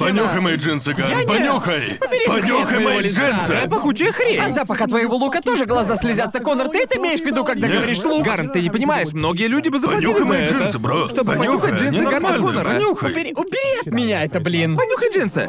[0.00, 1.98] Понюхай мои джинсы, Ган, не- понюхай!
[2.00, 3.48] Понюхай хрен мои моего лица, джинсы!
[3.48, 4.38] да, Пахучая хрень!
[4.38, 6.68] От запаха твоего лука тоже глаза слезятся, Конор.
[6.70, 7.76] Ты это имеешь в виду, когда Нет.
[7.76, 8.24] говоришь лук?
[8.24, 10.54] Гарн, ты не понимаешь, многие люди бы заплатили Понюхай за мои это.
[10.54, 11.08] джинсы, бро!
[11.08, 12.64] Чтобы понюхай, понюхать джинсы они Гарна Коннора.
[12.64, 13.12] понюхай!
[13.12, 14.78] Убери, убери от меня это, блин.
[14.78, 15.48] Понюхай джинсы.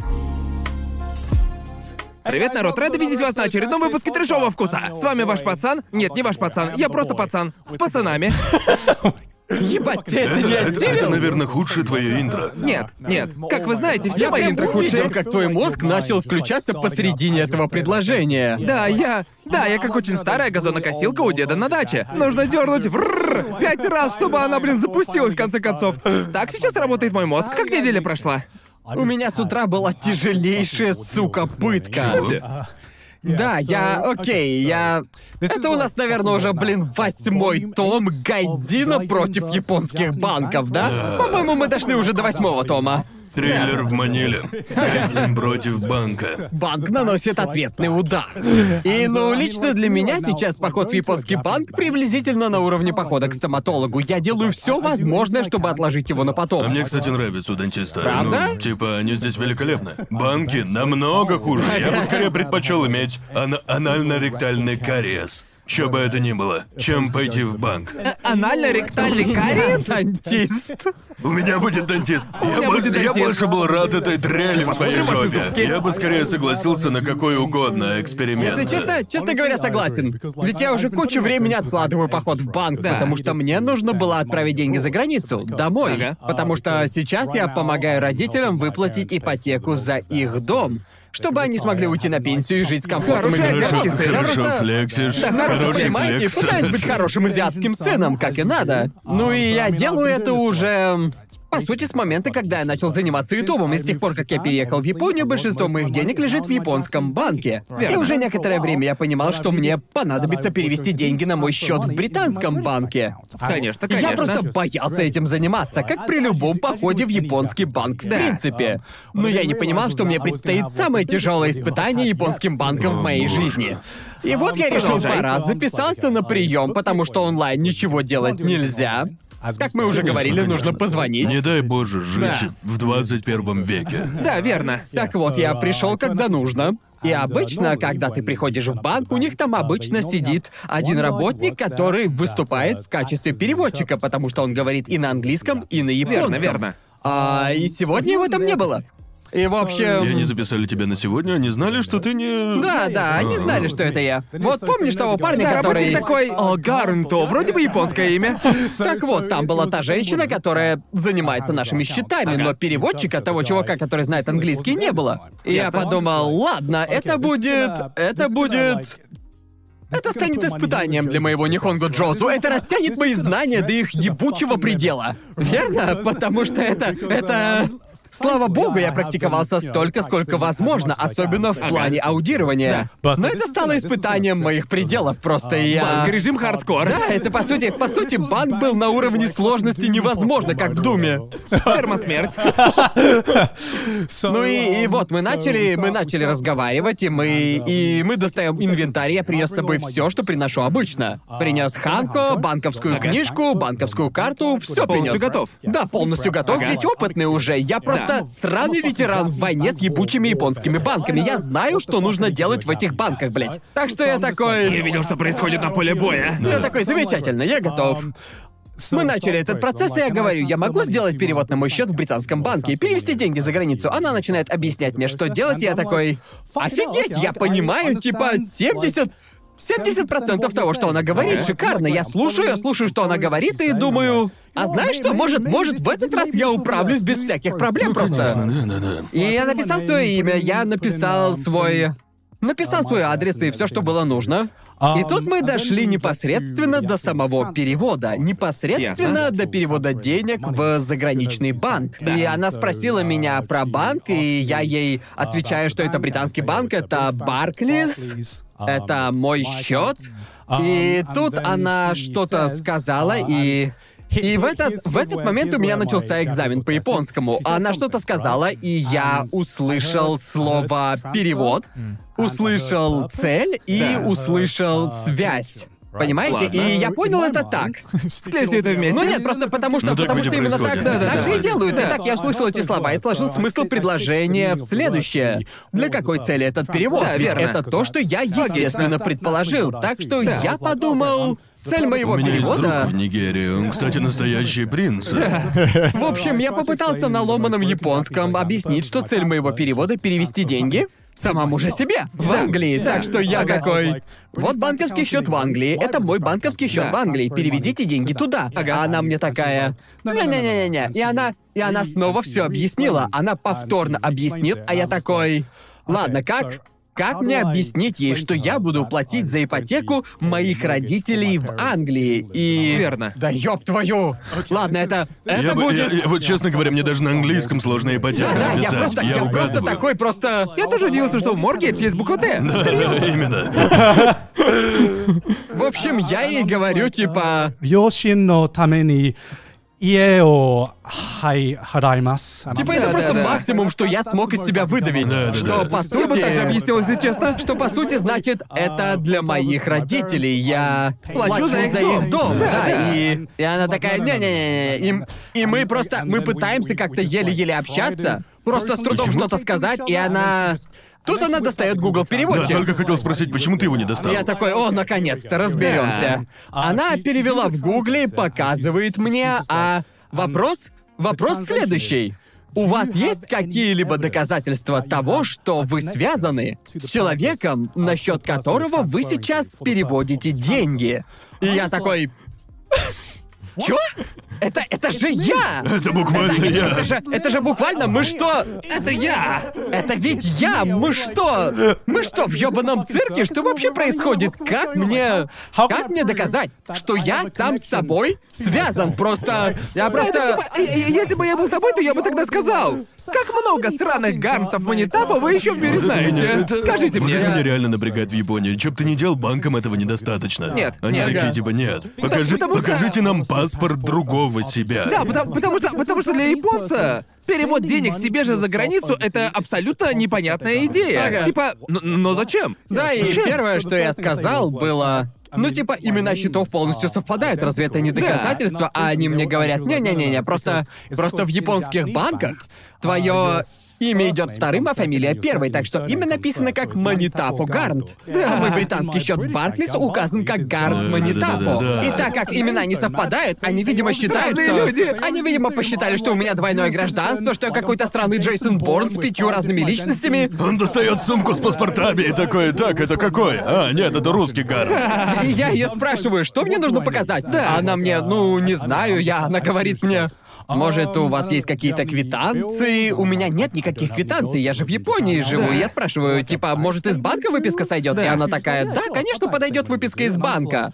[2.24, 4.92] Привет, народ, рады видеть вас на очередном выпуске трешового вкуса.
[4.94, 5.81] С вами ваш пацан.
[5.94, 7.54] Нет, не ваш пацан, я просто пацан.
[7.70, 8.33] С пацанами.
[9.60, 10.90] Ебать, ты это, не это, осилил?
[10.90, 12.51] это, наверное, худшее твое интро.
[12.56, 13.29] Нет, нет.
[13.50, 15.10] Как вы знаете, все Я мои прям интро увидел, худшие.
[15.10, 18.58] как твой мозг начал включаться посередине этого предложения.
[18.58, 19.26] Да, я...
[19.45, 22.08] Да, я как очень старая газонокосилка у деда на даче.
[22.14, 25.98] Нужно дернуть врррр пять раз, чтобы она, блин, запустилась в конце концов.
[26.31, 27.50] Так сейчас работает мой мозг.
[27.56, 28.44] Как неделя прошла?
[28.84, 32.14] У меня с утра была тяжелейшая, сука, пытка.
[32.16, 32.66] Чего?
[33.23, 34.02] Да, я...
[34.02, 35.03] Окей, я...
[35.39, 41.17] Это у нас, наверное, уже, блин, восьмой том Гайдзина против японских банков, да?
[41.20, 43.05] По-моему, мы дошли уже до восьмого тома.
[43.34, 44.44] Трейлер в Маниле.
[44.76, 46.49] Гайдзин против банка.
[46.52, 48.27] Банк наносит ответный удар.
[48.83, 53.33] И, ну, лично для меня сейчас поход в японский банк приблизительно на уровне похода к
[53.33, 54.00] стоматологу.
[54.00, 56.67] Я делаю все возможное, чтобы отложить его на А потом.
[56.69, 58.02] мне, кстати, нравится у дантиста.
[58.02, 58.50] Правда?
[58.53, 59.95] Ну, типа, они здесь великолепны.
[60.09, 61.63] Банки намного хуже.
[61.80, 65.45] Я бы скорее предпочел иметь ана- анально-ректальный кариес.
[65.66, 67.95] Что бы это ни было, чем пойти в банк.
[68.23, 69.86] Анально-ректальный кариес?
[69.88, 70.73] Дантист.
[71.23, 72.28] У меня будет дантист.
[72.42, 73.18] Я, бо- будет я дантист.
[73.18, 75.45] больше был рад этой дрели в своей посмотрим ваши жопе.
[75.45, 75.59] зубки?
[75.62, 78.58] Я бы скорее согласился на какой угодно эксперимент.
[78.58, 80.20] Если честно, честно говоря, согласен.
[80.38, 82.94] Ведь я уже кучу времени откладываю поход в банк, Да.
[82.96, 85.94] потому что мне нужно было отправить деньги за границу, домой.
[85.94, 86.18] Ага.
[86.28, 90.80] Потому что сейчас я помогаю родителям выплатить ипотеку за их дом.
[91.12, 93.67] Чтобы они смогли уйти на пенсию и жить с комфортом и безопасностью.
[93.67, 94.16] азиатский Я сын.
[94.16, 95.16] Хорошо просто- флексишь.
[95.22, 96.36] Да, хорошо, хороший понимаете, флекс.
[96.36, 98.90] пытаюсь быть хорошим азиатским сыном, как и надо.
[99.03, 101.12] Ну и я делаю это уже...
[101.52, 104.39] По сути, с момента, когда я начал заниматься ютубом, и с тех пор, как я
[104.39, 107.63] переехал в Японию, большинство моих денег лежит в японском банке.
[107.91, 111.94] И уже некоторое время я понимал, что мне понадобится перевести деньги на мой счет в
[111.94, 113.17] британском банке.
[113.38, 114.25] Конечно, И Я конечно.
[114.25, 118.79] просто боялся этим заниматься, как при любом походе в японский банк, в принципе.
[119.13, 123.78] Но я не понимал, что мне предстоит самое тяжелое испытание японским банком в моей жизни.
[124.23, 129.09] И вот я решил пора, записался на прием, потому что онлайн ничего делать нельзя.
[129.57, 131.28] Как мы уже говорили, нужно позвонить.
[131.28, 132.53] Не дай боже жить Да.
[132.63, 134.09] в 21 веке.
[134.24, 134.81] Да, верно.
[134.91, 136.74] Так вот, я пришел, когда нужно.
[137.03, 142.07] И обычно, когда ты приходишь в банк, у них там обычно сидит один работник, который
[142.07, 146.31] выступает в качестве переводчика, потому что он говорит и на английском, и на японском.
[146.31, 146.75] Верно, верно.
[147.03, 148.84] А, и сегодня его там не было.
[149.31, 150.03] И в общем...
[150.03, 152.62] И они записали тебя на сегодня, они знали, что ты не...
[152.62, 154.24] Да, да, они знали, что это я.
[154.34, 155.94] Вот помнишь того парня, Да, который...
[155.94, 158.38] такой, о, Гарнто, вроде бы японское имя.
[158.78, 164.03] Так вот, там была та женщина, которая занимается нашими счетами, но переводчика, того чувака, который
[164.03, 165.30] знает английский, не было.
[165.46, 167.72] И я подумал, ладно, это будет...
[167.96, 168.97] Это будет...
[169.91, 172.30] Это станет испытанием для моего Нихонго Джозу.
[172.30, 175.18] Это растянет мои знания до их ебучего предела.
[175.36, 175.97] Верно?
[175.97, 176.96] Потому что это...
[177.09, 177.70] Это...
[178.11, 182.89] Слава богу, я практиковался столько, сколько возможно, особенно в плане аудирования.
[183.03, 185.83] Но это стало испытанием моих пределов, просто и я...
[185.83, 186.89] Банк, режим хардкор.
[186.89, 191.22] Да, это по сути, по сути, банк был на уровне сложности невозможно, как в Думе.
[191.49, 192.31] Термосмерть.
[194.23, 199.11] Ну и, и вот мы начали, мы начали разговаривать, и мы, и мы достаем инвентарь.
[199.13, 201.22] Я принес с собой все, что приношу обычно.
[201.39, 205.19] Принес Ханко, банковскую книжку, банковскую карту, все Полностью принес.
[205.22, 205.49] готов.
[205.63, 207.57] Да, полностью готов, ведь опытный уже.
[207.57, 211.19] Я просто сраный ветеран в войне с ебучими японскими банками.
[211.19, 213.59] Я знаю, что нужно делать в этих банках, блядь.
[213.73, 214.72] Так что я такой.
[214.73, 216.38] Я видел, что происходит на поле боя.
[216.40, 218.03] Я такой, замечательно, я готов.
[218.91, 221.94] Мы начали этот процесс, и я говорю, я могу сделать перевод на мой счет в
[221.94, 223.91] британском банке и перевести деньги за границу.
[223.91, 226.17] Она начинает объяснять мне, что делать, и я такой,
[226.56, 229.11] офигеть, я понимаю, типа 70...
[229.61, 231.88] 70% того, что она говорит, шикарно.
[231.88, 234.31] Я слушаю, я слушаю, что она говорит, и думаю...
[234.53, 238.33] А знаешь что, может, может, в этот раз я управлюсь без всяких проблем просто.
[238.35, 239.05] Да, да, да.
[239.11, 241.90] И я написал свое имя, я написал свой...
[242.41, 244.49] Написал свой адрес и все, что было нужно.
[244.97, 248.17] И тут мы дошли непосредственно до самого перевода.
[248.17, 252.02] Непосредственно до перевода денег в заграничный банк.
[252.02, 257.11] И она спросила меня про банк, и я ей отвечаю, что это британский банк, это
[257.13, 259.97] Барклис, это мой счет.
[260.61, 263.71] И тут она что-то сказала, и...
[264.09, 267.39] И в этот, в этот момент у меня начался экзамен по японскому.
[267.45, 271.69] Она что-то сказала, и я услышал слово «перевод»,
[272.17, 275.67] услышал цель и услышал связь.
[275.91, 276.35] Понимаете?
[276.45, 276.57] Ладно.
[276.57, 277.71] И я понял это так.
[278.07, 278.97] Все это вместе.
[278.99, 280.85] Ну нет, просто потому что, Ну, так потому что именно так, происходит.
[280.85, 281.23] так Да-да-да.
[281.23, 281.75] же и делают.
[281.75, 281.81] Да.
[281.81, 285.45] И так я услышал эти слова и сложил смысл предложения в следующее.
[285.73, 287.03] Для какой цели этот перевод?
[287.03, 287.39] Да, Ведь верно.
[287.41, 289.71] это то, что я, естественно, предположил.
[289.71, 292.85] Так что я подумал, цель моего У меня есть друг перевода...
[292.88, 295.07] в Нигерии, он, кстати, настоящий принц.
[295.11, 301.59] В общем, я попытался на ломаном японском объяснить, что цель моего перевода— перевести деньги самому
[301.59, 302.79] же себе в Англии.
[302.79, 304.03] Так что я такой...
[304.33, 307.29] Вот банковский счет в Англии, это мой банковский счет в Англии.
[307.29, 308.49] Переведите деньги туда.
[308.55, 308.81] Ага.
[308.81, 309.75] А она мне такая.
[310.03, 310.91] Не-не-не-не-не.
[310.93, 311.33] И она.
[311.53, 313.09] И она снова все объяснила.
[313.11, 315.43] Она повторно объяснит, а я такой.
[315.85, 316.61] Ладно, как?
[316.94, 322.26] Как мне объяснить ей, что я буду платить за ипотеку моих родителей в Англии?
[322.32, 322.76] И...
[322.78, 323.12] Верно.
[323.16, 324.14] Да ёб твою!
[324.48, 325.06] Ладно, это...
[325.26, 325.92] Это Я, бы- будет...
[325.92, 328.78] я- я- вот честно говоря, мне даже на английском сложно ипотека Да, я написать.
[328.78, 329.28] просто, я просто
[329.58, 329.64] угадываю.
[329.74, 330.46] такой, просто...
[330.56, 332.40] Я тоже удивился, что в Mortgage есть буква Т.
[332.40, 334.16] Да, да, именно.
[335.54, 337.52] В общем, я ей говорю, типа...
[337.60, 339.14] 両親のために
[339.81, 342.45] Ео хай хараймас.
[342.55, 343.71] Типа это да, просто да, максимум, да.
[343.71, 345.11] что я смог из себя выдавить.
[345.35, 346.01] что по сути...
[346.01, 347.29] Я бы также объяснил, если честно.
[347.29, 350.35] А, что по сути значит, это для моих родителей.
[350.37, 352.09] Я плачу, за их дом.
[352.11, 353.25] дом да, и...
[353.37, 355.05] И она такая, не-не-не, им...
[355.33, 356.01] И мы просто...
[356.05, 358.23] Мы пытаемся как-то еле-еле общаться.
[358.43, 360.57] Просто с трудом что-то сказать, и она...
[361.06, 362.51] Тут она достает Google Да, переводчик.
[362.51, 364.12] только хотел спросить, почему ты его не достал?
[364.12, 366.25] Я такой, о, наконец-то, разберемся.
[366.50, 369.81] Она перевела в гугле, показывает мне, а
[370.12, 372.15] вопрос, вопрос следующий.
[372.53, 379.03] У вас есть какие-либо доказательства того, что вы связаны с человеком, на счет которого вы
[379.03, 381.03] сейчас переводите деньги?
[381.39, 382.12] И я такой...
[383.59, 383.77] Чё?
[384.39, 385.63] Это, это же я!
[385.63, 386.68] Это буквально это, я.
[386.69, 388.44] Это же, это же буквально мы что?
[388.63, 389.44] Это я!
[389.71, 390.65] Это ведь я!
[390.65, 391.53] Мы что?
[391.86, 393.25] Мы что, в ёбаном цирке?
[393.25, 394.33] Что вообще происходит?
[394.38, 395.27] Как мне...
[395.56, 398.94] Как мне доказать, что я сам с собой связан?
[398.94, 399.56] Просто...
[399.75, 400.39] Я Это просто...
[400.57, 402.77] э, э, если бы я был тобой, то я бы тогда сказал.
[403.06, 406.42] Как много сраных гантов манитапов вы еще в мире Вот это меня- знаете?
[406.44, 407.18] это- Скажите вот мне.
[407.18, 408.56] это меня реально напрягает в Японии.
[408.56, 410.53] Чё бы ты ни делал, банкам этого недостаточно.
[410.53, 411.06] Нет, Они нет.
[411.07, 411.33] такие Ага.
[411.33, 411.95] типа, нет.
[411.95, 414.85] Покажи, что- покажите нам паспорт другого себя.
[414.85, 419.29] Да, потому, потому что, потому что для японца перевод денег себе же за границу это
[419.33, 421.05] абсолютно непонятная идея.
[421.05, 421.25] Ага.
[421.25, 422.55] Типа, но зачем?
[422.69, 423.25] Да, и Зачем?
[423.25, 425.11] первое, что я сказал, было...
[425.33, 427.41] Ну, типа, имена счетов полностью совпадают.
[427.41, 428.69] Разве это не доказательство?
[428.73, 430.65] А они мне говорят, не-не-не-не, просто...
[430.89, 432.47] Просто в японских банках
[432.81, 433.45] твое
[433.81, 437.95] имя идет вторым, а фамилия первой, так что имя написано как Манитафо Гарнт.
[438.07, 441.81] А мой британский счет в Барклис указан как Гарнт Манитафо.
[441.83, 444.65] И так как имена не совпадают, они, видимо, считают, что...
[444.65, 444.95] люди.
[445.01, 448.97] Они, видимо, посчитали, что у меня двойное гражданство, что я какой-то сраный Джейсон Борн с
[448.97, 450.29] пятью разными личностями.
[450.41, 453.39] Он достает сумку с паспортами и такой, так, это какой?
[453.39, 454.71] А, нет, это русский гард.
[455.23, 457.25] И я ее спрашиваю, что мне нужно показать?
[457.25, 460.09] А она мне, ну, не знаю, я, она говорит мне,
[460.47, 462.91] может, у вас есть какие-то квитанции?
[462.91, 465.51] У меня нет никаких квитанций, я же в Японии живу.
[465.51, 467.97] Я спрашиваю, типа, может, из банка выписка сойдет?
[467.99, 470.73] И она такая, да, конечно, подойдет выписка из банка.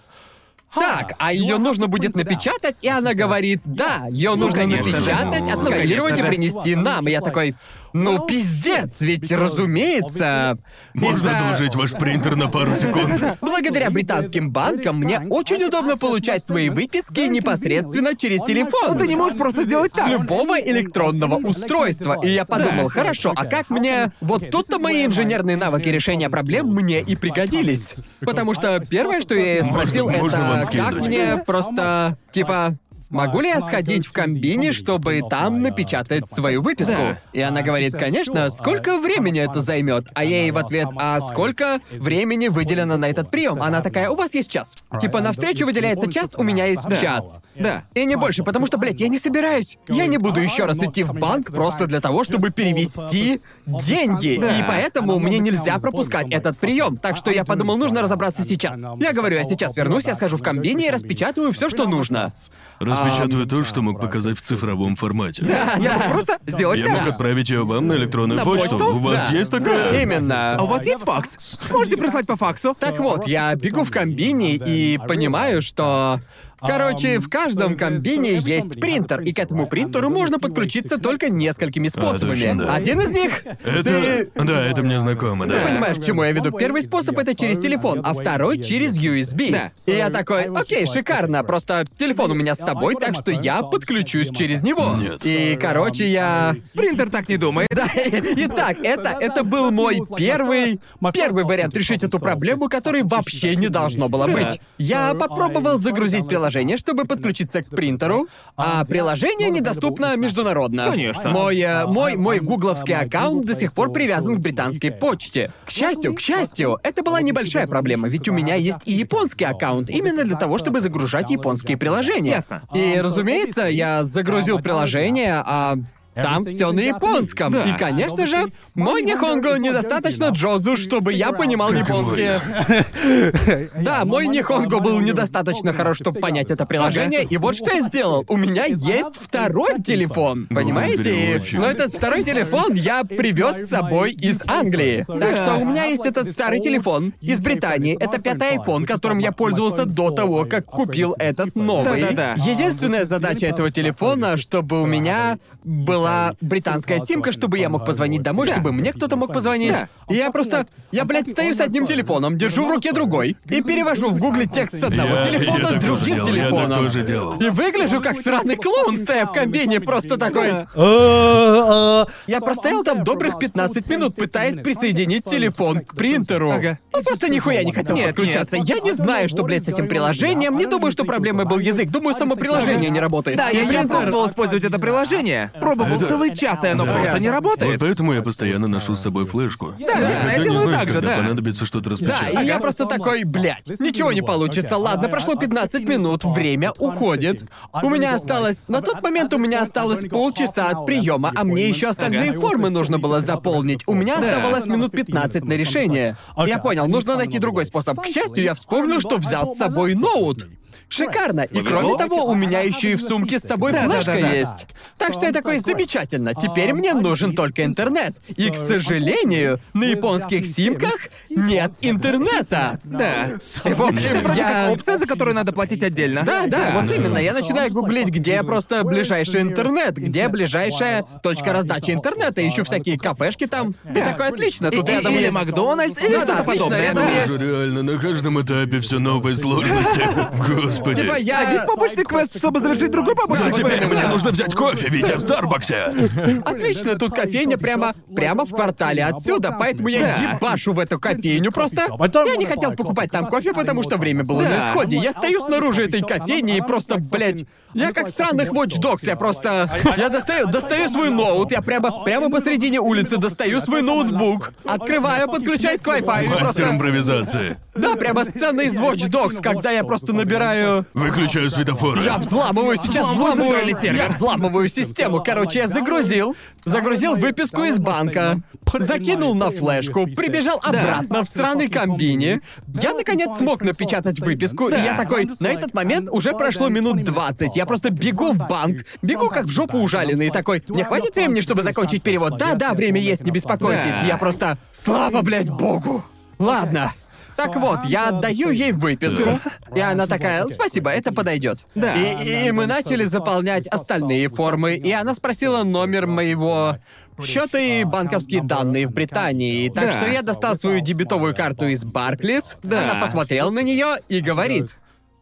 [0.76, 4.92] Так, а ее нужно будет напечатать, и она говорит, да, ее нужно конечно же.
[4.92, 6.28] напечатать, Ну, отсканировать конечно и же.
[6.28, 7.08] принести нам.
[7.08, 7.56] И я такой,
[7.94, 10.58] ну пиздец, ведь разумеется.
[10.94, 13.38] Можно из-за- одолжить ваш принтер на пару секунд?
[13.42, 18.94] Благодаря британским банкам мне очень удобно получать свои выписки непосредственно через телефон.
[18.94, 20.10] Ну ты не можешь просто сделать С так.
[20.10, 22.20] любого электронного устройства.
[22.24, 24.12] И я подумал, хорошо, а как мне...
[24.22, 27.96] Вот тут-то мои инженерные навыки решения проблем мне и пригодились.
[28.22, 31.08] Потому что первое, что я её спросил, Можно- можно вам это как скинуть?
[31.08, 32.18] мне просто...
[32.32, 32.78] Типа...
[33.10, 36.92] Могу ли я сходить в комбине, чтобы там напечатать свою выписку?
[36.92, 37.18] Да.
[37.32, 40.08] И она говорит, конечно, сколько времени это займет?
[40.14, 43.62] А я ей в ответ, а сколько времени выделено на этот прием?
[43.62, 44.76] Она такая, у вас есть час.
[45.00, 47.40] Типа, на встречу выделяется час, у меня есть час.
[47.56, 47.84] Да.
[47.94, 49.78] И не больше, потому что, блядь, я не собираюсь.
[49.88, 54.34] Я не буду еще раз идти в банк просто для того, чтобы перевести деньги.
[54.34, 56.98] И поэтому мне нельзя пропускать этот прием.
[56.98, 58.84] Так что я подумал, нужно разобраться сейчас.
[59.00, 62.34] Я говорю, я сейчас вернусь, я схожу в комбине и распечатаю все, что нужно.
[62.80, 65.46] Распечатаю то, что мог показать в цифровом формате.
[65.80, 67.08] Я мог просто сделать Я мог так.
[67.10, 68.70] отправить ее вам на электронную На почту.
[68.78, 68.96] почту?
[68.96, 69.36] У вас Да.
[69.38, 70.02] есть такая?
[70.02, 70.56] Именно.
[70.58, 71.60] А у вас есть факс?
[71.72, 72.76] Можете прислать по факсу?
[72.80, 76.20] Так вот, я бегу в комбине и понимаю, что
[76.60, 82.42] Короче, в каждом комбине есть принтер, и к этому принтеру можно подключиться только несколькими способами.
[82.42, 82.76] точно, да.
[82.76, 83.44] Один из них...
[83.64, 83.84] Это...
[83.84, 84.32] Ты...
[84.36, 85.60] Да, это мне знакомо, да.
[85.60, 86.52] Ты понимаешь, к чему я веду?
[86.52, 89.52] Первый способ это через телефон, а второй через USB.
[89.52, 89.72] Да.
[89.86, 94.30] И я такой, окей, шикарно, просто телефон у меня с собой, так что я подключусь
[94.30, 94.96] через него.
[94.98, 95.22] Нет.
[95.26, 96.56] И, короче, я...
[96.74, 97.68] Принтер так не думает.
[97.70, 100.80] Да, итак, это, это был мой первый,
[101.14, 104.60] первый вариант решить эту проблему, который вообще не должно было быть.
[104.78, 106.47] Я попробовал загрузить приложение,
[106.78, 110.90] чтобы подключиться к принтеру, а приложение недоступно международно.
[110.90, 111.30] Конечно.
[111.30, 115.52] Мой, э, мой, мой гугловский аккаунт до сих пор привязан к британской почте.
[115.66, 119.90] К счастью, к счастью, это была небольшая проблема, ведь у меня есть и японский аккаунт,
[119.90, 122.32] именно для того, чтобы загружать японские приложения.
[122.32, 122.64] Ясно.
[122.74, 125.76] И, разумеется, я загрузил приложение, а
[126.24, 127.52] там все на японском.
[127.52, 127.64] Да.
[127.64, 132.28] И, конечно же, мой нихонго недостаточно джозу, чтобы я понимал японский.
[133.82, 137.24] Да, мой нихонго был недостаточно хорош, чтобы понять это приложение.
[137.24, 138.26] И вот что я сделал.
[138.28, 140.48] У меня есть второй телефон.
[140.48, 141.38] Понимаете?
[141.48, 141.60] переводчик.
[141.60, 145.06] Но этот второй телефон я привез с собой из Англии.
[145.08, 147.98] Так что у меня есть этот старый телефон из Британии.
[148.00, 152.02] Это пятый iPhone, которым я пользовался до того, как купил этот новый.
[152.02, 156.07] Единственная задача этого телефона, чтобы у меня была
[156.42, 158.54] британская симка, чтобы я мог позвонить домой, Да.
[158.54, 159.74] чтобы мне кто-то мог позвонить.
[160.10, 160.68] Я просто...
[160.92, 164.80] Я, блядь, стою с одним телефоном, держу в руке другой и перевожу в гугле текст
[164.80, 166.84] с одного Я- я телефона тоже другим делал, я так телефоном.
[166.86, 167.40] тоже делал.
[167.40, 170.50] И выгляжу как сраный клоун, стоя в комбине, просто такой...
[170.76, 176.52] Э, Я простоял там добрых 15 минут, пытаясь присоединить телефон к принтеру.
[176.52, 176.80] Ага.
[176.94, 178.56] Он просто нихуя не хотел Нет, подключаться.
[178.58, 180.58] Я не знаю, что, блядь, с этим приложением.
[180.58, 181.90] Не думаю, что проблемой был язык.
[181.90, 183.38] Думаю, само приложение не работает.
[183.38, 185.52] Да, я, И я принтер- пробовал использовать это приложение.
[185.60, 187.80] Пробовал Это- целый час, и оно просто не Вот работает.
[187.80, 189.74] поэтому я постоянно ношу с собой флешку.
[189.78, 191.18] Когда я не делаю знаешь, так же, когда да.
[191.18, 192.44] понадобится что-то Да, распечатать.
[192.44, 194.78] и я просто такой, блядь, ничего не получится.
[194.78, 197.44] Ладно, прошло 15 минут, время уходит.
[197.82, 198.68] У меня осталось...
[198.68, 202.98] На тот момент у меня осталось полчаса от приема, а мне еще остальные формы нужно
[203.00, 203.82] было заполнить.
[203.86, 206.16] У меня оставалось минут 15 на решение.
[206.46, 208.00] Я понял, нужно найти другой способ.
[208.00, 210.48] К счастью, я вспомнил, что взял с собой ноут.
[210.90, 211.42] Шикарно.
[211.42, 214.22] И кроме того, у меня еще и в сумке с собой Да, да, флешка да,
[214.22, 214.34] да.
[214.34, 214.66] есть.
[214.98, 216.34] Так что я такой, замечательно.
[216.34, 218.16] Теперь мне нужен только интернет.
[218.38, 220.96] И, к сожалению, на японских симках
[221.30, 222.80] нет интернета.
[222.84, 223.26] Да.
[223.66, 224.50] И, в общем, Вроде я...
[224.52, 226.24] как опция, за которую надо платить отдельно.
[226.24, 227.18] Да, да, вот именно.
[227.18, 232.48] Я начинаю гуглить, где просто ближайший интернет, где ближайшая точка раздачи интернета.
[232.48, 233.76] Ищу всякие кафешки там.
[233.90, 235.34] И такой, отлично, тут И- рядом или есть...
[235.36, 236.82] Макдональдс, или Да, что-то отлично, подобное.
[236.82, 237.12] рядом да.
[237.12, 240.02] есть- Боже, реально, на каждом этапе все новые сложности.
[240.78, 241.02] Господи.
[241.02, 241.48] Типа я...
[241.48, 243.94] Один побочный квест, чтобы завершить другой побочный А теперь квест.
[243.94, 245.86] мне нужно взять кофе, Витя, в Старбаксе.
[246.46, 250.34] Отлично, тут кофейня прямо, прямо в квартале отсюда, поэтому я Да.
[250.36, 251.88] ебашу в эту кофейню просто.
[252.26, 254.98] Я не хотел покупать там кофе, потому что время было на исходе.
[254.98, 259.16] Я стою снаружи этой кофейни и просто, блядь, я как в сраных Watch Dogs, я
[259.16, 259.70] просто...
[259.98, 265.82] Я достаю, достаю свой ноут, я прямо, прямо посредине улицы достаю свой ноутбук, открываю, подключаюсь
[265.82, 266.70] к Wi-Fi и Мастер просто...
[266.70, 267.58] импровизации.
[267.76, 270.67] Да, прямо сцена из Watch Dogs, когда я просто набираю...
[270.94, 272.04] Выключаю светофоры.
[272.04, 273.96] Я взламываю сейчас, Взламываю сервер.
[273.96, 275.22] я взламываю систему.
[275.24, 278.42] Короче, я загрузил, загрузил выписку из банка,
[278.80, 282.42] закинул на флешку, прибежал обратно в сраный комбине.
[282.82, 287.56] Я, наконец, смог напечатать выписку, и я такой, на этот момент уже прошло минут 20.
[287.56, 291.62] Я просто бегу в банк, бегу как в жопу ужаленный, такой, мне хватит времени, чтобы
[291.62, 292.38] закончить перевод?
[292.38, 293.96] Да-да, время есть, не беспокойтесь.
[294.02, 294.08] Да.
[294.08, 296.04] Я просто, слава, блядь, богу.
[296.40, 296.94] Ладно.
[297.38, 299.40] Так вот, я отдаю ей выписку,
[299.76, 301.60] и она такая, спасибо, это подойдет.
[301.76, 301.96] Да.
[301.96, 306.78] И, и мы начали заполнять остальные формы, и она спросила номер моего
[307.24, 309.70] счета и банковские данные в Британии.
[309.70, 309.92] Так Да.
[309.92, 312.58] что я достал свою дебетовую карту из Барклис.
[312.64, 312.90] Да.
[312.92, 314.80] Она посмотрела на нее и говорит: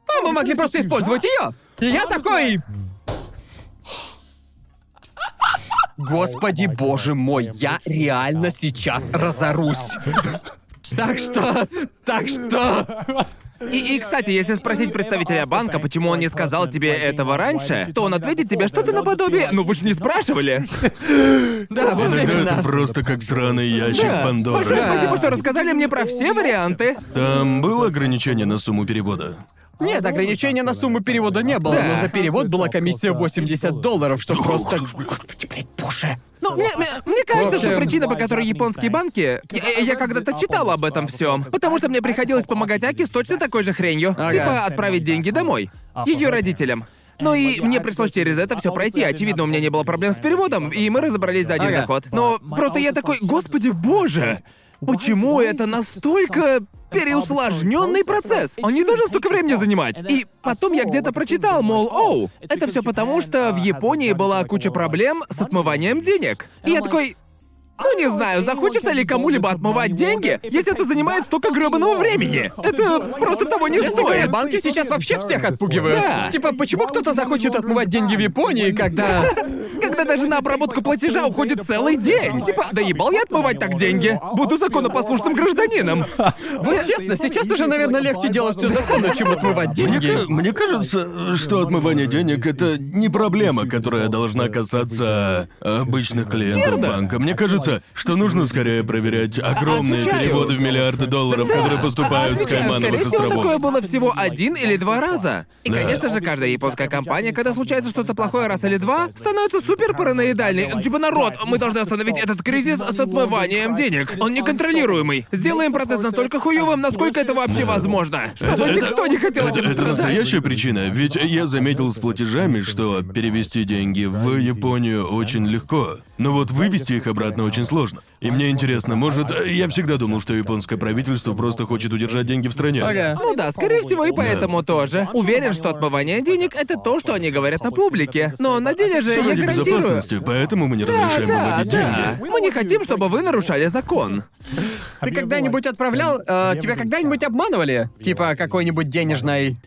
[0.08, 1.54] А мы могли просто использовать ее.
[1.80, 2.60] И я такой.
[5.98, 9.92] Господи боже мой, я реально сейчас разорусь.
[10.96, 11.68] Так что,
[12.06, 13.28] так что,
[13.72, 18.04] И, и, кстати, если спросить представителя банка, почему он не сказал тебе этого раньше, то
[18.04, 20.66] он ответит тебе что-то наподобие «Ну вы же не спрашивали!»
[21.70, 24.24] да, вот Иногда это просто как сраный ящик Да.
[24.24, 24.58] Пандоры.
[24.58, 26.98] Большое спасибо, что рассказали мне про все варианты.
[27.14, 29.38] Там было ограничение на сумму перевода?
[29.80, 31.84] Нет, ограничения на сумму перевода не было, Да.
[31.84, 34.80] но за перевод была комиссия 80 долларов, что просто...
[34.94, 36.16] Господи, блядь, боже.
[36.42, 39.42] Ну, мне, мне, мне кажется, общем- что причина, по которой японские банки...
[39.52, 43.38] Я, я когда-то читал об этом всем, потому что мне приходилось помогать Аки с точно
[43.38, 44.12] такой же хренью.
[44.18, 44.32] Ага.
[44.32, 45.70] Типа отправить деньги домой.
[46.06, 46.86] Ее родителям.
[47.20, 49.02] Ну и мне пришлось через это все пройти.
[49.02, 51.78] Очевидно, у меня не было проблем с переводом, и мы разобрались за один Ага.
[51.82, 52.06] заход.
[52.12, 54.40] Но просто я такой, господи боже,
[54.86, 56.62] почему это настолько
[56.92, 58.56] переусложненный процесс.
[58.62, 60.00] Он не должен столько времени занимать.
[60.10, 64.72] И потом я где-то прочитал, мол, оу, это все потому, что в Японии была куча
[64.72, 66.48] проблем с отмыванием денег.
[66.66, 67.18] И я такой,
[67.78, 72.52] ну не знаю, захочется ли кому-либо отмывать деньги, если это занимает столько гребаного времени.
[72.64, 74.32] Это просто того не Честно говоря, стоит.
[74.32, 76.00] банки сейчас вообще всех отпугивают.
[76.02, 76.30] Да.
[76.32, 79.26] Типа, почему кто-то захочет отмывать деньги в Японии, когда...
[79.82, 82.44] Когда даже на обработку платежа уходит целый день.
[82.44, 84.20] Типа, да ебал я отмывать так деньги.
[84.34, 86.06] Буду законопослушным гражданином.
[86.60, 90.18] Вот честно, сейчас уже, наверное, легче делать все законно, чем отмывать деньги.
[90.28, 97.20] мне кажется, что отмывание денег это не проблема, которая должна касаться обычных клиентов банка.
[97.20, 100.24] Мне кажется, что нужно скорее проверять огромные Отвечаю.
[100.24, 103.44] переводы в миллиарды долларов, которые поступают с Отвечаю, Каймановых Скорее всего, островов.
[103.44, 105.46] такое было всего один или два раза.
[105.64, 105.82] И, Да.
[105.82, 110.82] конечно же, каждая японская компания, когда случается что-то плохое раз или два, становится супер параноидальной.
[110.82, 114.14] Типа, народ, мы должны остановить этот кризис с отмыванием денег.
[114.20, 115.28] Он неконтролируемый.
[115.32, 118.22] Сделаем процесс настолько хуёвым, насколько это вообще возможно.
[118.36, 119.98] Чтобы никто не хотел это, этим это страдать.
[119.98, 126.32] настоящая причина, ведь я заметил с платежами, что перевести деньги в Японию очень легко, но
[126.32, 128.02] вот вывести их обратно очень сложно.
[128.20, 132.52] И мне интересно, может, я всегда думал, что японское правительство просто хочет удержать деньги в
[132.52, 132.84] стране.
[132.84, 133.18] Ага.
[133.22, 135.08] Ну да, скорее всего, и поэтому тоже.
[135.14, 138.34] Уверен, что отмывание денег— это то, что они говорят на публике.
[138.40, 139.78] Но на деле же Всё я ради гарантирую...
[139.78, 142.18] безопасности, поэтому мы не Да, разрешаем да, выводить да.
[142.18, 142.30] деньги.
[142.30, 144.24] Мы не хотим, чтобы вы нарушали закон.
[145.00, 146.20] Ты когда-нибудь отправлял...
[146.20, 147.90] э, тебя когда-нибудь обманывали?
[148.04, 149.58] Типа какой-нибудь денежной...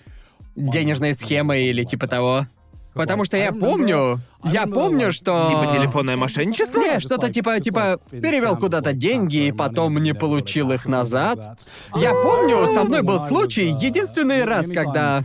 [0.57, 2.47] денежной схемой или типа того?
[2.95, 4.21] Потому что я помню...
[4.45, 5.49] Я помню, что...
[5.49, 6.79] Типа телефонное мошенничество?
[6.79, 11.67] Не, что-то типа, типа, перевел куда-то деньги и потом не получил их назад.
[11.97, 15.25] Я помню, со мной был случай, единственный раз, когда...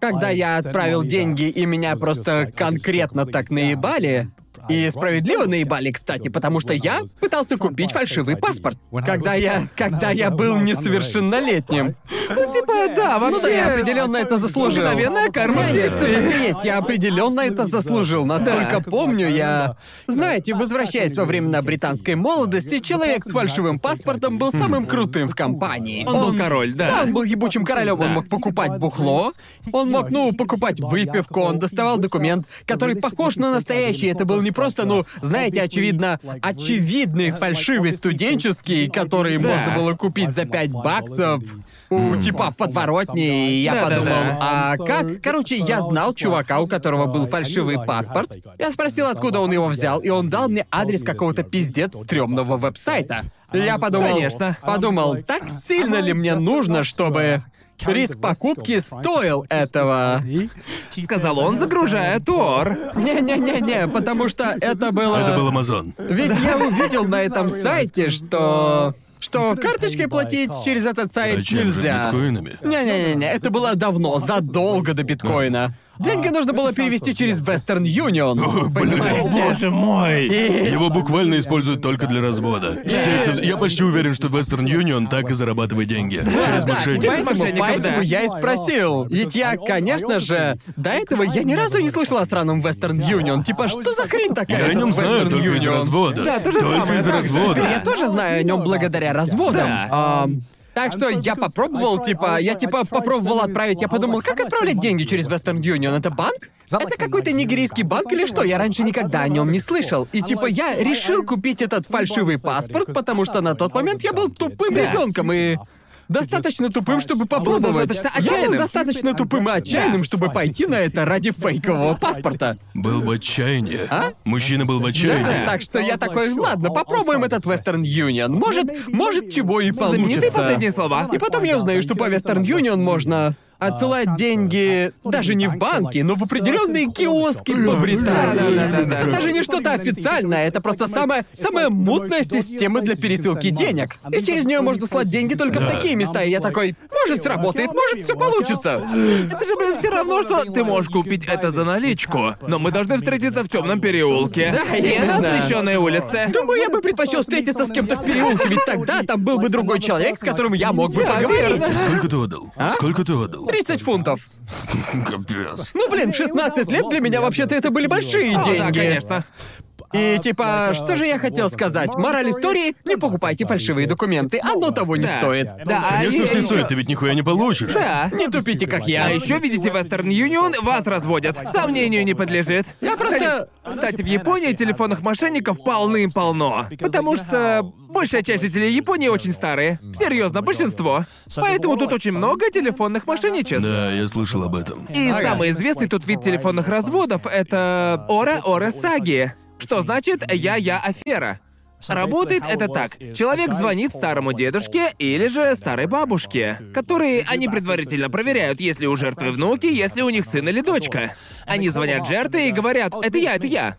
[0.00, 4.30] Когда я отправил деньги и меня просто конкретно так наебали.
[4.68, 8.78] И справедливо наебали, кстати, потому что я пытался купить фальшивый паспорт.
[9.04, 9.68] Когда я...
[9.76, 11.94] Когда я был несовершеннолетним.
[12.30, 13.36] Ну, типа, да, вообще...
[13.36, 14.84] Ну да, я определенно это заслужил.
[14.84, 15.62] Мгновенная карма.
[15.62, 16.64] Так и есть.
[16.64, 18.26] Я определенно это заслужил.
[18.26, 19.76] Насколько помню, я.
[20.06, 26.04] Знаете, возвращаясь во времена британской молодости, человек с фальшивым паспортом был самым крутым в компании.
[26.06, 26.88] Он был король, да.
[26.88, 28.00] Да, он был ебучим королем.
[28.00, 29.30] Он мог покупать бухло,
[29.72, 34.06] он мог, ну, покупать выпивку, он доставал документ, который похож на настоящий.
[34.06, 40.46] Это был не просто, ну, знаете, очевидно, очевидный фальшивый студенческий, который можно было купить за
[40.46, 41.44] 5 баксов
[41.90, 45.22] у типа в подворотне, и я подумал, а как?
[45.22, 48.36] Короче, я знал чувака, у которого был фальшивый паспорт.
[48.58, 53.22] Я спросил, откуда он его взял, и он дал мне адрес какого-то пиздец стрёмного веб-сайта.
[53.52, 54.56] Я подумал, Конечно.
[54.60, 57.42] подумал, так сильно ли мне нужно, чтобы
[57.86, 60.22] риск покупки стоил этого?
[61.04, 62.76] Сказал он, загружая Тор.
[62.94, 65.16] Не-не-не-не, потому что это было...
[65.16, 65.94] Это был Амазон.
[65.98, 68.94] Ведь я увидел на этом сайте, что...
[69.20, 72.04] Что карточкой платить через этот сайт А чем же, нельзя.
[72.06, 72.58] биткоинами?
[72.62, 75.74] Не-не-не, это было давно, задолго до биткоина.
[75.98, 78.36] Деньги нужно было перевести через Western Union.
[78.72, 79.68] Понимаете?
[79.70, 80.26] мой.
[80.26, 82.78] И- Его буквально используют только для развода.
[82.84, 86.16] Все эти- Я почти уверен, что Western Union так и зарабатывает деньги.
[86.16, 87.08] Через Да, мошенников.
[87.08, 88.02] поэтому, мошенников, поэтому да.
[88.02, 89.04] я и спросил.
[89.06, 93.42] Ведь я, конечно же, до этого я ни разу не слышал о сраном Western Union.
[93.44, 94.58] Типа, что за хрень такая?
[94.58, 95.70] Я о этот нем знаю Western только из Union?
[95.78, 96.24] развода.
[96.24, 97.12] Да, то же Только самое, из да.
[97.12, 97.60] развода.
[97.60, 99.66] Я тоже знаю о нем благодаря разводам.
[99.68, 99.88] Да.
[99.90, 100.42] Ам,
[100.78, 105.26] так что я попробовал, типа, я типа попробовал отправить, я подумал, как отправлять деньги через
[105.26, 105.96] Western Union?
[105.98, 106.50] Это банк?
[106.70, 108.44] Это какой-то нигерийский банк или что?
[108.44, 110.06] Я раньше никогда о нем не слышал.
[110.12, 114.28] И типа я решил купить этот фальшивый паспорт, потому что на тот момент я был
[114.28, 115.56] тупым ребенком и
[116.08, 117.88] достаточно тупым, чтобы попробовать.
[117.88, 122.58] достаточно Я был достаточно тупым и отчаянным, чтобы пойти на это ради фейкового паспорта.
[122.74, 123.86] Был в отчаянии.
[123.90, 124.12] А?
[124.24, 125.44] Мужчина был в Да, отчаянии.
[125.46, 128.28] так что я такой, ладно, попробуем этот Western Union.
[128.28, 130.38] Может, может чего и Знаменитые получится.
[130.38, 131.08] последние слова.
[131.12, 135.98] И потом я узнаю, что по Western Union можно отсылать деньги даже не в банки,
[135.98, 139.12] но в определенные киоски по Британии.
[139.12, 143.96] Даже не что-то официальное, это просто самая, самая мутная система для пересылки денег.
[144.10, 146.22] И через нее можно слать деньги только в такие места.
[146.22, 148.86] И я такой, может сработает, может все получится.
[149.32, 152.34] Это же, блин, все равно, что ты можешь купить это за наличку.
[152.46, 154.52] Но мы должны встретиться в темном переулке.
[154.52, 156.30] Да, и на освещенной улице.
[156.32, 159.80] Думаю, я бы предпочел встретиться с кем-то в переулке, ведь тогда там был бы другой
[159.80, 161.62] человек, с которым я мог бы поговорить.
[161.86, 162.52] Сколько ты отдал?
[162.74, 163.47] Сколько ты отдал?
[163.48, 164.20] 30 фунтов.
[165.06, 165.70] Капец.
[165.74, 168.58] Ну, блин, в 16 лет для меня вообще-то это были большие О, деньги.
[168.58, 169.24] да, конечно.
[169.92, 171.94] И типа, что же я хотел сказать?
[171.94, 175.18] Мораль истории— не покупайте фальшивые документы, оно того не Да.
[175.18, 175.48] стоит.
[175.64, 177.70] Да, а Конечно, и- что не ещё- стоит, ты ведь нихуя не получишь.
[177.72, 178.10] Да.
[178.12, 179.06] Не тупите, как я.
[179.06, 181.38] А еще, видите, Western Union вас разводят.
[181.52, 182.66] Сомнению не подлежит.
[182.80, 186.66] Я просто- Кстати, в Японии телефонных мошенников полным-полно.
[186.80, 189.78] Потому что большая часть жителей Японии очень старые.
[189.98, 191.04] Серьезно, большинство.
[191.36, 193.62] Поэтому тут очень много телефонных мошенничеств.
[193.62, 194.86] Да, я слышал об этом.
[194.86, 195.22] И Ага.
[195.22, 199.32] самый известный тут вид телефонных разводов— это Ора-Ора Саги.
[199.58, 201.40] Что значит «я-я афера».
[201.86, 202.98] Работает это так.
[203.14, 208.96] Человек звонит старому дедушке или же старой бабушке, которые они предварительно проверяют, есть ли у
[208.96, 211.14] жертвы внуки, если у них сын или дочка.
[211.46, 213.76] Они звонят жертве и говорят «это я, это я».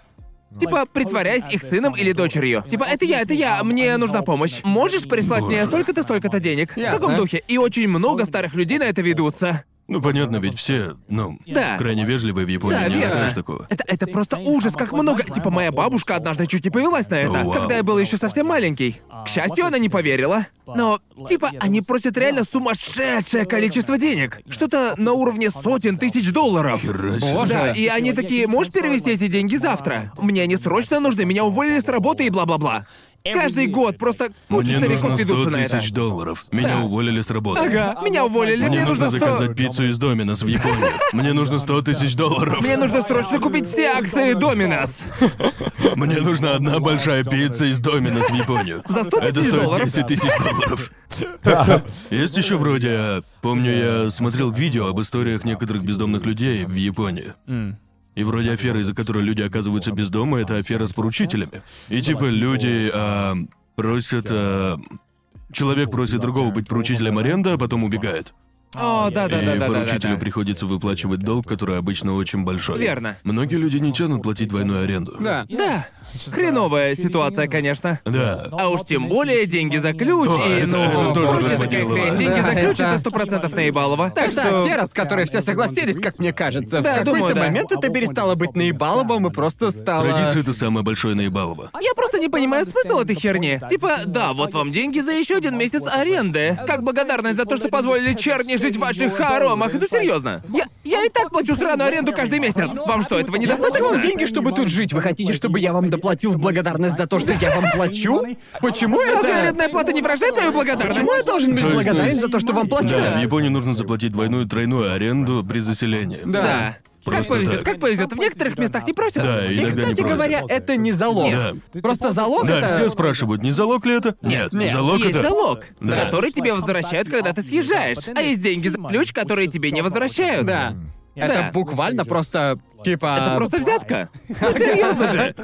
[0.60, 2.64] Типа, притворяясь их сыном или дочерью.
[2.68, 4.62] Типа, это я, это я, мне нужна помощь.
[4.64, 6.76] Можешь прислать мне столько-то, столько-то денег?
[6.76, 7.44] В таком духе.
[7.48, 9.64] И очень много старых людей на это ведутся.
[9.90, 11.78] Ну, понятно, ведь все, ну, Да.
[11.78, 13.32] крайне вежливые в Японии, Да, не верно.
[13.34, 13.66] такого.
[13.70, 15.24] Это, это просто ужас, как много.
[15.24, 17.52] Типа, моя бабушка однажды чуть не повелась на это, Вау.
[17.52, 19.02] когда я был еще совсем маленький.
[19.26, 20.46] К счастью, она не поверила.
[20.68, 24.40] Но, типа, они просят реально сумасшедшее количество денег.
[24.50, 26.80] Что-то на уровне сотен тысяч долларов.
[26.82, 27.34] Хера себе.
[27.34, 27.54] Боже.
[27.54, 30.12] Да, и они такие, можешь перевести эти деньги завтра?
[30.20, 32.86] Мне они срочно нужны, меня уволили с работы и бла-бла-бла.
[33.34, 35.78] Каждый год просто куча Мне стариков нужно 100 ведутся на это.
[35.80, 36.46] тысяч долларов.
[36.52, 36.84] Меня Да.
[36.84, 37.62] уволили с работы.
[37.62, 39.20] Ага, меня уволили, Мне, мне, нужно 100...
[39.20, 40.90] заказать пиццу из Доминос в Японии.
[41.14, 42.62] Мне нужно 100 тысяч долларов.
[42.62, 45.02] Мне нужно срочно купить все акции Доминос.
[45.96, 48.84] Мне нужна одна большая пицца из Доминос в Японию.
[48.88, 49.86] За 100 Это тысяч стоит долларов?
[49.86, 50.92] 10 тысяч долларов.
[52.10, 53.24] Есть еще вроде...
[53.42, 53.72] Помню,
[54.06, 57.34] я смотрел видео об историях некоторых бездомных людей в Японии.
[58.16, 61.62] И вроде афера, из-за которой люди оказываются без дома, это афера с поручителями.
[61.90, 63.36] И типа люди а,
[63.76, 64.28] просят...
[64.30, 64.78] а,
[65.52, 68.34] Человек просит другого быть поручителем аренды, а потом убегает.
[68.76, 70.20] О, да, да, и да, да, да, поручителю да.
[70.20, 72.80] приходится выплачивать долг, который обычно очень большой.
[72.80, 73.18] Верно.
[73.24, 75.18] Многие люди не тянут платить двойную аренду.
[75.20, 75.48] Да.
[75.50, 75.88] Да.
[76.32, 78.00] Хреновая ситуация, конечно.
[78.06, 78.48] Да.
[78.52, 81.86] А уж тем более деньги за ключ О, и, это- ну, это тоже прочая такая
[81.86, 82.18] хрень.
[82.18, 84.12] Деньги Да, за ключ это- это сто процентов наебалово.
[84.12, 84.64] Так Это что...
[84.64, 86.82] афера, с которой все согласились, как мне кажется.
[86.82, 87.42] Да, в какой-то думаю, да.
[87.42, 90.06] момент это перестало быть наебаловым и просто стало...
[90.10, 91.72] Традиция это самое большое наебалово.
[91.82, 93.60] Я просто не понимаю смысл этой херни.
[93.70, 96.58] Типа, да, вот вам деньги за еще один месяц аренды.
[96.68, 99.74] Как благодарность за то, что позволили черни жить в ваших хоромах.
[99.74, 100.42] Ну серьезно.
[100.54, 102.70] Я, я и так плачу сраную аренду каждый месяц.
[102.86, 103.88] Вам что, этого Я недостаточно?
[103.88, 104.94] вам деньги, чтобы тут жить.
[104.94, 108.26] Вы хотите, чтобы я вам доплатил в благодарность за то, что я вам плачу?
[108.62, 109.42] Почему Разве это...
[109.42, 111.00] арендная плата не выражает мою благодарность?
[111.00, 112.90] Почему я должен быть благодарен за то, что вам плачу?
[112.90, 116.22] Да, в Японии нужно заплатить двойную тройную аренду при заселении.
[116.26, 116.78] Да.
[117.10, 117.66] Как Просто повезет, так.
[117.66, 118.14] как повезет.
[118.14, 119.24] В некоторых местах не просят.
[119.24, 120.16] Да, И, иногда не кстати просят.
[120.18, 121.32] говоря, это не залог.
[121.32, 121.82] Да.
[121.82, 122.68] Просто залог Да, это...
[122.76, 124.16] все спрашивают, не залог ли это?
[124.22, 125.22] Нет, нет, залог Есть это...
[125.24, 126.06] залог, Да.
[126.06, 127.98] который тебе возвращают, когда ты съезжаешь.
[128.16, 130.46] А есть деньги за ключ, которые тебе не возвращают.
[130.46, 130.74] Да.
[131.16, 131.52] Это Да.
[131.54, 133.18] буквально просто, типа...
[133.22, 134.10] Это просто взятка.
[134.28, 135.36] Ну, серьезно же.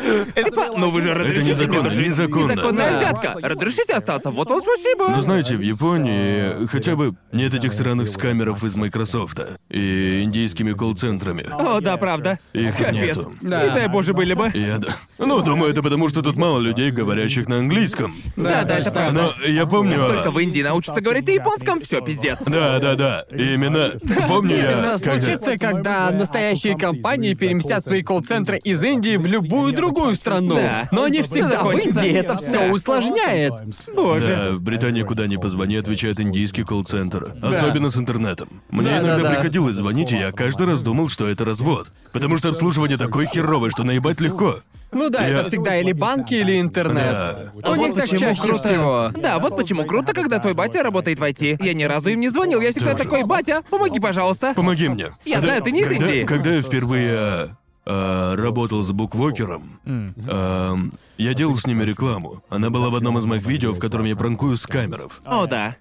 [0.44, 2.08] Типа, ну вы же разрешите незаконно, мне тут жить.
[2.08, 2.52] незаконно.
[2.54, 2.98] Незаконная Да.
[3.00, 3.36] взятка.
[3.42, 4.32] Разрешите остаться?
[4.32, 5.10] Вот вам спасибо.
[5.10, 11.46] Но знаете, в Японии хотя бы нет этих сраных скамеров из Майкрософта и индийскими колл-центрами.
[11.52, 12.40] О, да, правда.
[12.54, 12.94] Их Капец.
[12.94, 13.34] нету.
[13.42, 13.64] Да.
[13.66, 14.52] Не дай боже, были бы.
[14.54, 14.96] Я да.
[15.18, 18.16] Ну, думаю, это потому, что тут мало людей, говорящих на английском.
[18.36, 18.92] Да, да, это точно.
[18.92, 19.34] правда.
[19.42, 20.06] Но я помню...
[20.06, 22.40] а, Только в Индии научатся говорить на японском, все пиздец.
[22.46, 23.26] Да, да, да.
[23.32, 23.92] И именно
[24.28, 24.98] помню я, Это когда...
[24.98, 30.56] случится, когда настоящие компании переместят свои колл-центры из Индии в любую другую страну.
[30.56, 30.88] Да.
[30.92, 32.02] Но не всегда в закончится.
[32.06, 32.72] Индии это все Да.
[32.72, 33.54] усложняет.
[33.96, 34.28] Боже.
[34.28, 37.36] Да, в Британии куда ни позвони, отвечает индийский колл-центр.
[37.42, 38.62] Особенно с интернетом.
[38.70, 39.30] Мне Да, иногда да, да.
[39.36, 41.88] приходилось звонить, и я каждый раз думал, что это развод.
[42.12, 44.60] Потому что обслуживание такое херовое, что наебать легко.
[44.96, 47.52] Ну да, это всегда или банки, или интернет.
[47.54, 47.72] Да.
[47.72, 49.12] У них так чаще всего.
[49.16, 51.58] Да, вот почему круто, когда твой батя работает в IT.
[51.64, 53.04] Я ни разу им не звонил, я всегда Тоже.
[53.04, 54.54] такой, батя, помоги, пожалуйста.
[54.56, 55.12] Помоги мне.
[55.26, 56.26] Я знаю, ты не из когда, Индии.
[56.26, 59.82] Когда я впервые а, работал с буквокером,
[60.28, 60.76] а,
[61.18, 62.42] я делал с ними рекламу.
[62.50, 65.22] Она была в одном из моих видео, в котором я пранкую с камеров.
[65.26, 65.76] О, да.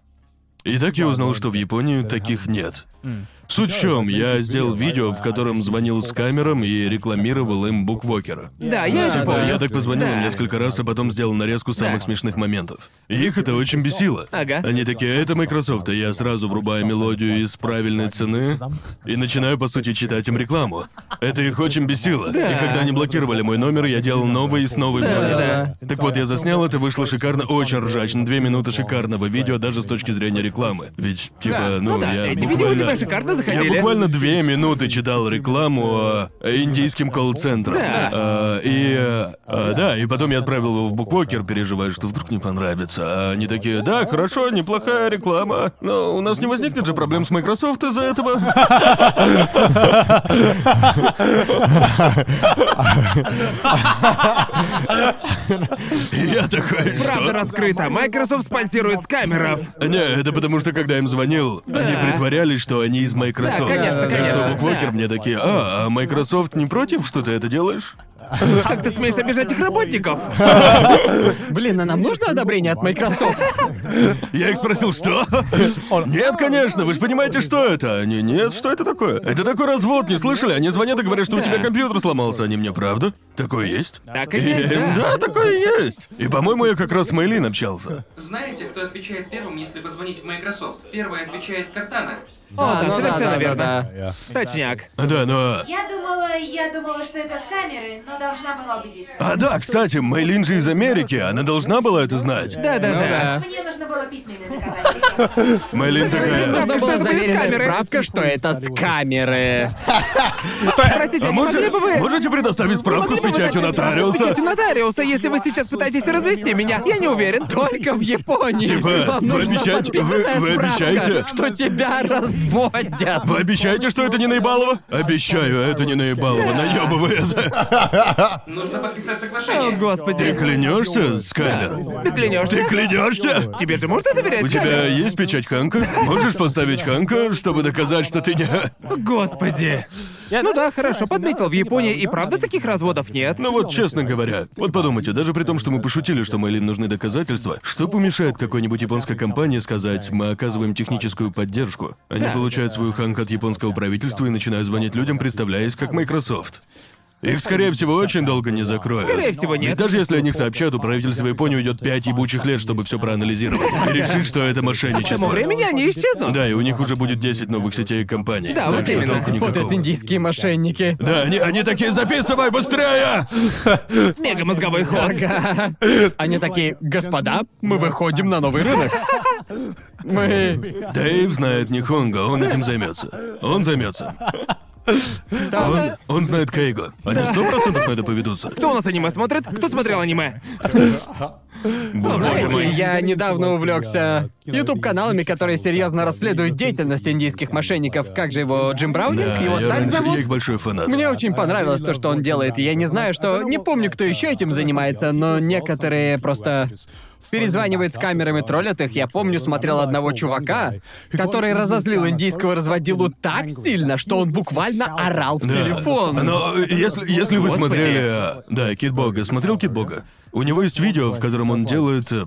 [0.64, 2.85] И так я узнал, что в Японии таких нет.
[3.48, 8.50] Суть в чем, я сделал видео, в котором звонил с камерам и рекламировал им буквокера.
[8.59, 9.46] Да, я Да, Типа, помню.
[9.48, 10.22] я так позвонил им Да.
[10.24, 12.04] несколько раз, а потом сделал нарезку самых Да.
[12.07, 12.88] смешных моментов.
[13.09, 14.26] Их это очень бесило.
[14.30, 14.62] Ага.
[14.64, 18.59] Они такие, это Microsoft, и я сразу врубаю мелодию из правильной цены
[19.04, 20.85] и начинаю, по сути, читать им рекламу.
[21.20, 22.28] Это их очень бесило.
[22.30, 25.38] И когда они блокировали мой номер, я делал новый и снова им звонил.
[25.38, 25.76] да.
[25.87, 28.24] Так вот, я заснял это, вышло шикарно, очень ржачно.
[28.26, 30.92] Две минуты шикарного видео, даже с точки зрения рекламы.
[30.96, 31.68] Ведь, типа, Да.
[31.80, 33.34] ну, Ну да, я эти видео у тебя буквально...
[33.37, 33.77] Шикарно Я заходили.
[33.77, 37.75] буквально две минуты читал рекламу э, индийским колл-центром.
[37.75, 38.11] Да.
[38.12, 42.38] Э, и э, да, и потом я отправил его в буквокер, переживая, что вдруг не
[42.38, 43.03] понравится.
[43.05, 45.73] А они такие, да, хорошо, неплохая реклама.
[45.81, 48.40] Но у нас не возникнет же проблем с Microsoft из-за этого.
[56.12, 57.33] Я такой, Правда что?
[57.33, 57.90] раскрыта.
[57.90, 59.61] Microsoft спонсирует скамеров.
[59.79, 63.68] Не, это потому что когда им звонил, они притворялись, что они из Microsoft.
[63.68, 64.28] Да, конечно, конечно.
[64.28, 67.96] что буквокер мне такие, а, а Microsoft не против, что ты это делаешь?
[68.64, 70.18] Как ты смеешь обижать их работников?
[71.50, 73.38] Блин, а нам нужно одобрение от Microsoft?
[74.32, 75.24] Я их спросил, что?
[76.06, 77.98] Нет, конечно, вы же понимаете, что это?
[77.98, 79.20] Они, нет, что это такое?
[79.20, 80.52] Это такой развод, не слышали?
[80.52, 82.44] Они звонят и говорят, что у тебя компьютер сломался.
[82.44, 83.12] Они мне, правда?
[83.37, 84.00] Такое есть?
[84.06, 85.12] Так и есть, им, да.
[85.12, 86.08] Да, такое есть.
[86.18, 88.04] И, по-моему, я как раз с Мейлин общался.
[88.16, 90.90] Знаете, кто отвечает первым, если позвонить в Microsoft?
[90.90, 92.14] Первый отвечает Картана.
[92.56, 93.56] О, да, ну совершенно да, верно.
[93.56, 94.44] да, да.
[94.44, 94.84] Точняк.
[94.96, 95.62] Да, но...
[95.66, 99.14] Я думала, я думала, что это с камеры, но должна была убедиться.
[99.18, 102.55] А да, кстати, Мейлин же из Америки, она должна была это знать.
[102.57, 103.42] Ну Да-да-да.
[103.46, 105.61] Мне нужно было письменное доказательство.
[105.72, 106.46] Мейлин такая...
[106.46, 109.70] Нужна была заверенная справка, что это с камеры.
[110.77, 111.96] Простите, А могли бы вы...
[111.96, 114.18] можете предоставить справку с печатью нотариуса?
[114.18, 116.83] печатью нотариуса, если вы сейчас пытаетесь развести меня.
[116.87, 117.46] Я не уверен.
[117.46, 118.66] Только в Японии.
[118.66, 121.24] Типа, Вам вы обещаете- вы- обещаете?
[121.29, 123.22] что тебя разводят.
[123.24, 124.79] Вы обещаете, что это не наебалово?
[124.90, 127.24] Обещаю, это не наебалово, наебывает.
[128.46, 129.70] Нужно подписать О, соглашение.
[129.70, 130.34] Ты господи.
[130.34, 132.02] клянешься, Скайлер?
[132.04, 132.56] Ты клянешься?
[132.56, 133.52] Ты клянешься?
[133.58, 134.42] Тебе же можно доверять?
[134.42, 135.86] У тебя есть печать Ханка?
[136.04, 138.48] Можешь поставить Ханка, чтобы доказать, что ты не...
[138.96, 139.86] Господи.
[140.30, 143.38] Ну да, хорошо, подметил, в Японии и правда таких разводов нет.
[143.38, 146.88] Ну вот, честно говоря, вот подумайте, даже при том, что мы пошутили, что Мэйлин нужны
[146.88, 151.96] доказательства, что помешает какой-нибудь японской компании сказать, мы оказываем техническую поддержку?
[152.08, 156.66] Они получают свою Ханк от японского правительства и начинают звонить людям, представляясь как Microsoft.
[157.24, 159.08] Их, скорее всего, очень долго не закроют.
[159.08, 159.70] Скорее всего, нет.
[159.70, 162.98] Ведь даже если о них сообщат, у правительства Японии уйдет пять ебучих лет, чтобы все
[162.98, 165.28] проанализировать и решить, что это К тому мошенничество.
[165.28, 166.32] времени они исчезнут.
[166.32, 168.52] Да, и у них уже будет 10 новых сетей и компаний.
[168.54, 169.14] Да, Так вот именно.
[169.14, 170.96] толку Смотрят индийские мошенники.
[171.00, 173.26] Да, они, они такие, записывай быстрее!
[174.18, 174.98] Мега мозговой ход.
[175.00, 175.74] Ага.
[176.16, 178.92] Они такие, господа, мы выходим на новый рынок.
[180.04, 180.74] Мы...
[180.94, 183.38] Дэйв знает Нихонго, он этим займется.
[183.42, 184.14] Он займется.
[184.87, 186.92] Он, он знает Кейго.
[187.05, 188.51] Они сто процентов на это поведутся.
[188.51, 189.47] Кто у нас аниме смотрит?
[189.47, 190.40] Кто смотрел аниме?
[191.94, 192.66] Боже мой.
[192.75, 198.12] я недавно увлекся YouTube-каналами, которые серьезно расследуют деятельность индийских мошенников.
[198.14, 199.25] Как же его, Джим Браунинг?
[199.25, 200.14] Да, его я, так раньше- зовут?
[200.14, 200.88] я их большой фанат.
[200.88, 202.59] Мне очень понравилось то, что он делает.
[202.59, 203.42] Я не знаю, что...
[203.42, 206.68] Не помню, кто еще этим занимается, но некоторые просто
[207.30, 208.92] перезванивают с камерами, троллят их.
[208.92, 210.74] Я помню, смотрел одного чувака,
[211.10, 216.16] который разозлил индийского разводилу так сильно, что он буквально орал в телефон.
[216.16, 218.00] Но если, если вы смотрели...
[218.00, 219.24] э, Да, Кит Бога.
[219.24, 220.04] Смотрел Кит Бога?
[220.32, 222.10] У него есть видео, в котором он делает...
[222.12, 222.24] э,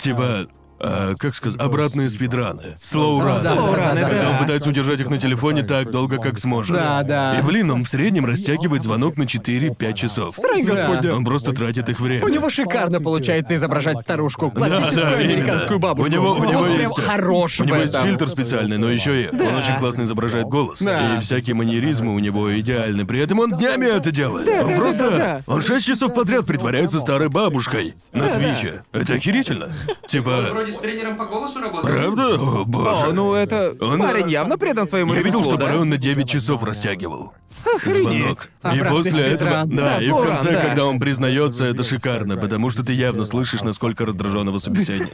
[0.00, 0.46] Типа...
[0.80, 2.76] э, как сказать, обратные спидраны.
[2.80, 3.42] Слоураны.
[3.42, 4.30] да, да, да, Когда да.
[4.30, 6.76] он пытается удержать их на телефоне так долго, как сможет.
[6.76, 7.38] Да, да.
[7.38, 10.36] И, блин, он в среднем растягивает звонок на 4-5 часов.
[10.66, 11.14] Да.
[11.14, 12.24] Он просто тратит их время.
[12.24, 15.78] У него шикарно получается изображать старушку, классическую да, американскую именно.
[15.78, 16.10] бабушку.
[16.10, 18.90] У него- у него он прям есть- хорош У в него есть фильтр специальный, но
[18.90, 20.78] еще и он очень классно изображает голос.
[20.80, 21.16] Да.
[21.16, 23.04] И всякие манеризмы у него идеальны.
[23.06, 24.48] При этом он днями это делает.
[24.48, 25.10] он да, просто.
[25.10, 25.42] да, да.
[25.46, 28.82] Он шесть часов подряд притворяется старой бабушкой на Твиче.
[28.92, 29.68] Это охерительно.
[30.06, 30.66] Типа.
[30.68, 31.96] Вроде с тренером по голосу работает.
[31.96, 32.34] Правда?
[32.34, 33.06] О, боже.
[33.06, 33.74] О, ну это...
[33.80, 35.66] Он- Парень явно предан своему Я видел, ремеслу, что да?
[35.66, 37.32] порой он на 9 часов растягивал.
[37.84, 38.48] Звонок.
[38.64, 39.48] И Обратный после этого.
[39.50, 39.68] спидран.
[39.70, 40.60] Да, Да, и в конце, да.
[40.60, 45.12] когда он признается, это шикарно, потому что ты явно слышишь, насколько раздраженного собеседник.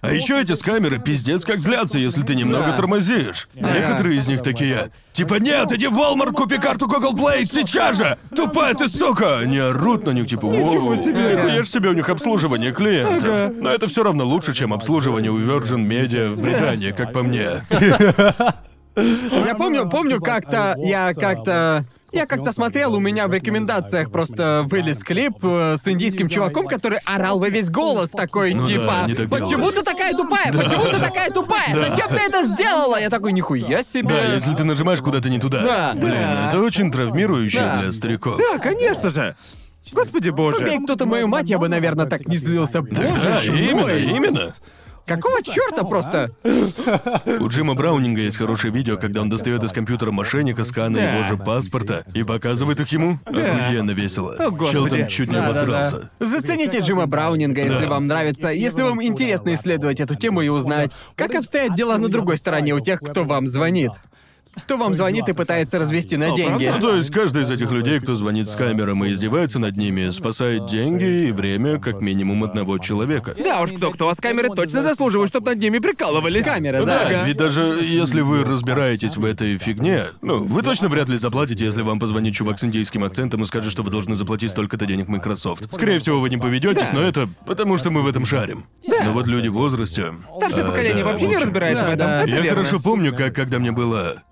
[0.00, 2.76] А еще эти с камеры пиздец как злятся, если ты немного Да.
[2.76, 3.48] тормозишь.
[3.54, 4.90] Некоторые из них такие.
[5.12, 8.18] Типа, нет, иди в Walmart, купи карту Google Play сейчас же!
[8.34, 9.38] Тупая ты сука!
[9.38, 11.34] Они орут на них, типа, Ничего себе!
[11.36, 13.52] Нихуя ж себе у них обслуживание клиентов.
[13.60, 17.64] Но это все равно лучше, чем обслуживание у Virgin Media в Британии, как по мне.
[18.96, 21.84] Я помню, помню как-то, я как-то...
[22.12, 27.00] Я как-то смотрел, у меня в рекомендациях просто вылез клип э, с индийским чуваком, который
[27.04, 29.74] орал во весь голос, такой, Ну да, типа, так почему делают».
[29.74, 33.00] ты такая тупая, почему ты такая тупая, зачем ты это сделала?
[33.00, 34.10] Я такой, нихуя себе.
[34.10, 35.64] Да, если ты нажимаешь куда-то не туда.
[35.64, 35.92] Да.
[35.96, 37.80] Блин, это очень травмирующе Да.
[37.82, 38.38] для стариков.
[38.38, 39.34] Да, конечно же.
[39.92, 40.58] Господи боже.
[40.58, 42.80] Убей кто-то мою мать, я бы, наверное, так не злился.
[42.80, 44.02] Боже Да, именно, мой.
[44.04, 44.52] именно.
[45.06, 46.30] Какого черта просто?
[47.40, 51.14] У Джима Браунинга есть хорошее видео, когда он достает из компьютера мошенника сканы Да.
[51.16, 53.18] его же паспорта и показывает их ему.
[53.26, 54.34] Охуенно весело.
[54.38, 54.72] О, господи.
[54.72, 56.10] Чел там чуть не Да, да, обосрался.
[56.18, 56.26] да.
[56.26, 57.90] Зацените Джима Браунинга, если Да.
[57.90, 62.38] вам нравится, если вам интересно исследовать эту тему и узнать, как обстоят дела на другой
[62.38, 63.92] стороне у тех, кто вам звонит.
[64.56, 66.70] Кто вам звонит и пытается развести на деньги.
[66.74, 70.10] Ну, то есть каждый из этих людей, кто звонит с камерам и издевается над ними,
[70.10, 73.34] спасает деньги и время как минимум одного человека.
[73.42, 76.44] Да уж, кто-кто, а с камеры точно заслуживают, чтобы над ними прикалывались.
[76.44, 77.04] Камеры, Ну да.
[77.08, 81.64] да, ведь даже если вы разбираетесь в этой фигне, ну, вы точно вряд ли заплатите,
[81.64, 85.08] если вам позвонит чувак с индийским акцентом и скажет, что вы должны заплатить столько-то денег
[85.08, 85.72] Microsoft.
[85.72, 88.66] Скорее всего, вы не поведетесь, но это потому, что мы в этом шарим.
[89.04, 90.12] Но вот люди в возрасте...
[90.36, 92.06] Старшее а, поколение да, вообще в не разбирается Да, в этом.
[92.06, 92.20] да.
[92.22, 92.50] Это Я верно.
[92.64, 94.22] хорошо помню, как когда мне было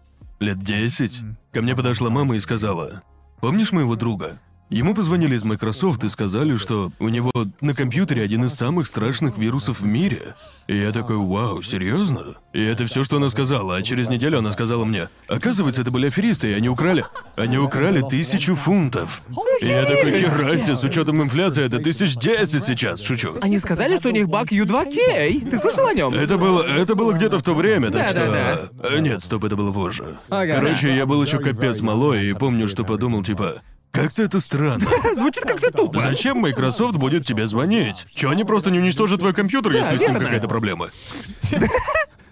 [0.43, 1.21] лет 10,
[1.53, 3.03] ко мне подошла мама и сказала,
[3.41, 4.41] «Помнишь моего друга?»
[4.73, 7.31] Ему позвонили из Microsoft и сказали, что у него
[7.61, 10.35] на компьютере один из самых страшных вирусов в мире.
[10.67, 12.37] И я такой, вау, серьезно?
[12.55, 13.77] И это все, что она сказала.
[13.77, 17.05] А через неделю она сказала мне, оказывается, это были аферисты, и они украли.
[17.37, 19.23] Они украли тысячу фунтов.
[19.61, 23.35] И я такой, херася, с учетом инфляции, это тысяч десять сейчас, шучу.
[23.43, 25.51] Они сказали, что у них баг U2K.
[25.51, 26.15] Ты слышал о нем?
[26.15, 28.25] Это было, это было где-то в то время, так что...
[28.25, 28.89] Да-да-да.
[28.89, 30.17] Э, Нет, стоп, это было позже.
[30.31, 30.55] Ага.
[30.55, 33.61] Короче, я был еще капец малой и помню, что подумал, типа,
[33.93, 34.87] как-то это странно.
[35.15, 36.01] Звучит как-то тупо.
[36.01, 38.07] Зачем Microsoft будет тебе звонить?
[38.15, 40.25] Че, они просто не уничтожат твой компьютер, если с ним верно.
[40.25, 40.89] какая-то проблема?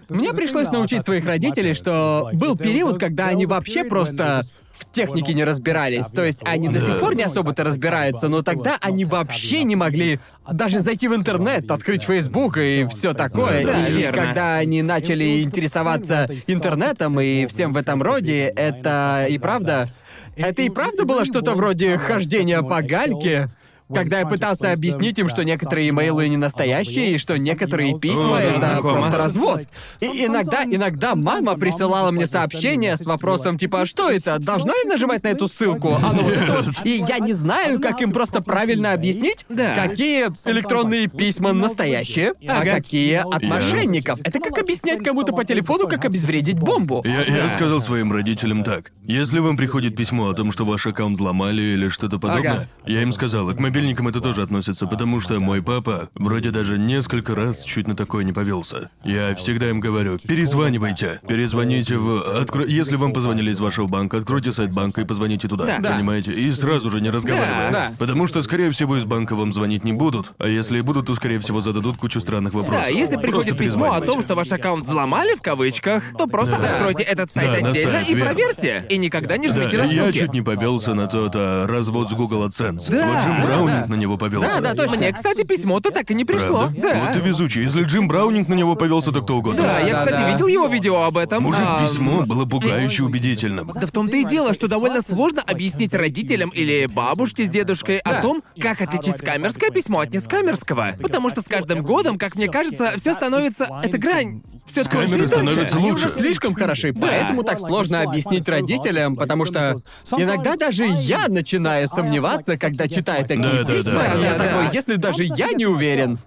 [0.09, 4.43] Мне пришлось научить своих родителей, что был период, когда они вообще просто
[4.73, 6.07] в технике не разбирались.
[6.07, 10.19] То есть они до сих пор не особо-то разбираются, но тогда они вообще не могли
[10.51, 13.65] даже зайти в интернет, открыть Facebook и все такое.
[13.65, 14.21] Да, и верно.
[14.21, 19.89] когда они начали интересоваться интернетом и всем в этом роде, это и правда...
[20.35, 23.49] Это и правда было что-то вроде хождения по гальке,
[23.93, 28.59] когда я пытался объяснить им, что некоторые имейлы не настоящие, и что некоторые письма это
[28.59, 28.93] знакомо.
[29.01, 29.61] просто развод.
[29.99, 34.39] И иногда, иногда мама присылала мне сообщение с вопросом типа, «А что это?
[34.39, 35.95] Должна я нажимать на эту ссылку?
[36.01, 36.85] А ну вот это вот».
[36.85, 39.75] И я не знаю, как им просто правильно объяснить, Да.
[39.75, 42.71] какие электронные письма настоящие, а Ага.
[42.75, 44.19] какие от Я- мошенников.
[44.23, 47.03] Это как объяснять кому-то по телефону, как обезвредить бомбу.
[47.05, 48.91] Я, я сказал своим родителям так.
[49.05, 52.67] Если вам приходит письмо о том, что ваш аккаунт взломали или что-то подобное, Ага.
[52.85, 56.77] я им сказал, и к мобильникам это тоже относится, потому что мой папа вроде даже
[56.77, 58.91] несколько раз чуть на такое не повелся.
[59.03, 61.19] Я всегда им говорю, перезванивайте.
[61.27, 62.39] Перезвоните в...
[62.39, 62.63] Откро...
[62.63, 65.65] Если вам позвонили из вашего банка, откройте сайт банка и позвоните туда.
[65.65, 65.79] Да.
[65.79, 65.93] Да.
[65.95, 66.31] Понимаете?
[66.31, 67.71] И сразу же не разговаривая.
[67.71, 67.93] Да.
[67.97, 70.31] Потому что, скорее всего, из банка вам звонить не будут.
[70.37, 72.83] А если и будут, то, скорее всего, зададут кучу странных вопросов.
[72.83, 76.59] Да, если Просто приходит письмо о том, что ваш аккаунт взломали в кавычках, то просто
[76.61, 76.75] Да.
[76.75, 78.25] откройте этот сайт Да, отдельно сайт, и верно.
[78.35, 78.85] проверьте.
[78.89, 82.13] И никогда не Да, жмите на я чуть не повелся на тот а, развод с
[82.13, 82.91] Google AdSense.
[82.91, 83.95] Да, вот Джим да, Браунинг да.
[83.95, 84.49] на него повелся.
[84.55, 84.97] Да, да, точно.
[84.97, 86.61] Мне, кстати, письмо-то так и не пришло.
[86.69, 86.81] Правда?
[86.81, 86.99] Да.
[86.99, 87.63] Вот ты везучий.
[87.63, 89.61] Если Джим Браунинг на него повелся, то кто угодно.
[89.63, 90.31] Да, я, Да, кстати, да.
[90.31, 91.43] видел его видео об этом.
[91.43, 93.71] Мужик, А, письмо было пугающе убедительным.
[93.73, 98.09] Да в том-то и дело, что довольно сложно объяснить родителям или бабушке с дедушкой о
[98.11, 98.21] Да.
[98.21, 100.93] том, как отличить скамерское письмо от нескамерского.
[100.99, 103.67] Потому что с каждым годом, как мне кажется, все становится...
[103.83, 105.53] Эта грань все тоньше камеры и тоньше.
[105.53, 106.05] становятся Они лучше.
[106.05, 109.75] уже слишком хороши, поэтому так сложно объяснить родителям, потому что
[110.17, 114.15] иногда даже я начинаю сомневаться, когда читаю такие Да, да, да.
[114.15, 114.71] и я Да, такой, да.
[114.73, 116.17] если даже я не уверен,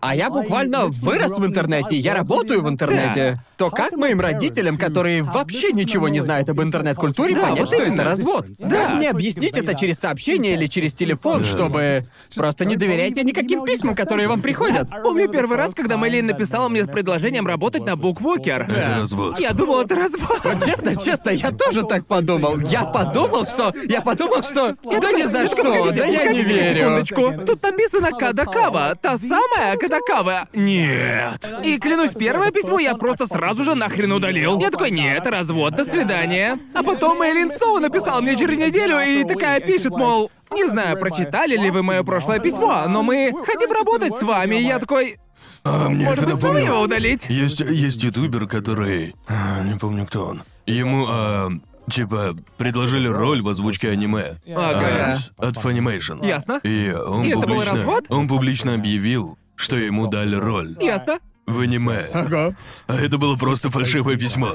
[0.00, 5.22] а я буквально вырос в интернете, я работаю в интернете, то как моим родителям, которые
[5.22, 8.46] вообще ничего не знают об интернет-культуре, Да, понять, вот что это развод?
[8.58, 13.94] Как мне объяснить это через сообщение или через телефон, чтобы просто не доверяйте никаким письмам,
[13.94, 14.88] которые вам приходят?
[15.02, 18.62] Помню первый раз, когда Мэйлин написала мне с предложением работать на Буквокер.
[18.62, 19.38] Это развод.
[19.38, 20.40] Я думал, это развод.
[20.44, 22.58] Вот честно, честно, я тоже так подумал.
[22.60, 23.72] Я подумал, что...
[23.88, 24.74] Я подумал, что...
[24.84, 27.04] Да ни за что, да я не верю.
[27.04, 27.46] Секундочку.
[27.46, 28.96] Тут написано Кадакава.
[29.00, 30.48] Та самая Кадакава.
[30.54, 31.52] Нет.
[31.64, 34.60] И клянусь, первое письмо я просто сразу же нахрен удалил.
[34.60, 36.58] Я такой, нет, развод, до свидания.
[36.74, 41.56] А потом Мэйлин снова написала мне через неделю и такая пишет, мол, не знаю, прочитали
[41.56, 44.56] ли вы мое прошлое письмо, но мы хотим работать с вами.
[44.56, 45.16] И я такой,
[45.64, 47.26] А мне может это быть, его удалить?
[47.28, 49.14] Есть, есть ютубер, который...
[49.28, 50.42] а, Не помню, кто он.
[50.66, 51.50] Ему, а,
[51.90, 54.36] типа, предложили роль в озвучке аниме.
[54.48, 55.18] Ага.
[55.36, 56.24] От, от Funimation.
[56.24, 56.60] Ясно.
[56.62, 57.74] И он И это был публично...
[57.74, 58.04] развод?
[58.08, 61.18] Он публично объявил, что ему дали роль Ясно.
[61.46, 62.08] В аниме.
[62.12, 62.52] Ага.
[62.86, 64.52] А это было просто фальшивое письмо.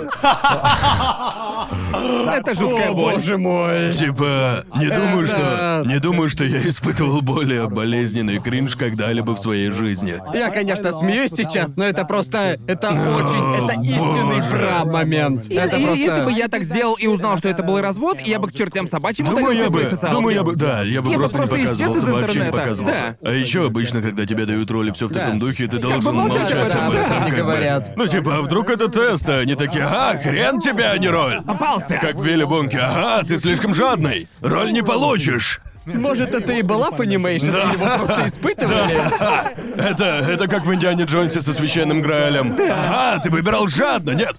[2.32, 3.14] Это жуткая боль.
[3.16, 3.92] боже мой.
[3.92, 5.84] Типа, не думаю, что...
[5.86, 10.22] Не думаю, что я испытывал более болезненный кринж когда-либо в своей жизни.
[10.34, 12.58] Я, конечно, смеюсь сейчас, но это просто...
[12.68, 13.64] Это очень...
[13.66, 14.36] Это истинный.
[15.50, 15.96] И- Это просто...
[15.96, 18.88] Если бы я так сделал и узнал, что это был развод, я бы к чертям
[18.88, 22.52] собачьим Думаю, я бы, думаю, я бы, да, я бы просто, не показывался, вообще не
[22.52, 23.18] показывался.
[23.22, 26.94] А еще обычно, когда тебе дают роли все в таком духе, ты должен молчать об
[26.94, 27.26] этом, да.
[27.30, 27.92] Не говорят.
[27.96, 31.42] Ну типа, а вдруг это тест, а они такие, а, хрен тебе, а не роль.
[31.46, 31.98] Попался.
[32.02, 35.60] Как в Вилли Вонке, ага, ты слишком жадный, роль не получишь.
[35.86, 37.72] Может, это и была Funimation, Да.
[37.72, 39.00] его просто испытывали?
[39.78, 42.56] Это, это как в Индиане Джонсе со священным Граалем.
[42.60, 44.36] Ага, ты выбирал жадно, нет?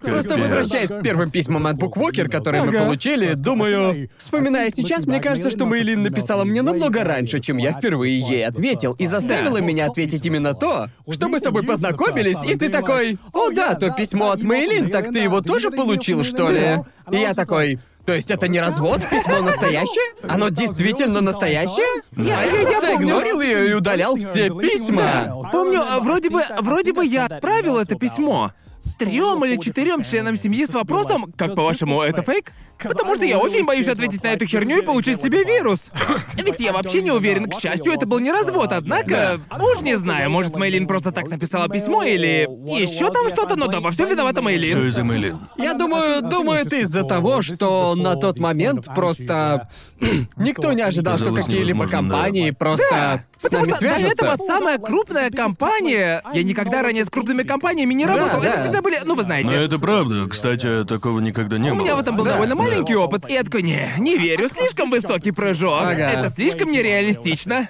[0.00, 4.08] Просто возвращаясь к первым письмам от Буквокер, которые мы получили, думаю...
[4.18, 8.94] Вспоминая сейчас, мне кажется, что Мэйлин написала мне намного раньше, чем я впервые ей ответил,
[8.98, 13.50] и заставила меня ответить именно то, что мы с тобой познакомились, и ты такой, «О
[13.50, 16.78] да, то письмо от Мэйлин, так ты его тоже получил, что ли?»
[17.10, 17.78] И я такой...
[18.06, 19.02] То есть это не развод?
[19.08, 20.14] Письмо настоящее?
[20.26, 22.02] Оно действительно настоящее?
[22.16, 25.48] Я, я, просто игнорил ее и удалял все письма.
[25.52, 28.50] Помню, а, вроде бы, вроде бы я отправил это письмо
[28.98, 32.52] трем или четырем членам семьи с вопросом, как по-вашему, это фейк?
[32.82, 35.90] Потому что я очень боюсь ответить на эту херню и получить себе вирус.
[36.34, 39.40] Ведь я вообще не уверен, к счастью, это был не развод, однако...
[39.60, 42.48] Уж не знаю, может, Мейлин просто так написала письмо или...
[42.80, 44.88] еще там что-то, но да, во всем виновата Все Мейлин.
[44.88, 45.48] из-за Мэйлин.
[45.58, 49.68] Я думаю, думаю, это из-за того, что на тот момент просто
[50.36, 51.90] никто не ожидал, что какие-либо да.
[51.90, 54.26] компании просто с Потому нами что до свяжутся.
[54.26, 56.22] этого самая крупная компания...
[56.34, 58.42] Я никогда ранее с крупными компаниями не работал.
[58.42, 58.48] да.
[58.50, 58.98] Это всегда были...
[59.04, 59.54] Ну, вы Но знаете.
[59.54, 60.26] это правда.
[60.28, 61.82] Кстати, такого никогда не У было.
[61.82, 62.62] меня в этом был Да, довольно да.
[62.62, 65.80] маленький опыт, и я такой, не, не верю, слишком высокий прыжок.
[65.82, 66.10] Ага.
[66.10, 67.68] Это слишком нереалистично.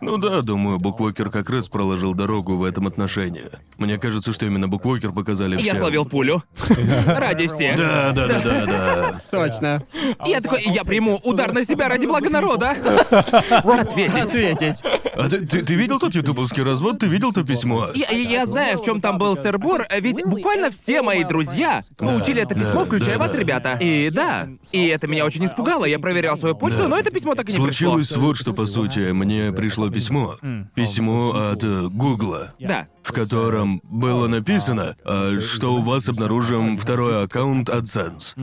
[0.00, 3.50] Ну да, думаю, Буквокер как раз проложил дорогу в этом отношении.
[3.76, 5.76] Мне кажется, что именно Буквокер показали Я всем.
[5.78, 6.42] словил пулю.
[7.06, 7.76] Ради всех.
[7.76, 9.20] Да, да, да, да, да.
[9.30, 9.82] Точно.
[10.24, 12.76] Я такой, я приму удар на себя ради блага народа.
[13.62, 14.14] Ответить.
[14.22, 14.82] Ответить.
[15.14, 16.98] А ты, ты, ты видел тот ютубовский развод?
[16.98, 17.90] Ты видел то письмо?
[17.94, 22.54] Я, я- знаю, в чем там был сырбор, ведь буквально все мои друзья получили это
[22.54, 23.38] письмо, да, включая да, вас, да.
[23.38, 23.78] ребята.
[23.80, 25.84] И да, и это меня очень испугало.
[25.84, 28.26] Я проверял свою почту, но это письмо так и не Случилось пришло.
[28.26, 30.36] вот что, по сути, мне пришло письмо.
[30.74, 32.54] Письмо от э, Гугла.
[32.58, 32.86] Да.
[33.02, 38.34] в котором было написано, а, что у вас обнаружен второй аккаунт AdSense.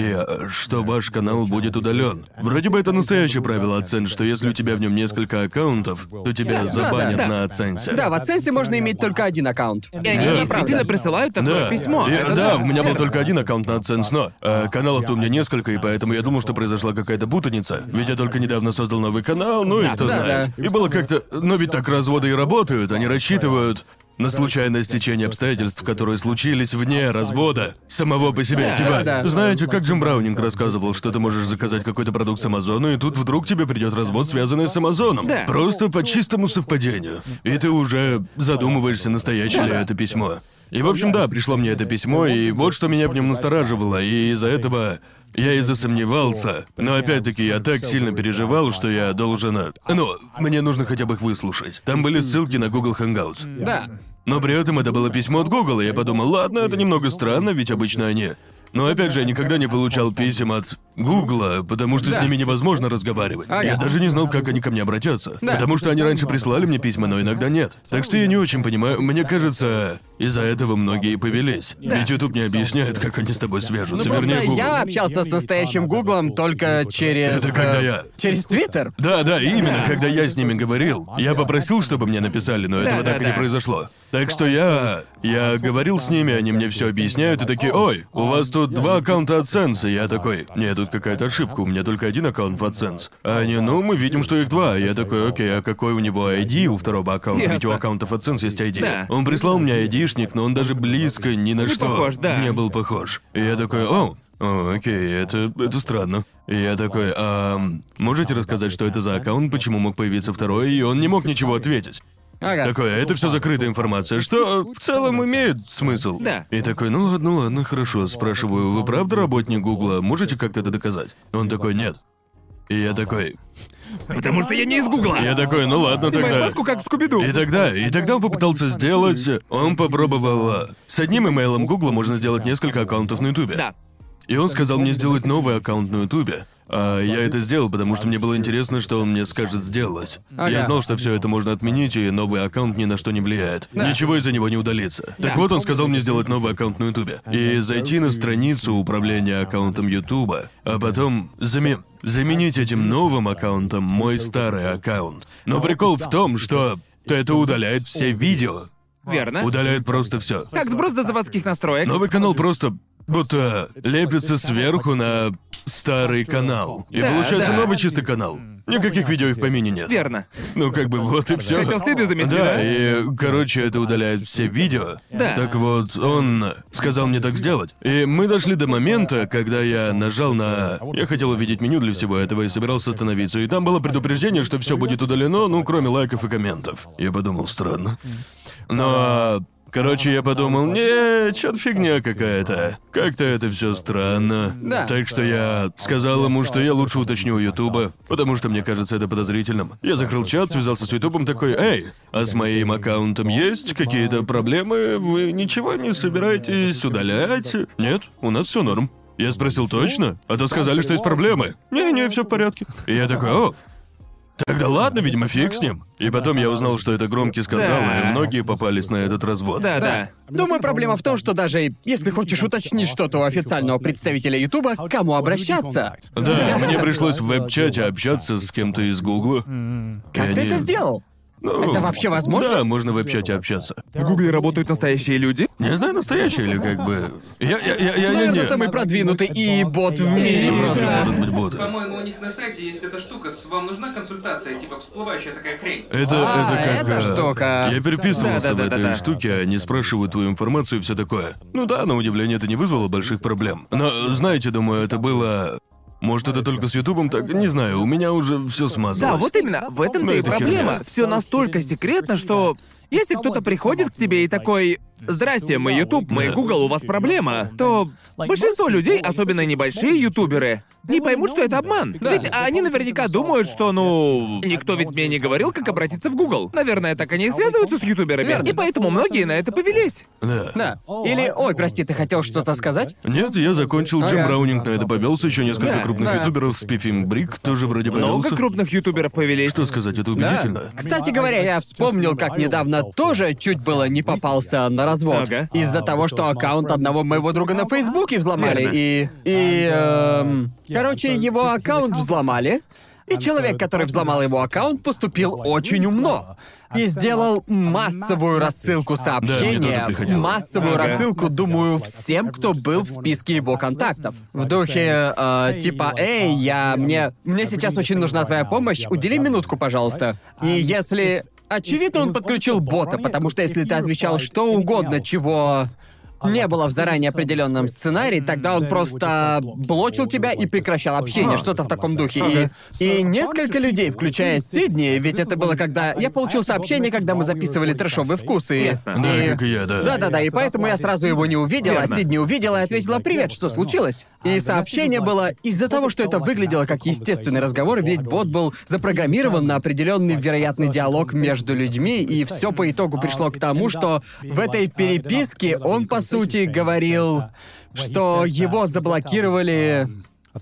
[0.00, 2.24] И а, что ваш канал будет удален.
[2.38, 6.32] Вроде бы это настоящее правило AdSense, что если у тебя в нем несколько аккаунтов, то
[6.32, 7.26] тебя забанят да.
[7.26, 7.94] на AdSense.
[7.94, 9.90] Да, в AdSense можно иметь только один аккаунт.
[9.92, 12.08] И они Да, действительно присылают такое Да, письмо.
[12.08, 15.16] И- Это да, у меня был только один аккаунт на AdSense, но а, каналов-то у
[15.16, 17.82] меня несколько, и поэтому я думал, что произошла какая-то путаница.
[17.86, 20.58] Ведь я только недавно создал новый канал, ну и кто да, знает.
[20.58, 21.22] И было как-то...
[21.30, 23.84] Но ведь так разводы и работают, они рассчитывают
[24.20, 28.68] на случайное стечение обстоятельств, которые случились вне развода самого по себе.
[28.68, 29.28] Да, типа, да, да.
[29.28, 33.16] знаете, как Джим Браунинг рассказывал, что ты можешь заказать какой-то продукт с Амазона, и тут
[33.16, 35.26] вдруг тебе придет развод, связанный с Амазоном.
[35.26, 35.44] Да.
[35.46, 37.22] Просто по чистому совпадению.
[37.44, 40.40] И ты уже задумываешься, настоящее ли это письмо.
[40.70, 44.00] И, в общем, да, пришло мне это письмо, и вот что меня в нем настораживало,
[44.00, 45.00] и из-за этого
[45.34, 46.66] я и засомневался.
[46.76, 49.56] Но опять-таки я так сильно переживал, что я должен...
[49.56, 51.82] э, Ну, мне нужно хотя бы их выслушать.
[51.84, 53.64] Там были ссылки на Google Hangouts.
[53.64, 53.88] Да.
[54.26, 57.50] Но при этом это было письмо от Google, и я подумал, ладно, это немного странно,
[57.50, 58.32] ведь обычно они...
[58.72, 62.20] Но опять же, я никогда не получал писем от Гугла, потому что Да.
[62.20, 63.48] с ними невозможно разговаривать.
[63.50, 63.62] Ага.
[63.62, 65.38] Я даже не знал, как они ко мне обратятся.
[65.40, 65.54] Да.
[65.54, 67.76] Потому что они раньше прислали мне письма, но иногда нет.
[67.88, 69.00] Так что я не очень понимаю.
[69.02, 71.76] Мне кажется, из-за этого многие и повелись.
[71.80, 74.08] Ведь YouTube не объясняет, как они с тобой свяжутся.
[74.08, 74.56] Ну, Вернее, Google.
[74.56, 77.38] я общался с настоящим Гуглом только через...
[77.42, 78.92] Это когда э, я- Через Твиттер.
[78.98, 81.08] Да, да, именно, когда я с ними говорил.
[81.18, 83.36] Я попросил, чтобы мне написали, но этого Да, так да, и не да.
[83.38, 83.88] произошло.
[84.10, 85.02] Так что я...
[85.22, 88.96] Я говорил с ними, они мне все объясняют, и такие, ой, у вас тут два
[88.96, 92.64] аккаунта AdSense, и я такой, нет, тут какая-то ошибка, у меня только один аккаунт в
[92.64, 93.10] AdSense.
[93.22, 94.76] А они, ну, мы видим, что их два.
[94.76, 97.50] Я такой, окей, а какой у него ID у второго аккаунта?
[97.52, 98.80] Ведь у аккаунтов AdSense есть ID.
[98.80, 99.06] Да.
[99.10, 102.38] Он прислал мне ID-шник, но он даже близко ни на что похож, да.
[102.40, 103.22] не был похож.
[103.32, 106.24] И я такой, о, о, окей, это, это странно.
[106.46, 107.60] И я такой, а
[107.98, 111.54] можете рассказать, что это за аккаунт, почему мог появиться второй, и он не мог ничего
[111.54, 112.02] ответить.
[112.40, 112.64] Ага.
[112.64, 116.18] Такой, «А это все закрытая информация, что в целом имеет смысл.
[116.18, 116.46] Да.
[116.50, 118.06] И такой, ну ладно, ладно, хорошо.
[118.06, 120.00] Спрашиваю, вы правда работник Гугла?
[120.00, 121.10] Можете как-то это доказать?
[121.34, 121.96] Он такой, нет.
[122.70, 123.36] И я такой,
[124.06, 125.16] Потому что я не из Гугла.
[125.20, 126.44] я такой, ну ладно Снимай тогда.
[126.46, 127.22] маску, как в Скуби-Ду.
[127.22, 132.16] И тогда, и тогда он попытался сделать, он попробовал, а, с одним имейлом Гугла можно
[132.16, 133.56] сделать несколько аккаунтов на Ютубе.
[133.56, 133.74] Да.
[134.26, 136.46] И он сказал мне сделать новый аккаунт на Ютубе.
[136.72, 140.20] А я это сделал, потому что мне было интересно, что он мне скажет сделать.
[140.36, 140.48] Ага.
[140.48, 143.68] Я знал, что все это можно отменить, и новый аккаунт ни на что не влияет.
[143.72, 145.14] Ничего из-за него не удалится.
[145.18, 147.20] Так вот, он сказал мне сделать новый аккаунт на Ютубе.
[147.30, 154.20] И зайти на страницу управления аккаунтом Ютуба, а потом заме- заменить этим новым аккаунтом мой
[154.20, 155.26] старый аккаунт.
[155.46, 158.64] Но прикол в том, что это удаляет все видео.
[159.06, 159.42] Верно.
[159.44, 160.44] Удаляет просто все.
[160.50, 161.86] Как сброс до заводских настроек.
[161.88, 165.30] Новый канал просто будто лепится сверху на
[165.70, 166.86] старый канал.
[166.90, 167.56] И Да, получается да.
[167.56, 168.38] новый чистый канал.
[168.66, 169.90] Никаких видео и в помине нет.
[169.90, 170.26] Верно.
[170.54, 171.64] Ну, как бы вот и все.
[171.64, 172.62] Хотел следы замести, Да, да?
[172.62, 174.96] и, короче, это удаляет все видео.
[175.10, 175.34] Да.
[175.34, 177.74] Так вот, он сказал мне так сделать.
[177.82, 180.78] И мы дошли до момента, когда я нажал на...
[180.94, 183.40] Я хотел увидеть меню для всего этого и собирался остановиться.
[183.40, 186.86] И там было предупреждение, что все будет удалено, ну, кроме лайков и комментов.
[186.98, 187.98] Я подумал, странно.
[188.68, 189.42] Но
[189.72, 192.78] Короче, я подумал, не, чё-то фигня какая-то.
[192.90, 194.56] Как-то это все странно.
[194.60, 194.86] Да.
[194.86, 198.96] Так что я сказал ему, что я лучше уточню у Ютуба, потому что мне кажется
[198.96, 199.74] это подозрительным.
[199.82, 204.98] Я закрыл чат, связался с Ютубом, такой, эй, а с моим аккаунтом есть какие-то проблемы?
[204.98, 207.54] Вы ничего не собираетесь удалять?
[207.78, 208.90] Нет, у нас все норм.
[209.18, 211.54] Я спросил точно, а то сказали, что есть проблемы.
[211.70, 212.64] Не-не, все в порядке.
[212.86, 213.54] И я такой, о,
[214.46, 215.84] Тогда ладно, видимо, фиг с ним.
[215.98, 218.00] И потом я узнал, что это громкий скандал, Да.
[218.00, 219.62] и многие попались на этот развод.
[219.62, 220.10] Да, да.
[220.28, 224.88] Думаю, проблема в том, что даже если хочешь уточнить что-то у официального представителя Ютуба, к
[224.88, 225.96] кому обращаться?
[226.14, 229.44] Да, мне пришлось в веб-чате общаться с кем-то из Гугла.
[230.12, 231.02] Как ты это сделал?
[231.42, 232.48] Ну, Это вообще возможно?
[232.50, 233.74] Да, можно в веб-чате общаться.
[233.94, 235.46] В Гугле работают настоящие люди?
[235.58, 237.20] Не знаю, настоящий или как бы...
[237.38, 241.02] Я, я, я, я, Наверное, не, самый продвинутый и бот в мире просто.
[241.06, 241.56] может быть, боты.
[241.56, 245.58] По-моему, у них на сайте есть эта штука с «Вам нужна консультация?» Типа всплывающая такая
[245.58, 245.86] хрень.
[245.90, 246.88] Это, А, это как...
[246.88, 247.70] эта э, штука.
[247.72, 248.90] Я переписывался в Да-да-да-да-да.
[248.90, 251.36] этой штуке, они спрашивают твою информацию и все такое.
[251.52, 253.66] Ну да, на удивление это не вызвало больших проблем.
[253.70, 255.58] Но, знаете, думаю, это было...
[256.00, 257.32] Может, это только с Ютубом так?
[257.32, 259.12] Не знаю, у меня уже все смазалось.
[259.12, 260.72] Да, вот именно, в этом-то Ну, и это проблема.
[260.72, 260.80] херня.
[260.90, 262.54] Все настолько секретно, что
[262.90, 266.32] если кто-то приходит к тебе и такой «Здрасте, мы YouTube, мы Да.
[266.32, 271.96] Google, у вас проблема», то большинство людей, особенно небольшие ютуберы, не поймут, что это обман.
[272.00, 276.50] Ведь они наверняка думают, что, ну, никто ведь мне не говорил, как обратиться в Google.
[276.54, 278.28] Наверное, так они и связываются с ютуберами.
[278.28, 278.48] Верно.
[278.48, 280.04] И поэтому многие на это повелись.
[280.20, 280.52] Да.
[280.54, 280.78] Да.
[281.04, 282.94] Или, ой, прости, ты хотел что-то сказать?
[283.04, 284.00] Нет, я закончил.
[284.00, 284.28] Джим Ага.
[284.28, 286.14] Браунинг на это повелся, еще несколько Да, крупных да.
[286.22, 288.18] ютуберов, Спифим Брик тоже вроде повелся.
[288.18, 289.50] Много крупных ютуберов повелись.
[289.50, 290.28] Что сказать, это Да.
[290.28, 290.72] убедительно.
[290.76, 295.22] Кстати говоря, я вспомнил, как недавно тоже чуть было не попался на развод.
[295.24, 295.48] Ага.
[295.52, 298.62] Из-за того, что аккаунт одного моего друга на Фейсбуке взломали.
[298.62, 298.74] Верно.
[298.74, 299.08] И.
[299.24, 299.70] И.
[299.72, 302.60] эм, короче, его аккаунт взломали.
[303.06, 306.36] И человек, который взломал его аккаунт, поступил очень умно.
[306.76, 310.18] И сделал массовую рассылку Да, сообщения, приходило.
[310.18, 310.84] массовую Ага.
[310.84, 314.14] рассылку, думаю, всем, кто был в списке его контактов.
[314.32, 319.56] В духе, э, типа, эй, я, мне, мне сейчас очень нужна твоя помощь, удели минутку,
[319.56, 320.16] пожалуйста.
[320.40, 321.24] И если...
[321.48, 325.64] Очевидно, он подключил бота, потому что если ты отвечал что угодно, чего
[326.24, 331.64] не было в заранее определенном сценарии, тогда он просто блочил тебя и прекращал общение, что-то
[331.64, 332.50] в таком духе.
[332.78, 335.94] И, и несколько людей, включая Сидни, ведь это было когда...
[335.94, 338.54] Я получил сообщение, когда мы записывали трэшовые вкусы.
[338.54, 338.96] Ясно.
[339.02, 339.82] Да, И- как и я, да.
[339.82, 341.88] Да-да-да, и поэтому я сразу его не увидела, а.
[341.88, 346.66] Сидни увидела и ответила «Привет, что случилось?» И сообщение было из-за того, что это выглядело
[346.66, 352.52] как естественный разговор, ведь бот был запрограммирован на определенный вероятный диалог между людьми, и все
[352.52, 357.22] по итогу пришло к тому, что в этой переписке он, по сути, говорил,
[357.74, 359.88] что его заблокировали...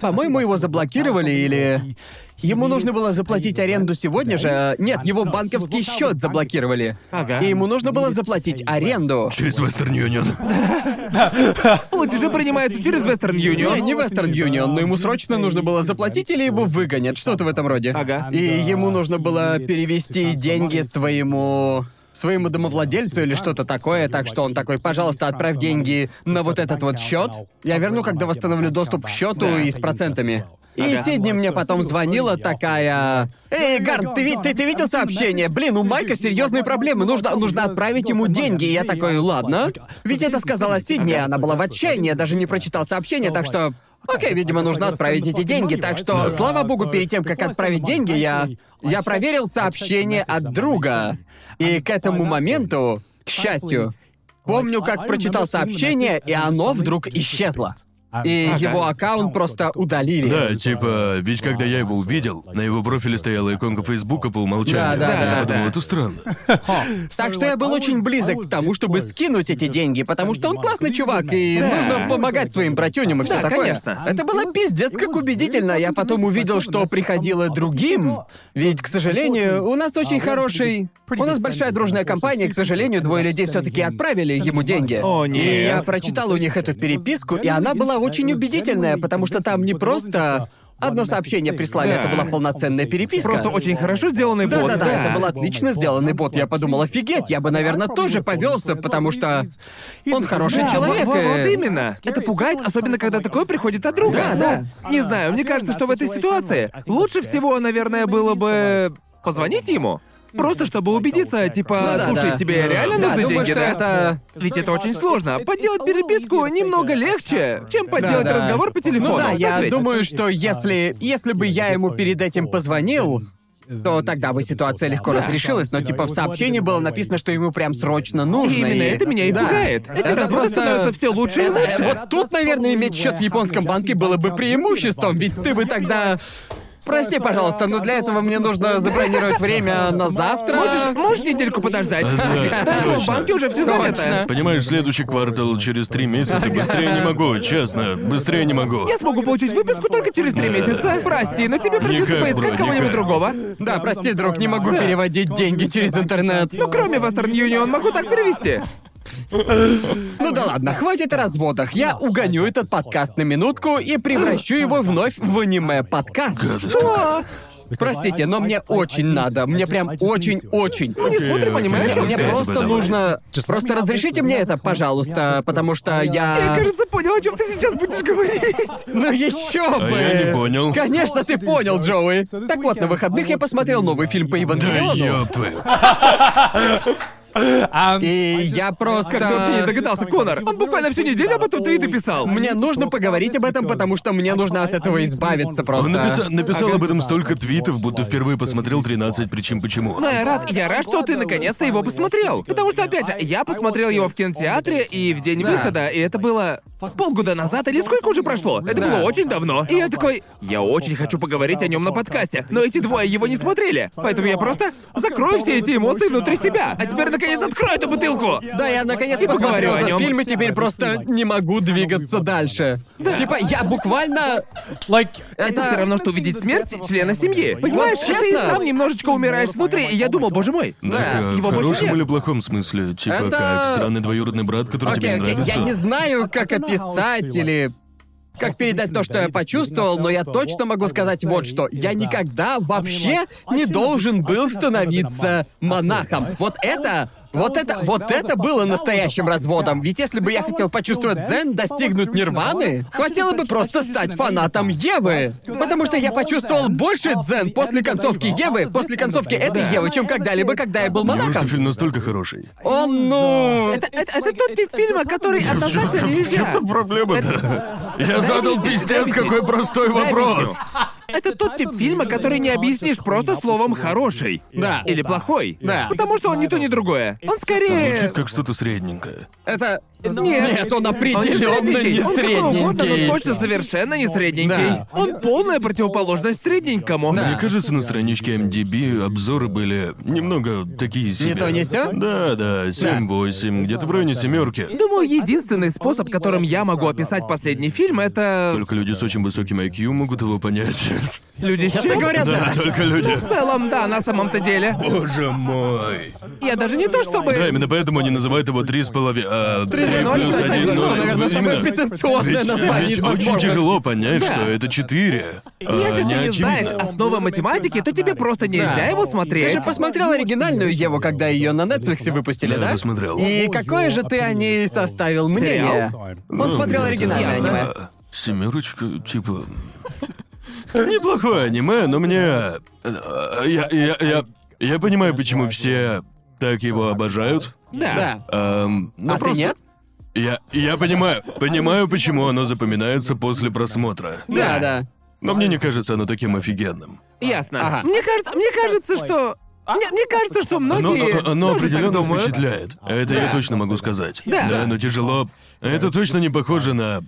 [0.00, 1.96] По-моему, его заблокировали или...
[2.38, 4.76] Ему нужно было заплатить аренду сегодня же.
[4.78, 6.96] Нет, его банковский счет заблокировали.
[7.10, 7.40] Ага.
[7.40, 9.28] И ему нужно было заплатить аренду.
[9.34, 10.24] Через Western Union.
[11.90, 13.74] Платежи принимаются через Western Union.
[13.74, 17.48] Не, не Western Union, но ему срочно нужно было заплатить или его выгонят, что-то в
[17.48, 17.90] этом роде.
[17.90, 18.28] Ага.
[18.30, 21.86] И ему нужно было перевести деньги своему
[22.18, 26.82] своему домовладельцу или что-то такое, так что он такой, пожалуйста, отправь деньги на вот этот
[26.82, 27.30] вот счет.
[27.62, 30.44] Я верну, когда восстановлю доступ к счету и с процентами.
[30.78, 31.02] И Ага.
[31.02, 33.28] Сидни мне потом звонила такая...
[33.50, 35.48] Эй, Гарн, ты, ты, ты видел сообщение?
[35.48, 38.64] Блин, у Майка серьезные проблемы, нужно, нужно отправить ему деньги.
[38.64, 39.72] И я такой, ладно.
[40.04, 43.72] Ведь это сказала Сидни, она была в отчаянии, я даже не прочитал сообщение, так что...
[44.06, 48.12] Окей, видимо, нужно отправить эти деньги, так что, слава богу, перед тем, как отправить деньги,
[48.12, 48.48] я...
[48.80, 51.18] Я проверил сообщение от друга.
[51.58, 53.92] И к этому моменту, к счастью,
[54.44, 57.74] помню, как прочитал сообщение, и оно вдруг исчезло.
[58.24, 60.28] И его аккаунт просто удалили.
[60.30, 64.98] Да, типа, ведь когда я его увидел, на его профиле стояла иконка Фейсбука по умолчанию.
[64.98, 65.68] Да, да, я да, подумал, да.
[65.68, 66.18] это странно.
[67.16, 70.56] Так что я был очень близок к тому, чтобы скинуть эти деньги, потому что он
[70.56, 73.58] классный чувак, и нужно помогать своим братюням и все Да, такое.
[73.60, 74.04] конечно.
[74.06, 75.72] Это было пиздец как убедительно.
[75.72, 78.18] Я потом увидел, что приходило другим.
[78.54, 80.88] Ведь, к сожалению, у нас очень хороший.
[81.10, 85.00] У нас большая дружная компания, и, к сожалению, двое людей все-таки отправили ему деньги.
[85.02, 85.76] О, И нет.
[85.76, 89.74] я прочитал у них эту переписку, и она была очень убедительная, потому что там не
[89.74, 90.48] просто
[90.80, 92.02] одно сообщение прислали, Да.
[92.04, 93.30] это была полноценная переписка.
[93.30, 94.70] Просто очень хорошо сделанный Да, бот.
[94.70, 96.36] да, да, это был отлично сделанный бот.
[96.36, 99.44] Я подумал, офигеть, я бы, наверное, тоже повелся, потому что
[100.12, 101.04] он хороший Да, человек.
[101.04, 101.96] вот, вот, вот и- именно.
[102.04, 104.18] Это пугает, особенно когда такое приходит от друга.
[104.34, 104.90] Да, да.
[104.90, 108.92] Не знаю, мне кажется, что в этой ситуации лучше всего, наверное, было бы
[109.24, 110.00] позвонить ему.
[110.36, 112.36] Просто чтобы убедиться, типа, Ну да, слушай, да.
[112.38, 113.70] тебе реально Да, нужны думаю, деньги, что да?
[113.70, 115.38] это- Ведь это очень сложно.
[115.40, 118.34] Подделать переписку немного легче, чем подделать да.
[118.34, 119.12] разговор по телефону.
[119.12, 119.70] Ну да, так я ведь?
[119.70, 123.22] думаю, что если, если бы я ему перед этим позвонил,
[123.84, 127.74] то тогда бы ситуация легко разрешилась, но типа в сообщении было написано, что ему прям
[127.74, 128.64] срочно нужно.
[128.66, 129.42] И именно это меня и Да.
[129.42, 129.90] пугает.
[129.90, 131.82] Эти Это разводы просто- становятся все лучше и Это- лучше.
[131.82, 136.18] Вот тут, наверное, иметь счет в японском банке было бы преимуществом, ведь ты бы тогда.
[136.86, 140.56] Прости, пожалуйста, но для этого мне нужно забронировать время на завтра.
[140.56, 142.06] Можешь, можешь недельку подождать?
[142.16, 143.12] Да, в точно.
[143.12, 144.24] банке уже все занято.
[144.28, 146.48] Понимаешь, следующий квартал через три месяца.
[146.48, 147.96] Быстрее не могу, честно.
[147.96, 148.88] Быстрее не могу.
[148.88, 151.00] Я смогу получить выписку только через три месяца.
[151.02, 152.92] Прости, но тебе придется Никак, поискать кого-нибудь никак.
[152.92, 153.32] другого.
[153.58, 156.48] Да, прости, друг, не могу переводить деньги через интернет.
[156.52, 158.60] Ну, кроме Western Union, могу так перевести.
[159.30, 161.72] Ну да ладно, хватит о разводах.
[161.72, 166.40] Я угоню этот подкаст на минутку и превращу его вновь в аниме-подкаст.
[166.60, 167.24] Что?
[167.78, 169.46] Простите, но мне очень надо.
[169.46, 170.94] Мне прям очень-очень.
[170.96, 173.18] Мы не смотрим аниме, Мне давай, просто нужно...
[173.46, 176.56] Просто разрешите мне это, пожалуйста, потому что Я, я...
[176.56, 178.56] кажется, понял, о чем ты сейчас будешь говорить.
[178.86, 179.90] Ну еще бы!
[179.90, 180.72] я не понял.
[180.72, 182.24] Конечно, ты понял, Джоуи.
[182.46, 185.04] Так вот, на выходных я посмотрел новый фильм по Да Евангелиону.
[185.04, 185.60] ёб твою.
[188.00, 189.18] И я просто...
[189.18, 190.42] Как ты вообще не догадался, Конор?
[190.44, 192.26] Он буквально всю неделю об этом твиты писал.
[192.26, 195.90] Мне нужно поговорить об этом, потому что мне нужно от этого избавиться просто.
[195.90, 199.98] Он написа- написал об этом столько твитов, будто впервые посмотрел 13 причин почему.
[200.00, 202.42] Но я рад, я рад, что ты наконец-то его посмотрел.
[202.44, 205.50] Потому что, опять же, я посмотрел его в кинотеатре и в день Да.
[205.52, 208.60] выхода, и это было полгода назад или сколько уже прошло?
[208.60, 208.86] Это Да.
[208.88, 209.66] было очень давно.
[209.68, 213.26] И я такой, я очень хочу поговорить о нем на подкасте, но эти двое его
[213.26, 213.90] не смотрели.
[213.96, 216.76] Поэтому я просто закрою все эти эмоции внутри себя.
[216.78, 218.40] А теперь наконец открою эту бутылку.
[218.56, 219.98] Да, я наконец И поговорю о нем.
[219.98, 222.80] фильм и теперь просто не могу двигаться дальше.
[223.18, 224.42] Типа, я буквально...
[224.88, 227.54] Like, Это все равно, что увидеть смерть члена семьи.
[227.60, 230.74] Понимаешь, Вот ты сам немножечко умираешь внутри, и я думал, боже мой.
[230.80, 231.18] Так, Да.
[231.32, 231.96] Его в больше хорошем нет.
[231.96, 232.94] или плохом смысле?
[232.94, 235.58] Типа Это- как странный двоюродный брат, который тебе Окей, не окей, нравится?
[235.58, 237.72] я не знаю, как описать или...
[238.38, 241.68] Как передать то, что я почувствовал, но я точно могу сказать вот что.
[241.72, 246.26] Я никогда вообще не должен был становиться монахом.
[246.38, 247.10] Вот это...
[247.32, 249.80] Вот это, вот это было настоящим разводом.
[249.82, 255.34] Ведь если бы я хотел почувствовать дзен, достигнуть нирваны, хватило бы просто стать фанатом Евы.
[255.46, 260.54] Потому что я почувствовал больше дзен после концовки Евы, после концовки этой Евы, чем когда-либо,
[260.54, 261.46] когда я был монахом.
[261.46, 262.48] фильм настолько хороший?
[262.62, 263.72] Он, ну...
[263.72, 266.44] Это, это, это тот тип фильма, который однозначно нельзя.
[266.44, 267.94] В чем проблема-то?
[267.98, 270.56] Я задал пиздец какой простой вопрос.
[271.08, 274.42] Это тот тип фильма, который не объяснишь просто словом «хороший».
[274.52, 274.82] Да.
[274.84, 275.58] Или «плохой».
[275.62, 275.86] Да.
[275.88, 277.18] Потому что он не то, ни другое.
[277.26, 277.96] Он скорее...
[277.96, 279.26] Звучит как что-то средненькое.
[279.46, 279.80] Это...
[280.04, 280.52] Нет.
[280.52, 282.40] Нет, он определенно не средненький.
[282.40, 284.48] Он угодно, но точно совершенно не средненький.
[284.56, 284.88] Да.
[284.92, 287.12] Он полная противоположность средненькому.
[287.14, 287.26] Да.
[287.26, 291.34] Мне кажется, на страничке MDB обзоры были немного такие себе.
[291.34, 291.90] то, ни сё?
[291.92, 294.68] Да, да, 7-8, где-то в районе семерки.
[294.78, 298.52] Думаю, единственный способ, которым я могу описать последний фильм, это...
[298.54, 300.76] Только люди с очень высоким IQ могут его понять.
[301.38, 302.00] Люди с Честно чем?
[302.00, 303.14] говоря, Да, только люди.
[303.14, 304.76] В целом, да, на самом-то деле.
[304.80, 306.12] Боже мой.
[306.40, 307.32] Я даже не то чтобы...
[307.32, 309.28] Да, именно поэтому они называют его три с половиной.
[309.30, 310.98] А, три ноль, плюс что один это, ноль.
[310.98, 311.62] наверное, самое Именно.
[311.70, 313.42] претенциозное Ведь- название ведь очень возможных.
[313.42, 314.26] тяжело понять, Да.
[314.34, 315.42] что это четыре.
[315.64, 318.84] А, Если не ты не знаешь основы математики, то тебе просто нельзя Да.
[318.86, 319.52] его Ты смотреть.
[319.52, 322.70] же посмотрел оригинальную Еву, когда ее на Netflix выпустили, Да, да?
[322.72, 323.18] посмотрел.
[323.18, 325.90] И какое же ты о ней составил мнение?
[326.28, 327.60] Он смотрел Ну, оригинальное это- аниме.
[327.60, 329.44] а, Семерочка, типа.
[330.74, 332.16] Неплохое аниме, но мне.
[332.18, 332.58] э,
[333.46, 334.24] Я, я, я,
[334.60, 336.02] я понимаю, почему все
[336.38, 337.56] так его обожают.
[337.72, 338.24] Да.
[338.30, 339.56] Эм, но А ты просто- нет?
[340.14, 344.22] Я, я понимаю, понимаю, почему оно запоминается после просмотра.
[344.28, 344.82] Да, да.
[345.20, 347.00] Но мне не кажется оно таким офигенным.
[347.20, 347.66] Ясно.
[347.66, 347.82] Ага.
[347.86, 349.36] Мне кажется, мне кажется, что...
[349.68, 352.76] Мне, мне кажется, что многие оно- оно определенно впечатляет.
[352.86, 354.22] Это я точно могу сказать.
[354.24, 354.64] Да.
[354.66, 355.28] но тяжело.
[355.60, 357.02] Это точно не похоже на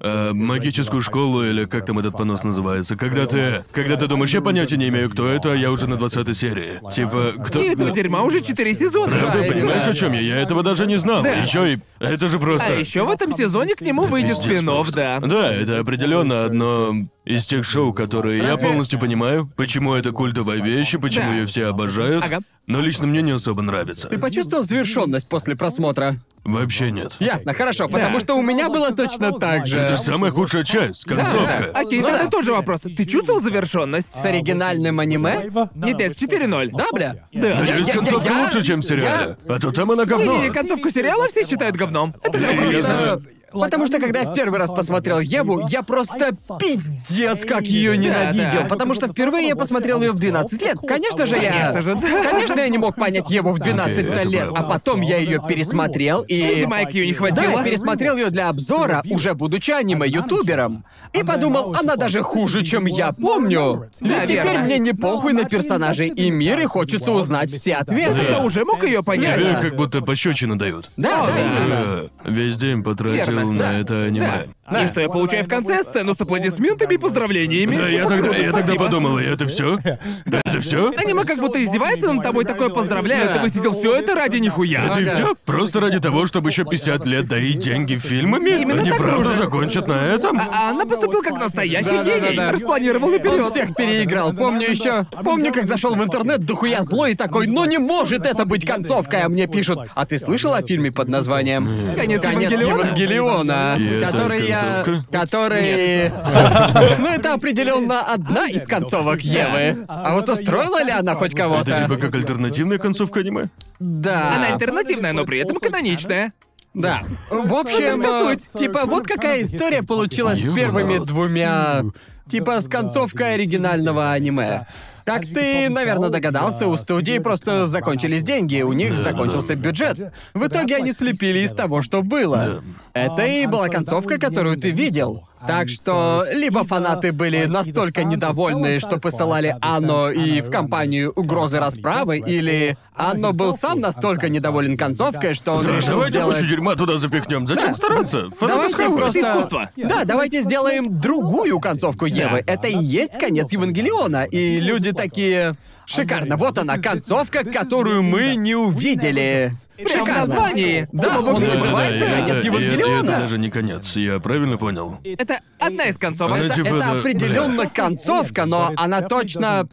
[0.00, 2.96] э, магическую школу или как там этот понос называется.
[2.96, 3.64] Когда ты.
[3.72, 6.80] Когда ты думаешь, я понятия не имею, кто это, а я уже на 20 серии.
[6.92, 7.60] Типа, кто.
[7.60, 9.16] И этого дерьма уже четыре сезона.
[9.18, 9.90] Правда, Да, понимаешь, да.
[9.90, 10.20] о чем я?
[10.20, 11.22] Я этого даже не знал.
[11.22, 11.32] Да.
[11.34, 11.78] Еще и.
[11.98, 12.66] Это же просто.
[12.68, 15.20] А еще в этом сезоне к нему выйдет Пиздец спин да.
[15.20, 16.94] Да, это определенно одно
[17.26, 21.34] из тех шоу, которые я Разве- полностью понимаю, почему это культовая вещь и почему Да.
[21.34, 22.24] ее все обожают.
[22.24, 22.38] Ага.
[22.68, 24.08] Но лично мне не особо нравится.
[24.08, 26.16] Ты почувствовал завершенность после просмотра?
[26.44, 27.14] Вообще нет.
[27.18, 29.78] Ясно, хорошо, потому что у меня было точно так же.
[29.78, 31.70] Это самая худшая часть, концовка.
[31.74, 32.30] Окей, Ну тогда да.
[32.30, 32.80] тот же вопрос.
[32.82, 34.12] Ты чувствовал завершенность?
[34.12, 35.48] С оригинальным аниме?
[35.74, 36.70] Нет, нет, 4-0.
[36.72, 37.16] Да, бля?
[37.32, 37.48] Да.
[37.56, 39.36] Надеюсь, Я- я- концовка я- лучше, чем в сериале.
[39.48, 40.32] А то там она говно.
[40.32, 42.14] Не-не-не, концовку сериала все считают говном.
[42.22, 42.82] Это же Я очевидно.
[42.82, 43.22] знаю.
[43.60, 48.62] Потому что когда я в первый раз посмотрел Еву, я просто пиздец как ее ненавидел.
[48.62, 48.68] да.
[48.68, 50.76] Потому что впервые я посмотрел ее в 12 лет.
[50.86, 51.52] Конечно же, я.
[51.52, 52.30] Конечно же, да.
[52.30, 54.48] Конечно, я не мог понять Еву в 12 Окей, это лет.
[54.54, 56.34] А потом я ее пересмотрел и.
[56.56, 57.50] Видимо, IQ не Да, хватило.
[57.58, 60.84] я пересмотрел ее для обзора, уже будучи аниме-ютубером.
[61.12, 63.88] И подумал, она даже хуже, чем я помню.
[64.00, 68.18] Да, теперь мне не похуй на персонажей и мир, и хочется узнать все ответы.
[68.30, 69.36] Я уже мог ее понять.
[69.40, 69.60] Тебе Да.
[69.60, 70.90] как будто пощечину дают.
[70.96, 71.26] Да,
[71.68, 74.48] да, Весь день потратил на это аниме.
[74.70, 74.84] Да.
[74.84, 75.82] И что я получаю в конце?
[75.84, 77.76] Сцену с аплодисментами и поздравлениями.
[77.76, 78.84] Да, я тогда, я тогда Спасибо.
[78.84, 79.78] подумал, и это все?
[80.24, 80.90] Это все?
[80.96, 84.84] Аниме как будто издевается над тобой, такое поздравляю, ты высидел все это ради нихуя.
[84.86, 85.34] Это и все?
[85.44, 88.60] Просто ради того, чтобы еще 50 лет доить деньги фильмами?
[88.60, 89.42] Именно Они так, правда друже.
[89.42, 90.40] закончат на этом?
[90.40, 92.38] А она поступила как настоящий гений.
[92.50, 93.40] Распланировал наперед.
[93.40, 94.32] Он всех переиграл.
[94.32, 95.06] Помню еще.
[95.24, 99.22] Помню, как зашел в интернет, дохуя злой и такой, ну не может это быть концовкой,
[99.22, 99.78] а мне пишут.
[99.94, 101.64] А ты слышал о фильме под названием
[101.96, 102.80] Конец Конец Евангелиона?
[102.82, 105.04] Евангелиона, И это который я, концовка?
[105.12, 106.10] который,
[106.98, 109.84] ну это определенно одна из концовок Евы.
[109.88, 111.82] А вот устроила ли она хоть Это кого-то?
[111.82, 113.50] типа как альтернативная концовка аниме?
[113.78, 114.34] Да.
[114.36, 116.32] Она альтернативная, но при этом каноничная.
[116.74, 117.02] Да.
[117.30, 121.82] В общем, типа, вот какая история получилась с первыми двумя...
[122.28, 124.66] Типа, с концовкой оригинального аниме.
[125.06, 130.12] Как ты, наверное, догадался, у студии просто закончились деньги, у них закончился бюджет.
[130.34, 132.60] В итоге они слепили из того, что было.
[132.92, 135.22] Это и была концовка, которую ты видел.
[135.46, 142.18] Так что либо фанаты были настолько недовольны, что посылали Анно и в компанию угрозы расправы,
[142.18, 146.36] или Анно был сам настолько недоволен концовкой, что он Да, решил давайте сделать...
[146.38, 147.46] кучу дерьма туда запихнем.
[147.46, 147.74] Зачем Да.
[147.74, 148.30] стараться?
[148.30, 148.96] Схавают.
[148.96, 149.20] просто...
[149.20, 149.70] искусство.
[149.76, 152.42] Да, давайте сделаем другую концовку Евы.
[152.46, 154.24] Это и есть конец Евангелиона.
[154.24, 155.56] И люди такие...
[155.86, 159.52] Шикарно, вот она, концовка, которую мы не увидели.
[159.76, 160.20] Прям в Шикарно.
[160.20, 160.88] названии.
[160.92, 163.10] Да, он называется конец Евангелиона.
[163.10, 164.98] это даже не конец, я правильно понял?
[165.04, 166.36] Это одна из концовок.
[166.36, 169.68] Она Это, типа, это да, определенно концовка, но она точно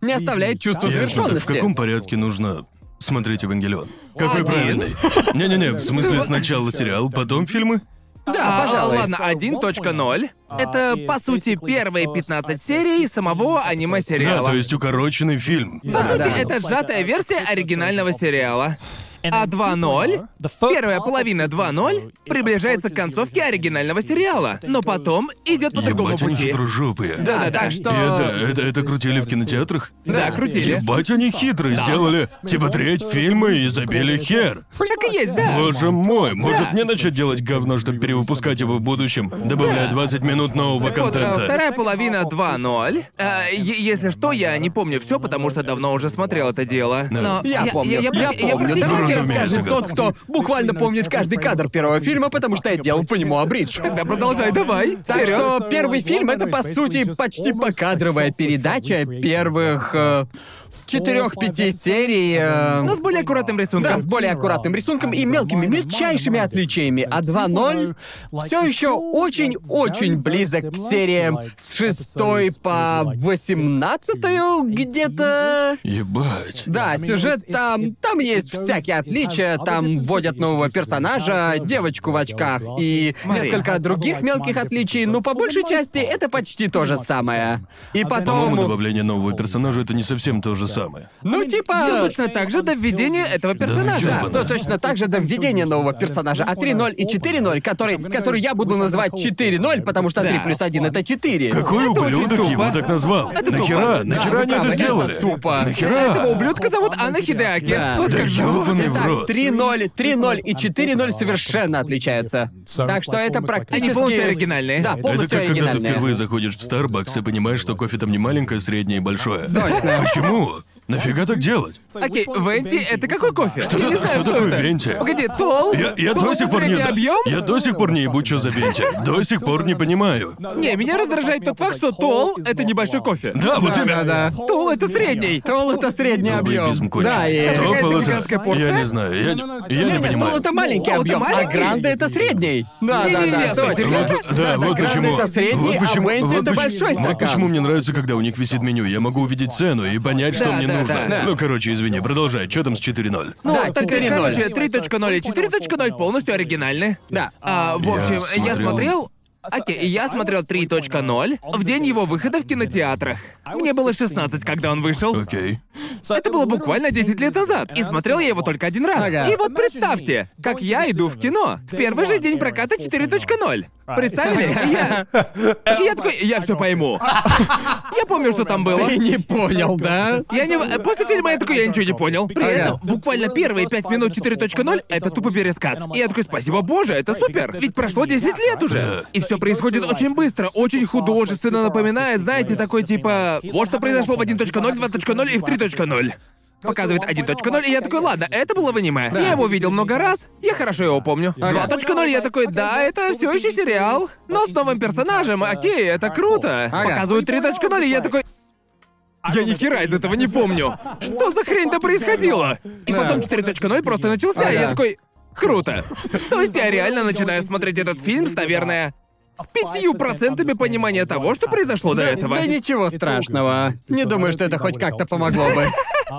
[0.00, 1.52] не оставляет чувства Я- В завершенности.
[1.52, 2.66] каком порядке нужно
[2.98, 3.88] смотреть Евангелион?
[4.16, 4.46] Какой Один.
[4.46, 4.94] правильный?
[5.34, 7.80] Не-не-не, в смысле сначала сериал, потом фильмы?
[8.26, 8.98] Да, А, пожалуй.
[8.98, 10.30] Ладно, 1.0.
[10.58, 14.50] Это, по сути, первые 15 серий самого Да, аниме-сериала.
[14.50, 15.80] то есть укороченный фильм.
[15.80, 16.36] По сути, да.
[16.38, 18.76] это сжатая версия оригинального сериала.
[19.22, 20.26] А 2.0,
[20.70, 26.34] первая половина 2.0, приближается к концовке оригинального сериала, но потом идет по другому Ебать, они
[26.36, 26.46] пути.
[26.48, 27.16] хитрожопые.
[27.18, 27.58] Да, Да-да-да.
[27.58, 27.90] так И что...
[27.90, 29.92] это, это, это крутили в кинотеатрах?
[30.06, 30.76] Да, крутили.
[30.80, 34.64] Ебать, они хитрые, сделали типа треть фильма и забили хер.
[34.78, 35.52] Так и есть, да.
[35.56, 40.54] Боже мой, может мне начать делать говно, чтобы перевыпускать его в будущем, добавляя 20 минут
[40.54, 41.40] нового вот, э, контента?
[41.44, 43.04] вторая половина 2.0.
[43.18, 47.06] Э, е- если что, я не помню все, потому что давно уже смотрел это дело.
[47.10, 48.56] Но Я, помню, я, про- помню.
[48.58, 53.04] практически- Разумеется, расскажет тот, кто буквально помнит каждый кадр первого фильма, потому что я делал
[53.04, 53.80] по нему абридж.
[53.80, 54.96] Тогда продолжай, давай.
[55.06, 60.24] Так что первый фильм это по сути почти покадровая передача первых э,
[60.86, 62.36] четырех-пяти серий.
[62.38, 63.92] э, Но с более аккуратным рисунком.
[63.92, 67.06] да, с более аккуратным рисунком и мелкими, мельчайшими отличиями.
[67.10, 67.94] А 2.0
[68.46, 72.14] все еще очень-очень близок к сериям с 6
[72.62, 75.76] по 18 где-то.
[75.82, 76.62] Ебать.
[76.66, 83.14] Да, сюжет там, там есть всякие отличия, там вводят нового персонажа, девочку в очках и
[83.26, 87.60] несколько других мелких отличий, но по большей части это почти то же самое.
[87.92, 91.08] И По-моему, потом, добавление нового персонажа это не совсем то же самое.
[91.22, 91.74] ну Всё типа...
[92.02, 94.06] точно так же до введения этого персонажа.
[94.06, 94.42] Да, ёбаное.
[94.42, 96.44] то точно так же до введения нового персонажа.
[96.44, 100.38] А 3.0 и 4.0, который, который я буду называть 4.0 потому что 3 Да.
[100.40, 101.50] плюс 1 это 4.
[101.52, 102.50] Какой Это очень ублюдок тупо.
[102.50, 103.30] его так назвал?
[103.32, 103.98] Это Нахера?
[103.98, 104.04] тупо.
[104.04, 105.18] Нахера Да, они это правда, это сделали?
[105.20, 105.62] тупо.
[105.66, 105.90] Нахера?
[105.94, 107.70] Этого ублюдка зовут Анна Хидеаки.
[107.70, 107.94] Да.
[107.98, 108.66] Вот Да как зовут.
[108.66, 109.30] ёбаный в Итак, рот.
[109.30, 112.50] 3.0, 3.0 и 4.0 совершенно отличаются.
[112.76, 113.84] Так что это практически...
[113.84, 114.80] Они полностью оригинальные.
[114.82, 115.90] Да, Это полностью как когда ты оригинальные.
[115.92, 119.46] впервые заходишь в Starbucks и понимаешь, что кофе там не маленькое, среднее и большое.
[119.46, 120.04] Точно.
[120.04, 120.49] Почему?
[120.90, 121.80] Нафига так делать?
[121.94, 123.62] Окей, Венти, это какой кофе?
[123.62, 124.60] Что, Я не что знаю, такое это.
[124.60, 124.96] венти?
[124.98, 125.72] Погоди, Тол?
[125.72, 127.18] Я, я Тол до сих пор не за- объем?
[127.26, 128.82] Я до сих пор не ебу, что за венти.
[129.04, 130.36] До сих пор не понимаю.
[130.56, 133.32] Не, меня раздражает тот факт, что Тол— это небольшой кофе.
[133.34, 134.04] Да, вот Да, именно.
[134.04, 134.36] да, да.
[134.46, 135.40] Тол— это средний.
[135.40, 136.88] Тол это средний объем.
[136.90, 137.10] Кончен.
[137.10, 137.46] Да, и...
[137.48, 138.38] Какая-то Топол это...
[138.40, 138.70] порция?
[138.72, 140.30] Я не знаю, я, не- я Не, не нет, понимаю.
[140.32, 141.56] Тол это маленький Тол это объем, а маленький?
[141.56, 142.66] Гранде это средний.
[142.80, 143.84] Да, да, Не-не-не, да, точно.
[143.88, 145.14] Вот, да, вот да, почему.
[145.18, 147.28] Это средний, вот почему, а Венти вот это поч- большой Вот стакан.
[147.28, 148.84] почему мне нравится, когда у них висит меню.
[148.84, 151.06] Я могу увидеть цену и понять, что Да, мне да, нужно.
[151.08, 151.22] да.
[151.24, 152.48] Ну, короче, извини, продолжай.
[152.50, 153.34] Что там с 4.0?
[153.44, 154.08] Ну, Да, так, 4.0.
[154.08, 156.98] короче, 3.0 и 4.0 полностью оригинальны.
[157.10, 157.30] Да.
[157.40, 159.10] А, в общем, я, смотрел- смотрел...
[159.42, 163.18] Окей, и я смотрел 3.0 в день его выхода в кинотеатрах.
[163.54, 165.18] Мне было 16, когда он вышел.
[165.18, 165.60] Окей.
[166.08, 169.02] Это было буквально 10 лет назад, и смотрел я его только один раз.
[169.02, 169.28] Ага.
[169.28, 173.64] И вот представьте, как я иду в кино в первый же день проката 4.0.
[173.96, 174.52] Представили?
[174.68, 175.06] И я...
[175.84, 176.98] Я такой, я все пойму.
[177.96, 178.86] Я помню, что там было.
[178.86, 180.22] Ты не понял, да?
[180.30, 180.58] Я не...
[180.78, 182.28] После фильма я такой, я ничего не понял.
[182.28, 185.80] При этом, буквально первые пять минут 4.0— это тупо пересказ.
[185.94, 187.56] И я такой, спасибо боже, это супер.
[187.60, 189.04] Ведь прошло 10 лет уже.
[189.12, 193.38] И все происходит очень быстро, очень художественно напоминает, знаете, такой типа...
[193.52, 196.12] Вот что произошло в 1.0, 2.0 и в 3.0.
[196.62, 199.08] Показывает 1.0, и я такой, ладно, это было в аниме.
[199.12, 201.32] Я его видел много раз, я хорошо его помню.
[201.38, 206.64] 2.0, я такой, да, это все еще сериал, но с новым персонажем, окей, это круто.
[206.72, 206.88] Ага.
[206.88, 208.24] Показывают 3.0, и я такой,
[209.32, 210.76] я ни хера из этого не помню.
[211.00, 212.58] Что за хрень-то происходило?
[212.84, 213.02] И Да.
[213.02, 214.70] потом 4.0 просто начался, и я Ага.
[214.70, 214.98] такой...
[215.36, 215.84] Круто.
[216.28, 218.92] То есть я реально начинаю смотреть этот фильм с, наверное,
[219.38, 222.36] с пятью процентами понимания того, что произошло до этого.
[222.36, 223.72] Да ничего страшного.
[223.88, 225.66] Не думаю, что это хоть как-то помогло бы.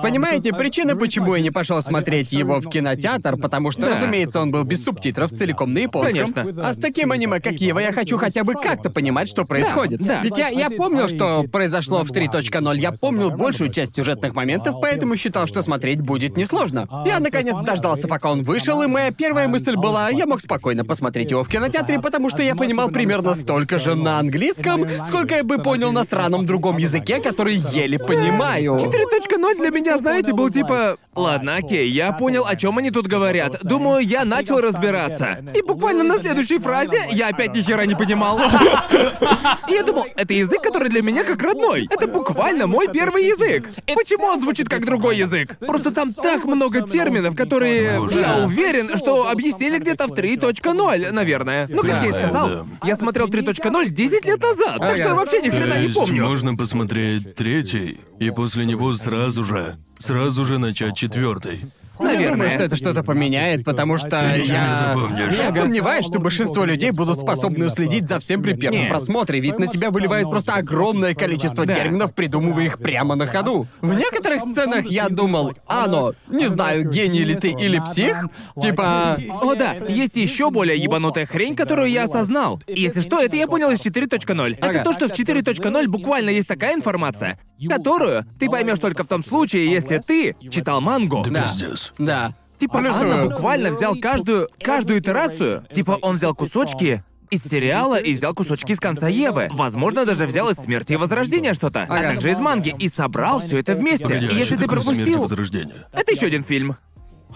[0.01, 3.95] Понимаете, причина, почему я не пошел смотреть его в кинотеатр, потому что, Да.
[3.95, 6.31] разумеется, он был без субтитров целиком на японском.
[6.33, 6.63] Конечно.
[6.67, 9.99] А с таким аниме, как Ева, я хочу хотя бы как-то понимать, что происходит.
[10.01, 10.21] да.
[10.23, 15.15] Ведь я, я помнил, что произошло в 3.0, я помнил большую часть сюжетных моментов, поэтому
[15.17, 16.87] считал, что смотреть будет несложно.
[17.05, 21.31] Я наконец дождался, пока он вышел, и моя первая мысль была, я мог спокойно посмотреть
[21.31, 25.57] его в кинотеатре, потому что я понимал примерно столько же на английском, сколько я бы
[25.57, 28.75] понял на сраном другом языке, который еле понимаю.
[28.77, 30.97] 4.0 для меня, знаете, был типа...
[31.13, 33.57] Ладно, окей, я понял, о чем они тут говорят.
[33.63, 35.43] Думаю, я начал разбираться.
[35.53, 38.39] И буквально на следующей фразе я опять ни хера не понимал.
[39.67, 41.87] И я думал, это язык, который для меня как родной.
[41.89, 43.69] Это буквально мой первый язык.
[43.93, 45.57] Почему он звучит как другой язык?
[45.59, 51.67] Просто там так много терминов, которые, я уверен, что объяснили где-то в 3.0, наверное.
[51.69, 55.15] Ну, как я и сказал, я смотрел 3.0 10 лет назад, так что Ага.
[55.15, 56.23] вообще ни хрена не есть помню.
[56.27, 59.70] можно посмотреть третий, и после него сразу же,
[60.01, 61.61] сразу же начать четвертый.
[61.99, 62.49] Думаю, Наверное.
[62.49, 64.87] что это что-то поменяет, потому что Ты ничего не я...
[64.87, 65.37] запомнишь.
[65.37, 68.89] Я сомневаюсь, что большинство людей будут способны уследить за всем при первом Нет.
[68.89, 71.75] просмотре, ведь на тебя выливает просто огромное количество Да.
[71.75, 73.67] терминов, придумывая их прямо на ходу.
[73.81, 78.17] В некоторых сценах я думал, Ано, не знаю, гений ли ты или псих,
[78.59, 79.17] типа...
[79.41, 82.59] О да, есть еще более ебанутая хрень, которую я осознал.
[82.65, 84.53] Если что, это я понял из 4.0.
[84.55, 84.83] Это Ага.
[84.83, 87.37] то, что в 4.0 буквально есть такая информация,
[87.67, 91.23] которую ты поймешь только в том случае, если ты читал мангу.
[91.23, 91.41] Да Да.
[91.43, 91.93] пиздец.
[91.97, 92.33] Да.
[92.59, 93.11] Типа Плюсую.
[93.13, 95.65] Анна буквально взял каждую, каждую итерацию.
[95.73, 99.47] Типа он взял кусочки из сериала и взял кусочки из конца Евы.
[99.51, 102.09] Возможно, даже взял из смерти и возрождения что-то, а Ага.
[102.09, 104.03] также из манги, и собрал все это вместе.
[104.03, 105.87] Погоди, а и если ты такое «Смерть и пропустил, возрождение?
[105.93, 106.75] это еще один фильм.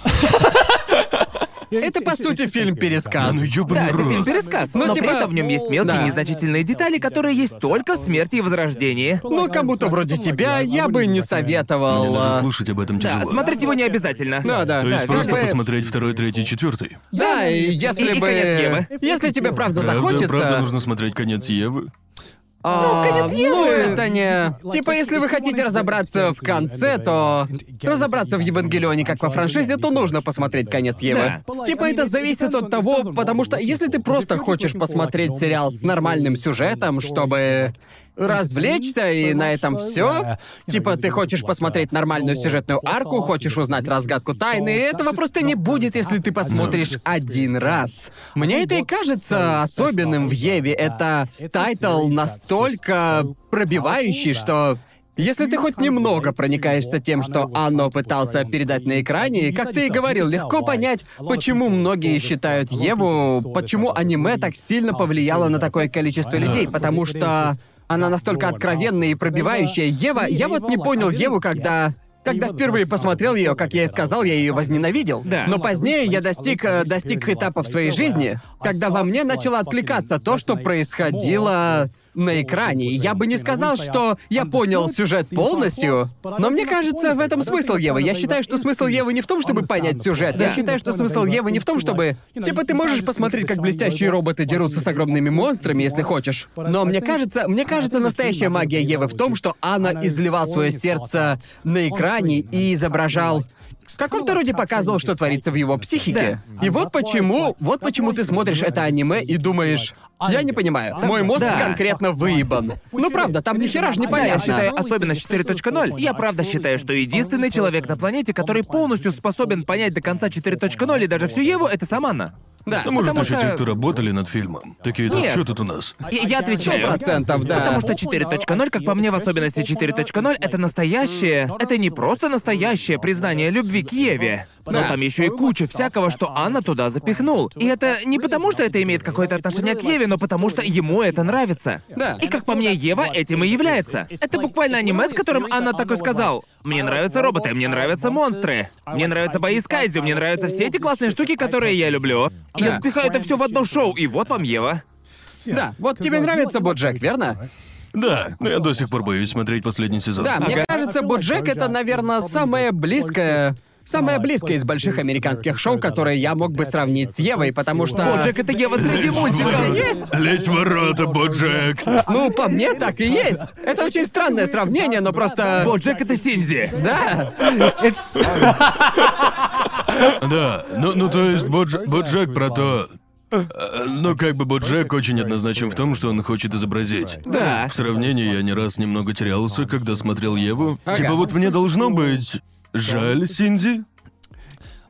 [1.72, 3.26] Это, по сути, фильм-пересказ.
[3.28, 6.04] Да ну Да, это фильм-пересказ, Ну, но типа, при этом в нем есть мелкие да.
[6.04, 9.20] незначительные детали, которые есть только в смерти и возрождении.
[9.24, 12.14] Но кому-то вроде тебя я бы не Мне советовал...
[12.14, 13.32] даже а, слушать об этом Да, тяжело.
[13.32, 14.42] смотреть его не обязательно.
[14.44, 16.98] Да, да, То есть да, просто бы- посмотреть второй, третий, четвертый.
[17.12, 18.28] Да, и если И- и бы...
[18.28, 18.88] конец Евы.
[19.02, 20.28] Если тебе правда, Правда, захочется...
[20.28, 21.88] правда нужно смотреть конец Евы.
[22.68, 23.56] А, конец Евы.
[23.56, 24.72] Ну, это не...
[24.72, 27.48] Типа, если вы хотите разобраться в конце, то...
[27.84, 31.44] Разобраться в Евангелионе как во франшизе, то нужно посмотреть конец Евы.
[31.68, 36.36] Типа, это зависит от того, потому что если ты просто хочешь посмотреть сериал с нормальным
[36.36, 37.74] сюжетом, чтобы
[38.16, 40.38] развлечься, и на этом все.
[40.70, 45.56] Типа, ты хочешь посмотреть нормальную сюжетную арку, хочешь узнать разгадку тайны, и этого просто не
[45.56, 48.12] будет, если ты посмотришь один раз.
[48.36, 50.72] Мне это и кажется особенным в Еве.
[50.74, 54.78] Это тайтл настолько пробивающий, что
[55.18, 59.90] если ты хоть немного проникаешься тем, что Анно пытался передать на экране, как ты и
[59.90, 66.36] говорил, легко понять, почему многие считают Еву, почему аниме так сильно повлияло на такое количество
[66.36, 67.56] людей, потому что
[67.88, 69.86] она настолько откровенная и пробивающая.
[69.86, 74.24] Ева, я вот не понял Еву, когда когда впервые посмотрел ее, как я и сказал,
[74.24, 75.22] я ее возненавидел.
[75.24, 75.46] Да.
[75.48, 80.40] Но позднее я достиг, достиг этапа в своей жизни, когда во мне начало откликаться то,
[80.40, 82.88] что происходило на экране.
[82.88, 87.76] Я бы не сказал, что я понял сюжет полностью, но мне кажется, в этом смысл
[87.76, 88.02] Евы.
[88.02, 90.40] Я считаю, что смысл Евы не в том, чтобы понять сюжет.
[90.40, 92.16] Я считаю, что смысл Евы не в том, чтобы...
[92.34, 96.50] Типа, ты можешь посмотреть, как блестящие роботы дерутся с огромными монстрами, если хочешь.
[96.56, 101.40] Но мне кажется, мне кажется, настоящая магия Евы в том, что Анна изливал свое сердце
[101.64, 103.44] на экране и изображал
[103.88, 106.40] в каком-то роде показывал, что творится в его психике.
[106.62, 109.94] И вот почему, вот почему ты смотришь это аниме и думаешь,
[110.30, 111.60] я не понимаю, мой мозг Да.
[111.60, 112.74] конкретно выебан.
[112.92, 114.42] Ну правда, там ни хера ж Да, я непонятно.
[114.42, 119.64] считаю, особенно с 4.0, я правда считаю, что единственный человек на планете, который полностью способен
[119.64, 122.34] понять до конца 4.0 и даже всю Еву, это сам Анна.
[122.66, 124.76] Да, Ну, может, еще что- те, кто работали над фильмом.
[124.84, 125.32] Такие, так Нет.
[125.34, 125.94] что тут у нас?
[126.12, 126.88] Я, я отвечаю.
[126.88, 127.60] Процентов, да.
[127.60, 131.48] Потому что 4.0, как по мне, в особенности 4.0, это настоящее.
[131.60, 134.48] Это не просто настоящее признание любви к Еве.
[134.66, 137.52] Но там еще и куча всякого, что Анна туда запихнул.
[137.56, 141.02] И это не потому, что это имеет какое-то отношение к Еве, но потому что ему
[141.02, 141.82] это нравится.
[141.90, 142.18] Да.
[142.22, 144.08] И как по мне, Ева этим и является.
[144.10, 146.46] Это буквально аниме, с которым Анна такой сказал.
[146.64, 150.78] Мне нравятся роботы, мне нравятся монстры, мне нравятся бои с Кайзю, мне нравятся все эти
[150.78, 152.32] классные штуки, которые я люблю.
[152.56, 154.84] Я запихаю это все в одно шоу, и вот вам Ева.
[155.46, 157.50] Да, вот тебе нравится Боджек, верно?
[157.96, 160.26] Да, но я до сих пор боюсь смотреть последний сезон.
[160.26, 163.56] Да, мне кажется, Боджек это, наверное, самое близкое.
[163.86, 167.98] Самое близкое из больших американских шоу, которое я мог бы сравнить с Евой, потому что...
[167.98, 169.76] Боджек это Ева среди мультиков.
[169.76, 170.14] Есть?
[170.16, 171.78] Лезь в ворота, Боджек!
[172.08, 173.54] Ну, по мне так и есть.
[173.64, 175.62] Это очень странное сравнение, но просто...
[175.66, 176.74] Боджек это Синзи.
[176.84, 177.32] Да,
[180.30, 182.90] Да, ну, ну то есть Бодж- Боджек про то...
[183.32, 187.20] Ну, как бы Боджек очень однозначен в том, что он хочет изобразить.
[187.26, 187.68] Да.
[187.68, 190.80] В сравнении я не раз немного терялся, когда смотрел Еву.
[190.86, 190.98] Ага.
[190.98, 192.42] Типа вот мне должно быть...
[192.74, 193.84] Жаль, Синди?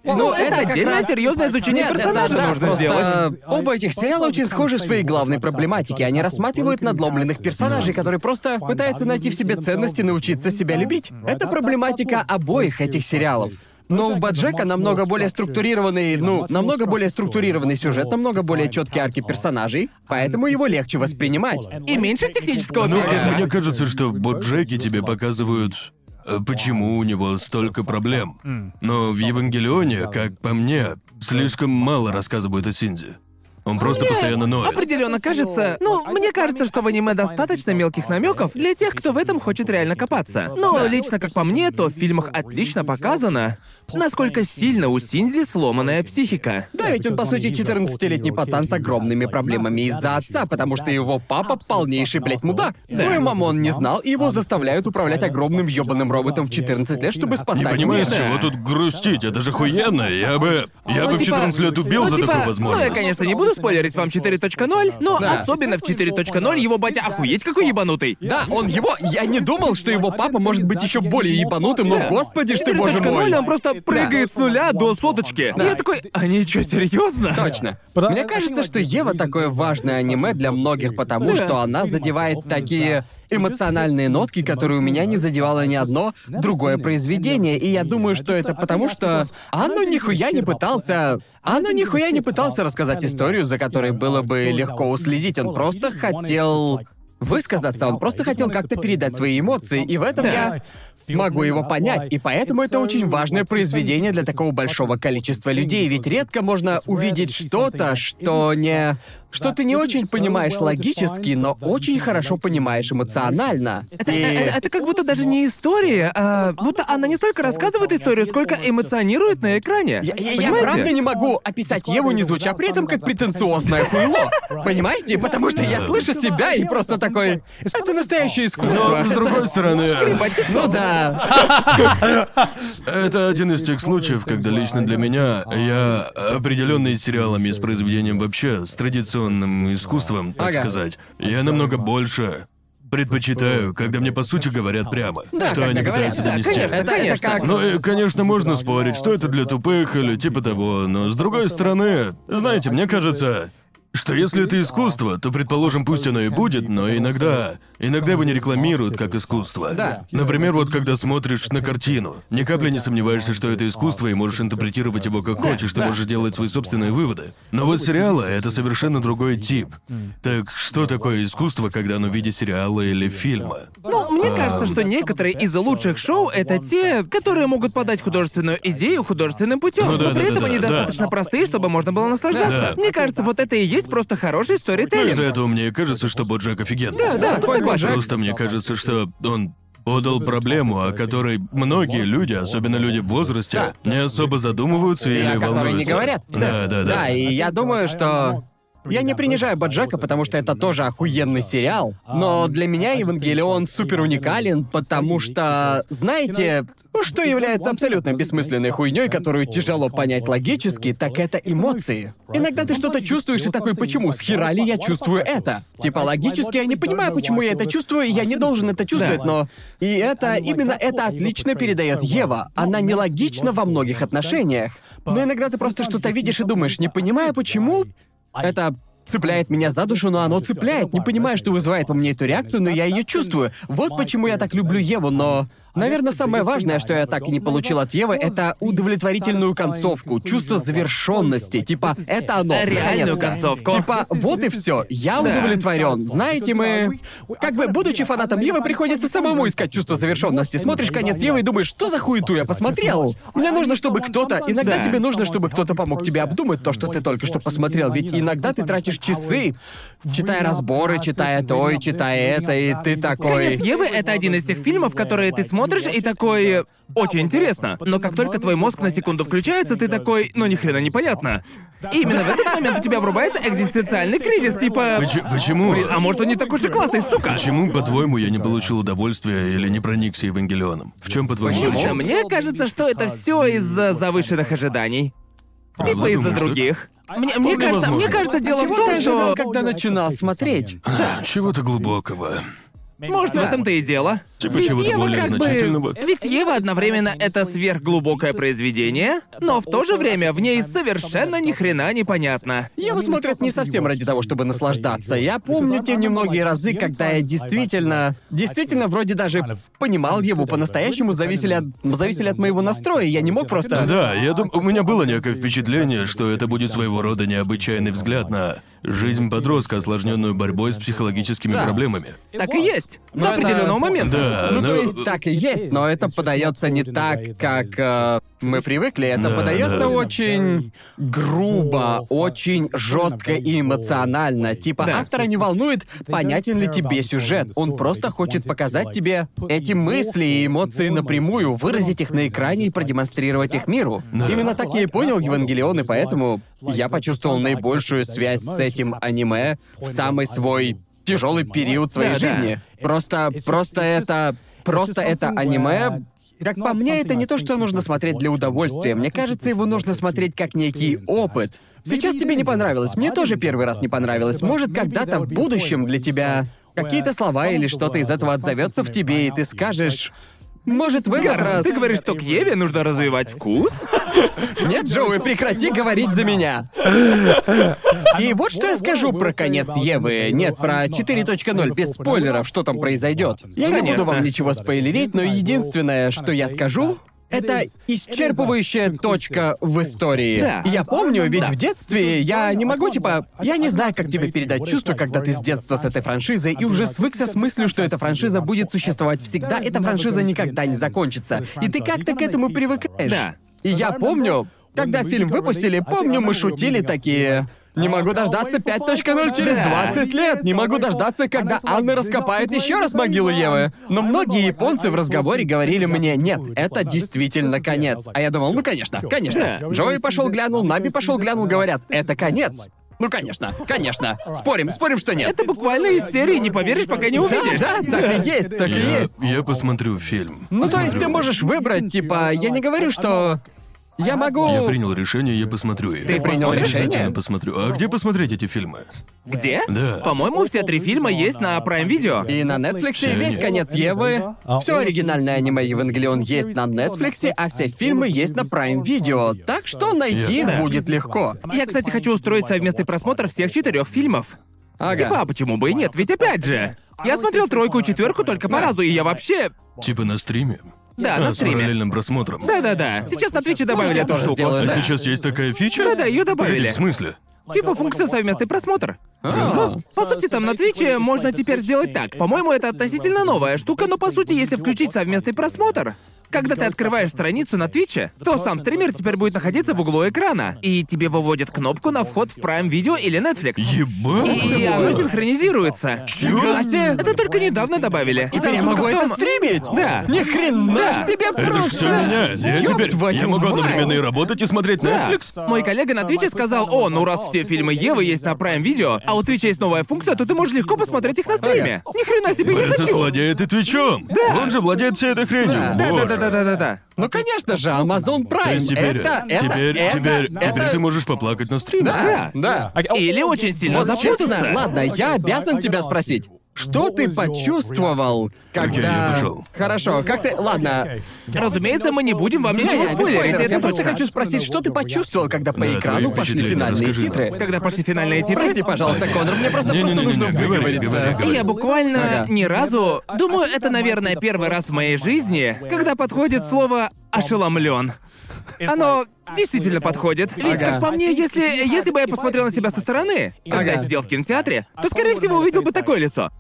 [0.03, 3.39] Ну, это как отдельное раз- серьезное изучение Нет, это персонажа да, нужно просто сделать.
[3.47, 6.05] Оба этих сериала очень схожи в своей главной проблематике.
[6.05, 11.11] Они рассматривают надломленных персонажей, которые просто пытаются найти в себе ценности, научиться себя любить.
[11.27, 13.53] Это проблематика обоих этих сериалов.
[13.89, 19.21] Но у Баджека намного более структурированный, ну, намного более структурированный сюжет, намного более четкие арки
[19.21, 21.59] персонажей, поэтому его легче воспринимать.
[21.87, 23.35] И меньше технического Ну, движения.
[23.35, 25.93] мне кажется, что в Боджеке тебе показывают,
[26.25, 28.39] э, почему у него столько проблем.
[28.81, 33.15] Но в Евангелионе, как по мне, слишком мало рассказывают о Синди.
[33.65, 34.71] Он просто постоянно ноет.
[34.71, 35.77] Определенно кажется.
[35.79, 39.69] Ну, мне кажется, что в аниме достаточно мелких намеков для тех, кто в этом хочет
[39.69, 40.53] реально копаться.
[40.55, 43.57] Но лично, как по мне, то в фильмах отлично показано,
[43.91, 46.67] насколько сильно у Синзи сломанная психика.
[46.73, 51.19] Да, ведь он, по сути, 14-летний пацан с огромными проблемами из-за отца, потому что его
[51.19, 52.75] папа полнейший, блядь, мудак.
[52.93, 57.13] Свою маму он не знал, и его заставляют управлять огромным ёбаным роботом в 14 лет,
[57.15, 60.03] чтобы спасать Не понимаю, с чего тут грустить, это же охуенно.
[60.03, 60.67] Я бы...
[60.85, 62.89] Я Ну, бы в типа- 14 лет убил ну, за типа, такую Ну, возможность.
[62.89, 65.41] я, конечно, не буду спойлерить вам 4.0, но Да.
[65.41, 68.17] особенно в 4.0 его батя охуеть какой ебанутый.
[68.21, 68.95] Да, он его...
[68.99, 72.73] Я не думал, что его папа может быть еще более ебанутым, но господи ж ты,
[72.73, 73.29] боже мой.
[73.31, 75.53] 4.0 он просто прыгает с нуля до соточки.
[75.55, 77.33] И я такой, они что, серьезно?
[77.35, 77.77] Точно.
[77.95, 81.35] Мне кажется, что Ева такое важное аниме для многих, потому Да.
[81.45, 87.57] что она задевает такие эмоциональные нотки, которые у меня не задевало ни одно другое произведение.
[87.57, 91.19] И я думаю, что это потому, что Анну нихуя не пытался...
[91.41, 95.37] Анну нихуя не пытался рассказать историю, за которой было бы легко уследить.
[95.39, 96.81] Он просто хотел
[97.19, 100.61] высказаться, он просто хотел как-то передать свои эмоции, и в этом я
[101.09, 106.07] могу его понять, и поэтому это очень важное произведение для такого большого количества людей, ведь
[106.07, 108.95] редко можно увидеть что-то, что не...
[109.31, 113.85] что ты не очень понимаешь логически, но очень хорошо понимаешь эмоционально.
[113.97, 117.91] Это, И- э, это как будто даже не история, а будто она не столько рассказывает
[117.91, 119.99] историю, сколько эмоционирует на экране.
[120.03, 124.29] Я, я- правда не могу описать Еву, не звуча при этом как претенциозное хуйло.
[124.63, 125.17] Понимаете?
[125.17, 127.43] Потому что я слышу себя и просто такой...
[127.61, 128.75] Это настоящее искусство.
[128.75, 129.95] Но, с другой стороны,
[130.49, 132.25] Ну да.
[132.85, 137.57] это один из тех случаев, когда лично для меня я определенный с сериалами и с
[137.57, 138.75] произведением вообще, с
[139.15, 140.59] традиционным искусством, так Ага.
[140.61, 142.47] сказать, я намного больше
[142.91, 146.53] предпочитаю, когда мне по сути говорят прямо, Да, что они говорят, пытаются да, донести.
[146.53, 147.29] конечно, Это, это конечно.
[147.29, 147.43] как...
[147.43, 151.49] Ну, и, конечно, можно спорить, что это для тупых или типа того, но с другой
[151.49, 153.51] стороны, знаете, мне кажется,
[153.95, 157.57] что если это искусство, то, предположим, пусть оно и будет, но иногда...
[157.77, 159.73] Иногда его не рекламируют как искусство.
[159.73, 160.05] Да.
[160.11, 164.39] Например, вот когда смотришь на картину, ни капли не сомневаешься, что это искусство, и можешь
[164.39, 165.87] интерпретировать его как хочешь, ты да.
[165.87, 167.33] можешь делать свои собственные выводы.
[167.51, 169.69] Но вот сериалы— это совершенно другой тип.
[170.21, 173.57] Так что такое искусство, когда оно в виде сериала или фильма?
[173.83, 179.03] Ну, мне кажется, что некоторые из лучших шоу это те, которые могут подать художественную идею
[179.03, 180.69] художественным путем, Ну да, но при да, этом да, они да.
[180.69, 182.73] достаточно простые, чтобы можно было наслаждаться.
[182.75, 182.81] Да.
[182.81, 185.11] Мне кажется, вот это и есть просто хороший сторителлинг.
[185.11, 186.97] из-за этого мне кажется, что Боджек офигенный.
[186.97, 187.61] Да, да, Такой.
[187.61, 187.93] Боджек.
[187.93, 193.73] Просто мне кажется, что он подал проблему, о которой многие люди, особенно люди в возрасте,
[193.85, 195.77] не особо задумываются И или о волнуются.
[195.77, 196.23] не говорят.
[196.29, 196.83] Да, да, да.
[196.83, 198.43] Да, и я думаю, что...
[198.89, 201.95] Я не принижаю Баджека, потому что это тоже охуенный сериал.
[202.07, 209.09] Но для меня Евангелион супер уникален, потому что, знаете, ну, что является абсолютно бессмысленной хуйней,
[209.09, 212.13] которую тяжело понять логически, так это эмоции.
[212.33, 214.11] Иногда ты что-то чувствуешь и такой, почему?
[214.11, 215.61] С хера ли я чувствую это?
[215.81, 219.25] Типа логически я не понимаю, почему я это чувствую, и я не должен это чувствовать,
[219.25, 219.47] но...
[219.79, 222.51] И это, именно это отлично передает Ева.
[222.55, 224.71] Она нелогична во многих отношениях.
[225.05, 227.85] Но иногда ты просто что-то видишь и думаешь, не понимая, почему
[228.41, 228.73] это
[229.05, 230.93] цепляет меня за душу, но оно цепляет.
[230.93, 233.51] Не понимаю, что вызывает во мне эту реакцию, но я ее чувствую.
[233.67, 235.47] Вот почему я так люблю Еву, но...
[235.75, 240.57] Наверное, самое важное, что я так и не получил от Евы, это удовлетворительную концовку, чувство
[240.59, 241.61] завершенности.
[241.61, 242.55] Типа, это оно.
[242.63, 243.71] Реальную концовку.
[243.71, 244.85] Типа, вот и все.
[244.89, 246.07] Я удовлетворен.
[246.07, 246.99] Знаете, мы.
[247.41, 250.57] Как бы, будучи фанатом Евы, приходится самому искать чувство завершенности.
[250.57, 253.15] Смотришь конец Евы и думаешь, что за хуету я посмотрел?
[253.33, 254.41] Мне нужно, чтобы кто-то.
[254.47, 254.83] Иногда Да.
[254.83, 257.91] тебе нужно, чтобы кто-то помог тебе обдумать то, что ты только что посмотрел.
[257.91, 259.55] Ведь иногда ты тратишь часы,
[260.13, 263.45] читая разборы, читая то и читая это, и ты такой.
[263.45, 266.65] Конец Евы— это один из тех фильмов, которые ты смотришь и такой...
[266.93, 267.77] Очень интересно.
[267.79, 270.31] Но как только твой мозг на секунду включается, ты такой...
[270.35, 271.43] Ну, ни хрена непонятно.
[271.93, 274.97] И именно в этот момент у тебя врубается экзистенциальный кризис, типа...
[274.99, 275.71] Поч- почему?
[275.71, 277.33] Блин, а может он не такой же классный, сука?
[277.33, 280.93] Почему, по-твоему, я не получил удовольствия или не проникся Евангелионом?
[281.01, 281.93] В чем, по-твоему, причина?
[281.93, 285.13] Мне кажется, что это все из-за завышенных ожиданий.
[285.77, 286.89] Типа Правда, из-за думаешь, что- других.
[287.07, 287.95] Мне, мне кажется, возможно.
[287.97, 289.35] мне кажется, дело в том, что...
[289.35, 290.77] когда начинал смотреть?
[291.23, 292.41] Чего-то глубокого.
[292.97, 294.21] Может, в этом-то и дело.
[294.37, 295.93] Типа Ведь чего-то Ева более как бы- значительного.
[296.05, 301.51] Ведь Ева одновременно это сверхглубокое произведение, но в то же время в ней совершенно ни
[301.51, 302.69] хрена непонятно.
[302.77, 305.15] Его смотрят не совсем ради того, чтобы наслаждаться.
[305.15, 311.53] Я помню те немногие разы, когда я действительно, действительно вроде даже понимал его по-настоящему, зависели
[311.53, 313.05] от, зависели от моего настроя.
[313.05, 313.85] Я не мог просто...
[313.87, 318.29] Да, я думаю, у меня было некое впечатление, что это будет своего рода необычайный взгляд
[318.29, 321.63] на жизнь подростка, осложненную борьбой с психологическими Да.
[321.63, 322.15] проблемами.
[322.37, 322.84] Так и есть.
[323.13, 324.17] Но До это- определенного момента.
[324.17, 328.19] Да, Ну, но- то есть, так и есть, но это подается не так, как э,
[328.41, 329.07] мы привыкли.
[329.07, 329.87] Это Да, подается да.
[329.87, 334.55] очень грубо, очень жестко и эмоционально.
[334.55, 334.99] Типа, Да.
[334.99, 337.49] автора не волнует, понятен ли тебе сюжет.
[337.55, 342.69] Он просто хочет показать тебе эти мысли и эмоции напрямую, выразить их на экране и
[342.69, 344.03] продемонстрировать их миру.
[344.11, 344.27] Да.
[344.27, 349.57] Именно так я и понял Евангелион, и поэтому я почувствовал наибольшую связь с этим аниме
[349.79, 352.33] в самый свой тяжелый период своей Да, да.
[352.33, 352.59] жизни.
[352.81, 356.03] Просто, просто это, просто это аниме.
[356.43, 358.95] Как по мне, это не то, что нужно смотреть для удовольствия.
[358.95, 361.59] Мне кажется, его нужно смотреть как некий опыт.
[361.83, 364.41] Сейчас тебе не понравилось, мне тоже первый раз не понравилось.
[364.41, 369.27] Может, когда-то в будущем для тебя какие-то слова или что-то из этого отзовется в тебе,
[369.27, 370.11] и ты скажешь.
[370.65, 371.63] Может, в этот Гарн, раз...
[371.63, 373.71] ты говоришь, что к Еве нужно развивать вкус?
[374.67, 376.69] Нет, Джоуи, прекрати говорить за меня.
[378.19, 380.31] И вот что я скажу про конец Евы.
[380.31, 383.39] Нет, про 4.0, без спойлеров, что там произойдет.
[383.55, 386.97] Я не буду вам ничего спойлерить, но единственное, что я скажу,
[387.29, 390.41] это исчерпывающая точка в истории.
[390.41, 390.63] Да.
[390.65, 394.65] Я помню, ведь в детстве я не могу, типа, я не знаю, как тебе передать
[394.67, 397.97] чувство, когда ты с детства с этой франшизой и уже свыкся с мыслью, что эта
[397.97, 401.43] франшиза будет существовать всегда, эта франшиза никогда не закончится.
[401.61, 403.11] И ты как-то к этому привыкаешь.
[403.11, 403.35] Да.
[403.63, 407.47] И я помню, когда фильм выпустили, помню, мы шутили такие.
[407.75, 409.91] Не могу дождаться 5.0 через Да.
[409.93, 410.43] 20 лет.
[410.43, 413.71] Не могу дождаться, когда Анна раскопает еще раз могилу Евы.
[413.89, 418.07] Но многие японцы в разговоре говорили мне, нет, это действительно конец.
[418.13, 419.57] А я думал, ну конечно, конечно.
[419.61, 419.67] Да.
[419.69, 422.67] Джои пошел глянул, Наби пошел глянул, говорят, это конец.
[422.97, 424.17] Ну конечно, конечно.
[424.35, 425.29] Спорим, спорим, что нет.
[425.31, 427.59] Это буквально из серии «Не поверишь, пока не Да, увидишь».
[427.59, 429.17] да, так и есть, так и Я, есть.
[429.19, 430.47] я посмотрю фильм.
[430.49, 431.01] Ну, то есть Посмотрю.
[431.01, 433.41] ты можешь выбрать, типа, я не говорю, что...
[433.97, 434.47] Я могу...
[434.47, 436.05] Я принял решение, я посмотрю их.
[436.05, 437.11] Ты принял Обязательно решение?
[437.11, 437.57] посмотрю.
[437.57, 438.85] А где посмотреть эти фильмы?
[439.25, 439.61] Где?
[439.69, 440.01] Да.
[440.03, 442.29] По-моему, все три фильма есть на Prime Video.
[442.29, 444.35] И на Netflix Все весь конец Евы.
[444.61, 449.33] Все оригинальное аниме Евангелион есть на Netflix, а все фильмы есть на Prime Video.
[449.33, 450.61] Так что найти Ясно.
[450.61, 451.35] будет легко.
[451.53, 454.37] Я, кстати, хочу устроить совместный просмотр всех четырех фильмов.
[454.77, 455.05] Ага.
[455.05, 455.95] Типа, а почему бы и нет?
[455.95, 456.75] Ведь опять же,
[457.05, 459.51] я смотрел тройку и четверку только по разу, и я вообще.
[459.81, 460.59] Типа на стриме?
[460.97, 461.55] Да, А, на с стриме.
[461.57, 462.45] параллельным просмотром?
[462.47, 463.05] Да-да-да.
[463.09, 464.35] Сейчас на Твиче добавили эту тоже штуку.
[464.37, 464.81] сделаю, А да.
[464.81, 465.83] сейчас есть такая фича?
[465.83, 466.55] Да-да, её добавили.
[466.57, 467.17] Погоди, в смысле?
[467.53, 468.97] Типа функция совместный просмотр.
[469.21, 469.75] А.
[469.93, 472.17] По сути, там на Твиче можно теперь сделать так.
[472.17, 475.95] По-моему, это относительно новая штука, но по сути, если включить совместный просмотр,
[476.35, 480.57] когда ты открываешь страницу на Твиче, то сам стример теперь будет находиться в углу экрана,
[480.61, 483.53] и тебе выводят кнопку на вход в Prime Video или Netflix.
[483.57, 484.43] Ебать!
[484.59, 486.05] И оно синхронизируется.
[486.09, 486.93] Себе!
[487.01, 488.29] Это только недавно добавили.
[488.33, 489.63] Теперь я могу это стримить?
[489.73, 490.03] Да.
[490.09, 491.05] Ни хрена Да.
[491.05, 491.69] себе Это просто!
[491.69, 492.39] все меняет.
[492.39, 493.53] Я Ёб теперь твою я могу мать!
[493.53, 495.09] одновременно и работать и смотреть Да.
[495.09, 495.47] Netflix.
[495.47, 498.99] Мой коллега на Твиче сказал, о, ну раз все фильмы Евы есть на Prime Video,
[499.05, 501.81] а у Твича есть новая функция, то ты можешь легко посмотреть их на стриме.
[501.93, 502.93] Ни хрена себе, я хочу.
[502.97, 504.05] владеет и Твичом.
[504.41, 505.47] Он же владеет всей этой хренью.
[505.55, 505.73] Да.
[505.75, 506.05] Да, да, Боже.
[506.07, 506.79] да, да, да, да, да.
[506.97, 508.53] Ну, конечно же, Amazon То Prime.
[508.55, 510.49] есть теперь, это, это, теперь, это, теперь, это...
[510.51, 511.85] теперь ты можешь поплакать на стриме.
[511.85, 512.73] Да, да.
[512.95, 514.51] Или очень сильно Вот запутаться.
[514.53, 516.29] ладно, я обязан тебя спросить.
[516.57, 519.07] Что ты почувствовал, когда...
[519.07, 519.45] Я пошел.
[519.53, 520.33] Хорошо, как ты...
[520.37, 520.87] Ладно.
[521.33, 523.17] Разумеется, мы не будем вам ничего Не-не, без спойлерить.
[523.19, 523.41] спойлеров.
[523.41, 523.91] это Я просто точно.
[523.91, 527.11] хочу спросить, что ты почувствовал, когда по Да, экрану твои пошли впечатления, финальные расскажи нам.
[527.11, 527.39] титры?
[527.39, 528.35] Когда пошли финальные титры?
[528.45, 530.89] Прости, пожалуйста, Конор, мне просто, просто Не-не-не-не, нужно говори, выговориться.
[530.89, 531.33] говори, говори.
[531.35, 532.31] Я буквально Ага.
[532.31, 533.03] ни разу...
[533.17, 537.91] Думаю, это, наверное, первый раз в моей жизни, когда подходит слово «ошеломлен».
[538.65, 540.37] Оно действительно подходит.
[540.37, 540.71] Ведь, Ага.
[540.71, 543.83] как по мне, если, если бы я посмотрел на себя со стороны, когда я Ага.
[543.83, 546.31] сидел в кинотеатре, то, скорее всего, увидел бы такое лицо.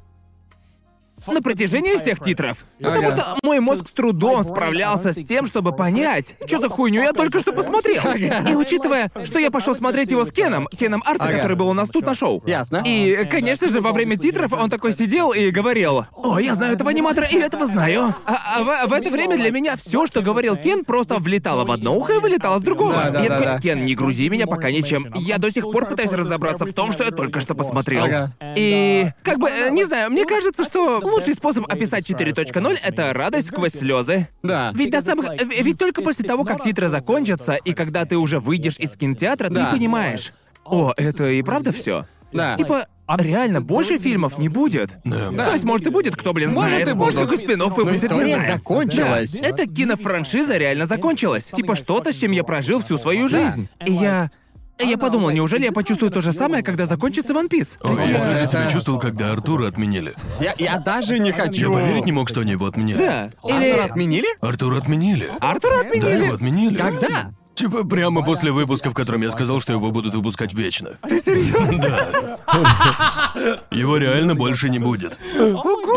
[1.27, 2.65] На протяжении всех титров.
[2.81, 3.17] Потому Ага.
[3.17, 7.39] что мой мозг с трудом справлялся с тем, чтобы понять, что за хуйню я только
[7.39, 8.03] что посмотрел.
[8.13, 11.33] И учитывая, что я пошел смотреть его с Кеном, Кеном Арта, Ага.
[11.37, 12.43] который был у нас тут на шоу.
[12.45, 12.83] Ясно.
[12.85, 16.89] И, конечно же, во время титров он такой сидел и говорил, «О, я знаю этого
[16.89, 18.13] аниматора и этого знаю».
[18.25, 21.71] А, а в, в это время для меня все, что говорил Кен, просто влетало в
[21.71, 22.93] одно ухо и вылетало с другого.
[22.93, 23.59] Да, да, я да, такой, да.
[23.59, 25.11] Кен, не грузи меня пока ничем.
[25.15, 28.05] Я до сих пор пытаюсь разобраться в том, что я только что посмотрел.
[28.05, 28.33] Ага.
[28.55, 33.47] И, как бы, э, не знаю, мне кажется, что лучший способ описать 4.0— это радость
[33.47, 34.27] сквозь слезы.
[34.43, 34.71] Да.
[34.75, 35.25] Ведь до самых...
[35.27, 39.49] в- Ведь только после того, как титры закончатся, и когда ты уже выйдешь из кинотеатра,
[39.49, 39.65] Да.
[39.71, 40.33] ты понимаешь,
[40.65, 42.05] о, это и правда все.
[42.33, 42.57] Да.
[42.57, 42.87] Типа,
[43.17, 44.97] реально, больше фильмов не будет.
[45.05, 45.31] Да.
[45.31, 46.87] То есть, может, и будет, кто, блин, Может, знает.
[46.89, 48.53] и Может, какой спин Но выпустит, не знаю.
[48.57, 49.31] закончилась.
[49.39, 51.45] Да, эта кинофраншиза реально закончилась.
[51.55, 53.69] Типа, что-то, с чем я прожил всю свою жизнь.
[53.85, 54.31] И я...
[54.79, 57.77] Я подумал, неужели я почувствую то же самое, когда закончится One Piece?
[57.83, 60.15] Я Да, даже себя чувствовал, когда Артура отменили.
[60.39, 61.71] Я, я даже не Я хочу...
[61.71, 62.97] поверить не мог, что они его отменили.
[62.97, 63.23] Да.
[63.41, 63.79] Артура Или...
[63.79, 64.27] отменили?
[64.41, 65.31] Артура отменили.
[65.39, 66.75] Артура Да, его отменили.
[66.77, 67.31] Когда?
[67.55, 70.97] Типа прямо после выпуска, в котором я сказал, что его будут выпускать вечно.
[71.07, 72.37] Ты серьезно?
[73.71, 75.17] Его реально больше не будет.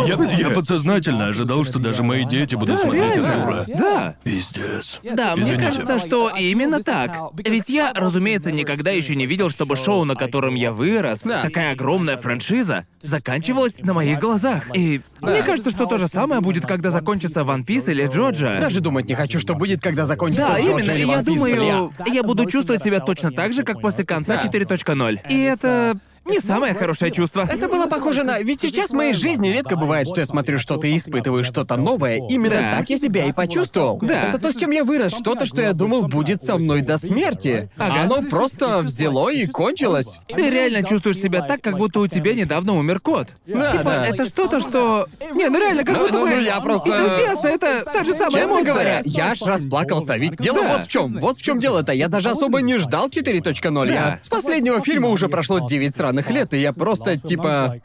[0.06, 3.32] Я, я подсознательно ожидал, что даже мои дети будут Да, смотреть реально.
[3.62, 3.66] Артура.
[3.78, 4.14] Да.
[4.22, 5.01] Пиздец.
[5.02, 5.64] Да, мне Извините.
[5.66, 7.16] кажется, что именно так.
[7.44, 11.43] Ведь я, разумеется, никогда еще не видел, чтобы шоу, на котором я вырос, Да.
[11.43, 14.64] такая огромная франшиза, заканчивалась на моих глазах.
[14.76, 18.59] И мне кажется, что то же самое будет, когда закончится One Piece или Джоджа.
[18.60, 20.93] Даже думать не хочу, что будет, когда закончится Да, Джорджа именно.
[20.93, 21.91] или И я One Piece, думаю, бля.
[22.12, 24.59] я буду чувствовать себя точно так же, как после конца Да.
[24.59, 25.19] 4.0.
[25.29, 25.97] И это
[26.29, 27.49] не самое хорошее чувство.
[27.51, 28.39] Это было похоже на...
[28.41, 32.21] Ведь сейчас в моей жизни редко бывает, что я смотрю что-то и испытываю что-то новое.
[32.29, 32.77] Именно Да.
[32.79, 33.99] так я себя и почувствовал.
[34.03, 34.29] Да.
[34.29, 37.71] Это то, с чем я вырос, что-то, что я думал будет со мной до смерти.
[37.79, 38.03] Ага.
[38.03, 40.19] оно просто взяло и кончилось.
[40.29, 43.29] Ты реально чувствуешь себя так, как будто у тебя недавно умер кот.
[43.47, 44.07] Да, типа, да.
[44.07, 45.07] это что-то, что...
[45.35, 46.31] Не, ну реально, как Ну, будто ну, бы...
[46.31, 48.65] ну, я просто- Ну, честно, это та же самая Честно эмоция.
[48.73, 50.77] говоря, я аж расплакался, ведь дело Да.
[50.77, 51.19] вот в чем.
[51.21, 51.93] Вот в чем дело-то.
[51.93, 53.89] Я даже особо не ждал 4.0.
[53.93, 54.21] Я Да.
[54.23, 57.81] с последнего фильма уже прошло 9 сраных лет, и я просто типа.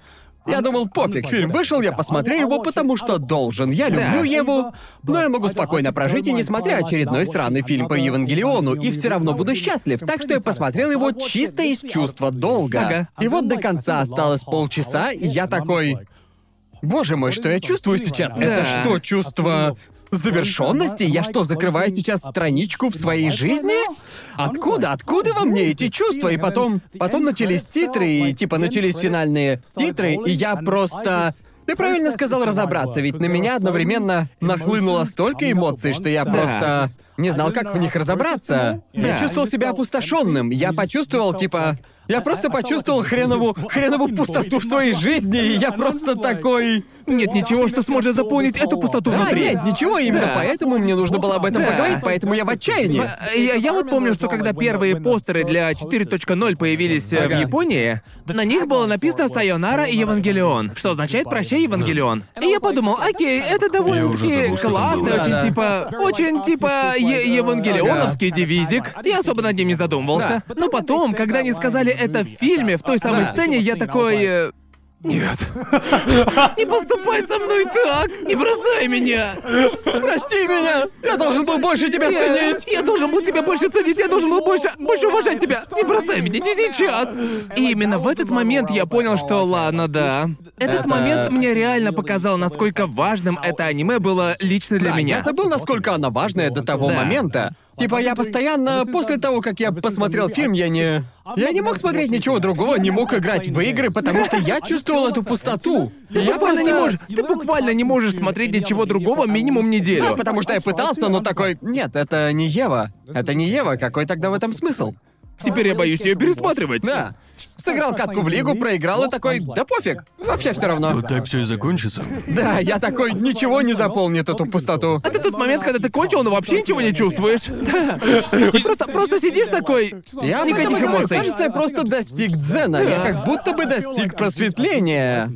[0.45, 3.71] Я думал, пофиг, фильм вышел, я посмотрю его, потому что должен.
[3.71, 4.73] Я люблю его,
[5.03, 9.07] но я могу спокойно прожить и не смотря очередной сраный фильм по Евангелиону, и все
[9.07, 10.01] равно буду счастлив.
[10.01, 12.79] Так что я посмотрел его чисто из чувства долга.
[12.85, 13.09] Ага.
[13.21, 15.97] И вот до конца осталось полчаса, и я такой.
[16.81, 18.35] Боже мой, что я чувствую сейчас?
[18.35, 18.65] Это Да.
[18.65, 19.77] что, чувство
[20.15, 21.03] завершенности?
[21.03, 23.73] Я что, закрываю сейчас страничку в своей жизни?
[24.35, 24.91] Откуда?
[24.91, 26.29] Откуда во мне эти чувства?
[26.29, 31.33] И потом, потом начались титры, и типа начались финальные титры, и я просто...
[31.65, 37.29] Ты правильно сказал разобраться, ведь на меня одновременно нахлынуло столько эмоций, что я просто не
[37.29, 38.83] знал, как в них разобраться.
[38.91, 39.19] Я Да.
[39.19, 40.49] чувствовал себя опустошенным.
[40.49, 41.77] Я почувствовал, типа,
[42.09, 46.83] я просто почувствовал хренову, хренову пустоту в своей жизни, и я просто такой.
[47.07, 49.41] Нет ничего, что сможет заполнить эту пустоту Да, внутри.
[49.41, 50.31] нет, ничего, именно Да.
[50.35, 51.71] поэтому мне нужно было об этом Да.
[51.71, 53.01] поговорить, поэтому я в отчаянии.
[53.01, 57.39] А, Я, я вот помню, что когда первые постеры для 4.0 появились э, в Ага.
[57.39, 62.23] Японии, на них было написано «Сайонара» и «Евангелион», что означает «Прощай, Евангелион».
[62.41, 65.13] И я подумал, окей, это довольно-таки классно, было.
[65.21, 68.93] очень типа, очень типа е- евангелионовский девизик.
[69.03, 70.43] Я особо над ним не задумывался.
[70.55, 73.31] Но потом, когда они сказали это в фильме, в той самой Да.
[73.33, 74.51] сцене, я такой...
[75.03, 75.37] Нет.
[76.57, 78.09] Не поступай со мной так!
[78.25, 79.35] Не бросай меня!
[79.83, 80.85] Прости меня!
[81.01, 82.19] Я должен был больше тебя Я,
[82.53, 82.67] ценить!
[82.71, 85.65] я должен был тебя больше ценить, я должен был больше, больше уважать тебя.
[85.75, 87.09] Не бросай меня, не сейчас.
[87.57, 90.29] И именно в этот момент я понял, что ладно, да.
[90.57, 95.17] Этот Это- момент мне реально показал, насколько важным это аниме было лично для Да, меня.
[95.17, 96.93] Я забыл, насколько она важная до того Да.
[96.95, 97.53] момента.
[97.77, 101.03] Типа я постоянно, после того, как я посмотрел фильм, я не...
[101.35, 105.07] Я не мог смотреть ничего другого, не мог играть в игры, потому что я чувствовал
[105.07, 105.91] эту пустоту.
[106.09, 110.03] И я буквально не просто- можешь, ты буквально не можешь смотреть ничего другого минимум неделю.
[110.09, 111.57] Да, потому что я пытался, но такой...
[111.61, 112.91] Нет, это не Ева.
[113.07, 114.93] Это не Ева, какой тогда в этом смысл?
[115.43, 116.81] Теперь я боюсь ее пересматривать.
[116.81, 117.15] Да.
[117.57, 120.91] Сыграл катку в лигу, проиграл и такой, да пофиг, вообще все равно.
[120.91, 122.03] Вот так все и закончится.
[122.27, 124.99] Да, я такой, ничего не заполнит эту пустоту.
[125.03, 127.43] Это тот момент, когда ты кончил, но вообще ничего не чувствуешь.
[127.47, 127.99] Да.
[128.31, 129.93] Ты просто, просто сидишь такой.
[130.21, 131.17] Я и Никаких эмоций.
[131.17, 132.81] Кажется, я просто достиг дзена.
[132.81, 135.31] Я как будто бы достиг просветления.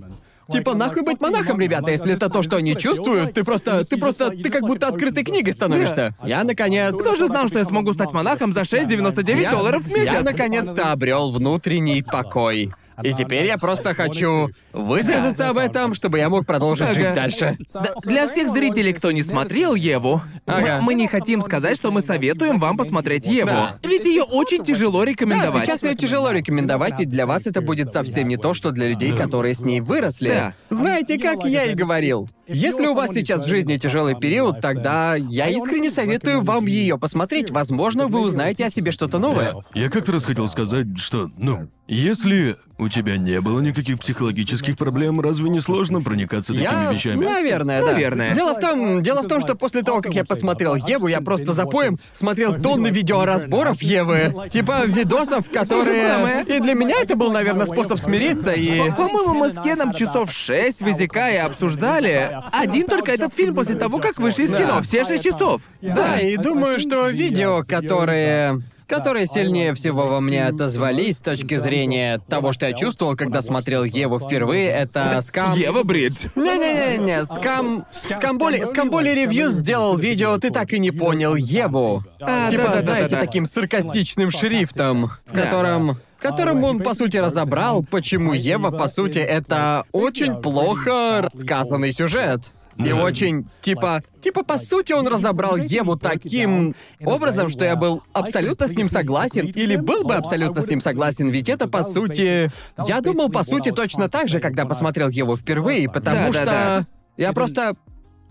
[0.49, 4.29] Типа, нахуй быть монахом, ребята, если это то, что они чувствуют, ты просто, ты просто,
[4.29, 6.15] ты как будто открытой книгой становишься.
[6.23, 6.93] Я, наконец...
[6.93, 10.11] Кто же знал, что я смогу стать монахом за 6,99 Я- долларов в месяц?
[10.13, 12.71] Я наконец-то обрел внутренний покой.
[13.03, 17.15] И теперь я просто хочу высказаться об этом, чтобы я мог продолжить жить Ага.
[17.15, 17.57] дальше.
[17.73, 20.77] Да, для всех зрителей, кто не смотрел Еву, Ага.
[20.77, 23.47] мы, мы не хотим сказать, что мы советуем вам посмотреть Еву.
[23.49, 23.77] Да.
[23.83, 25.65] Ведь ее очень тяжело Да, рекомендовать.
[25.65, 29.15] сейчас ее тяжело рекомендовать, ведь для вас это будет совсем не то, что для людей,
[29.15, 30.29] которые с ней выросли.
[30.29, 30.53] Да.
[30.69, 32.29] Знаете, как я и говорил.
[32.47, 37.51] Если у вас сейчас в жизни тяжелый период, тогда я искренне советую вам ее посмотреть.
[37.51, 39.53] Возможно, вы узнаете о себе что-то новое.
[39.73, 45.19] Я как-то раз хотел сказать, что, ну, если у тебя не было никаких психологических проблем,
[45.21, 47.25] разве не сложно проникаться такими Я, вещами?
[47.25, 47.93] наверное, да.
[47.93, 48.35] Наверное.
[48.35, 51.53] Дело в том, дело в том, что после того, как я посмотрел Еву, я просто
[51.53, 56.43] запоем смотрел тонны видеоразборов Евы, типа видосов, которые.
[56.47, 58.91] И для меня это был, наверное, способ смириться и.
[58.91, 62.37] По-моему, мы с Кеном часов шесть визика и обсуждали.
[62.51, 64.81] Один только этот фильм после того, как вышли из кино.
[64.81, 65.61] Все шесть часов.
[65.81, 72.19] Да, и думаю, что видео, которые которые сильнее всего во мне отозвались с точки зрения
[72.27, 75.53] того, что я чувствовал, когда смотрел Еву впервые, это скам.
[75.53, 76.27] Ева Бридж.
[76.35, 77.85] Не-не-не-не, скам...
[77.91, 78.63] Скамболи...
[78.63, 82.03] Скамболи Ревью сделал видео «Ты так и не понял Еву».
[82.19, 82.81] А, типа, да-да-да-да-да.
[82.81, 85.97] знаете, таким саркастичным шрифтом, в котором...
[86.17, 92.41] В котором он, по сути, разобрал, почему Ева, по сути, это очень плохо рассказанный сюжет.
[92.77, 92.95] И Да.
[92.95, 98.73] очень, типа, типа, по сути, он разобрал Еву таким образом, что я был абсолютно с
[98.73, 102.51] ним согласен, или был бы абсолютно с ним согласен, ведь это, по сути...
[102.87, 106.85] Я думал, по сути, точно так же, когда посмотрел Еву впервые, потому что...
[107.17, 107.75] Я просто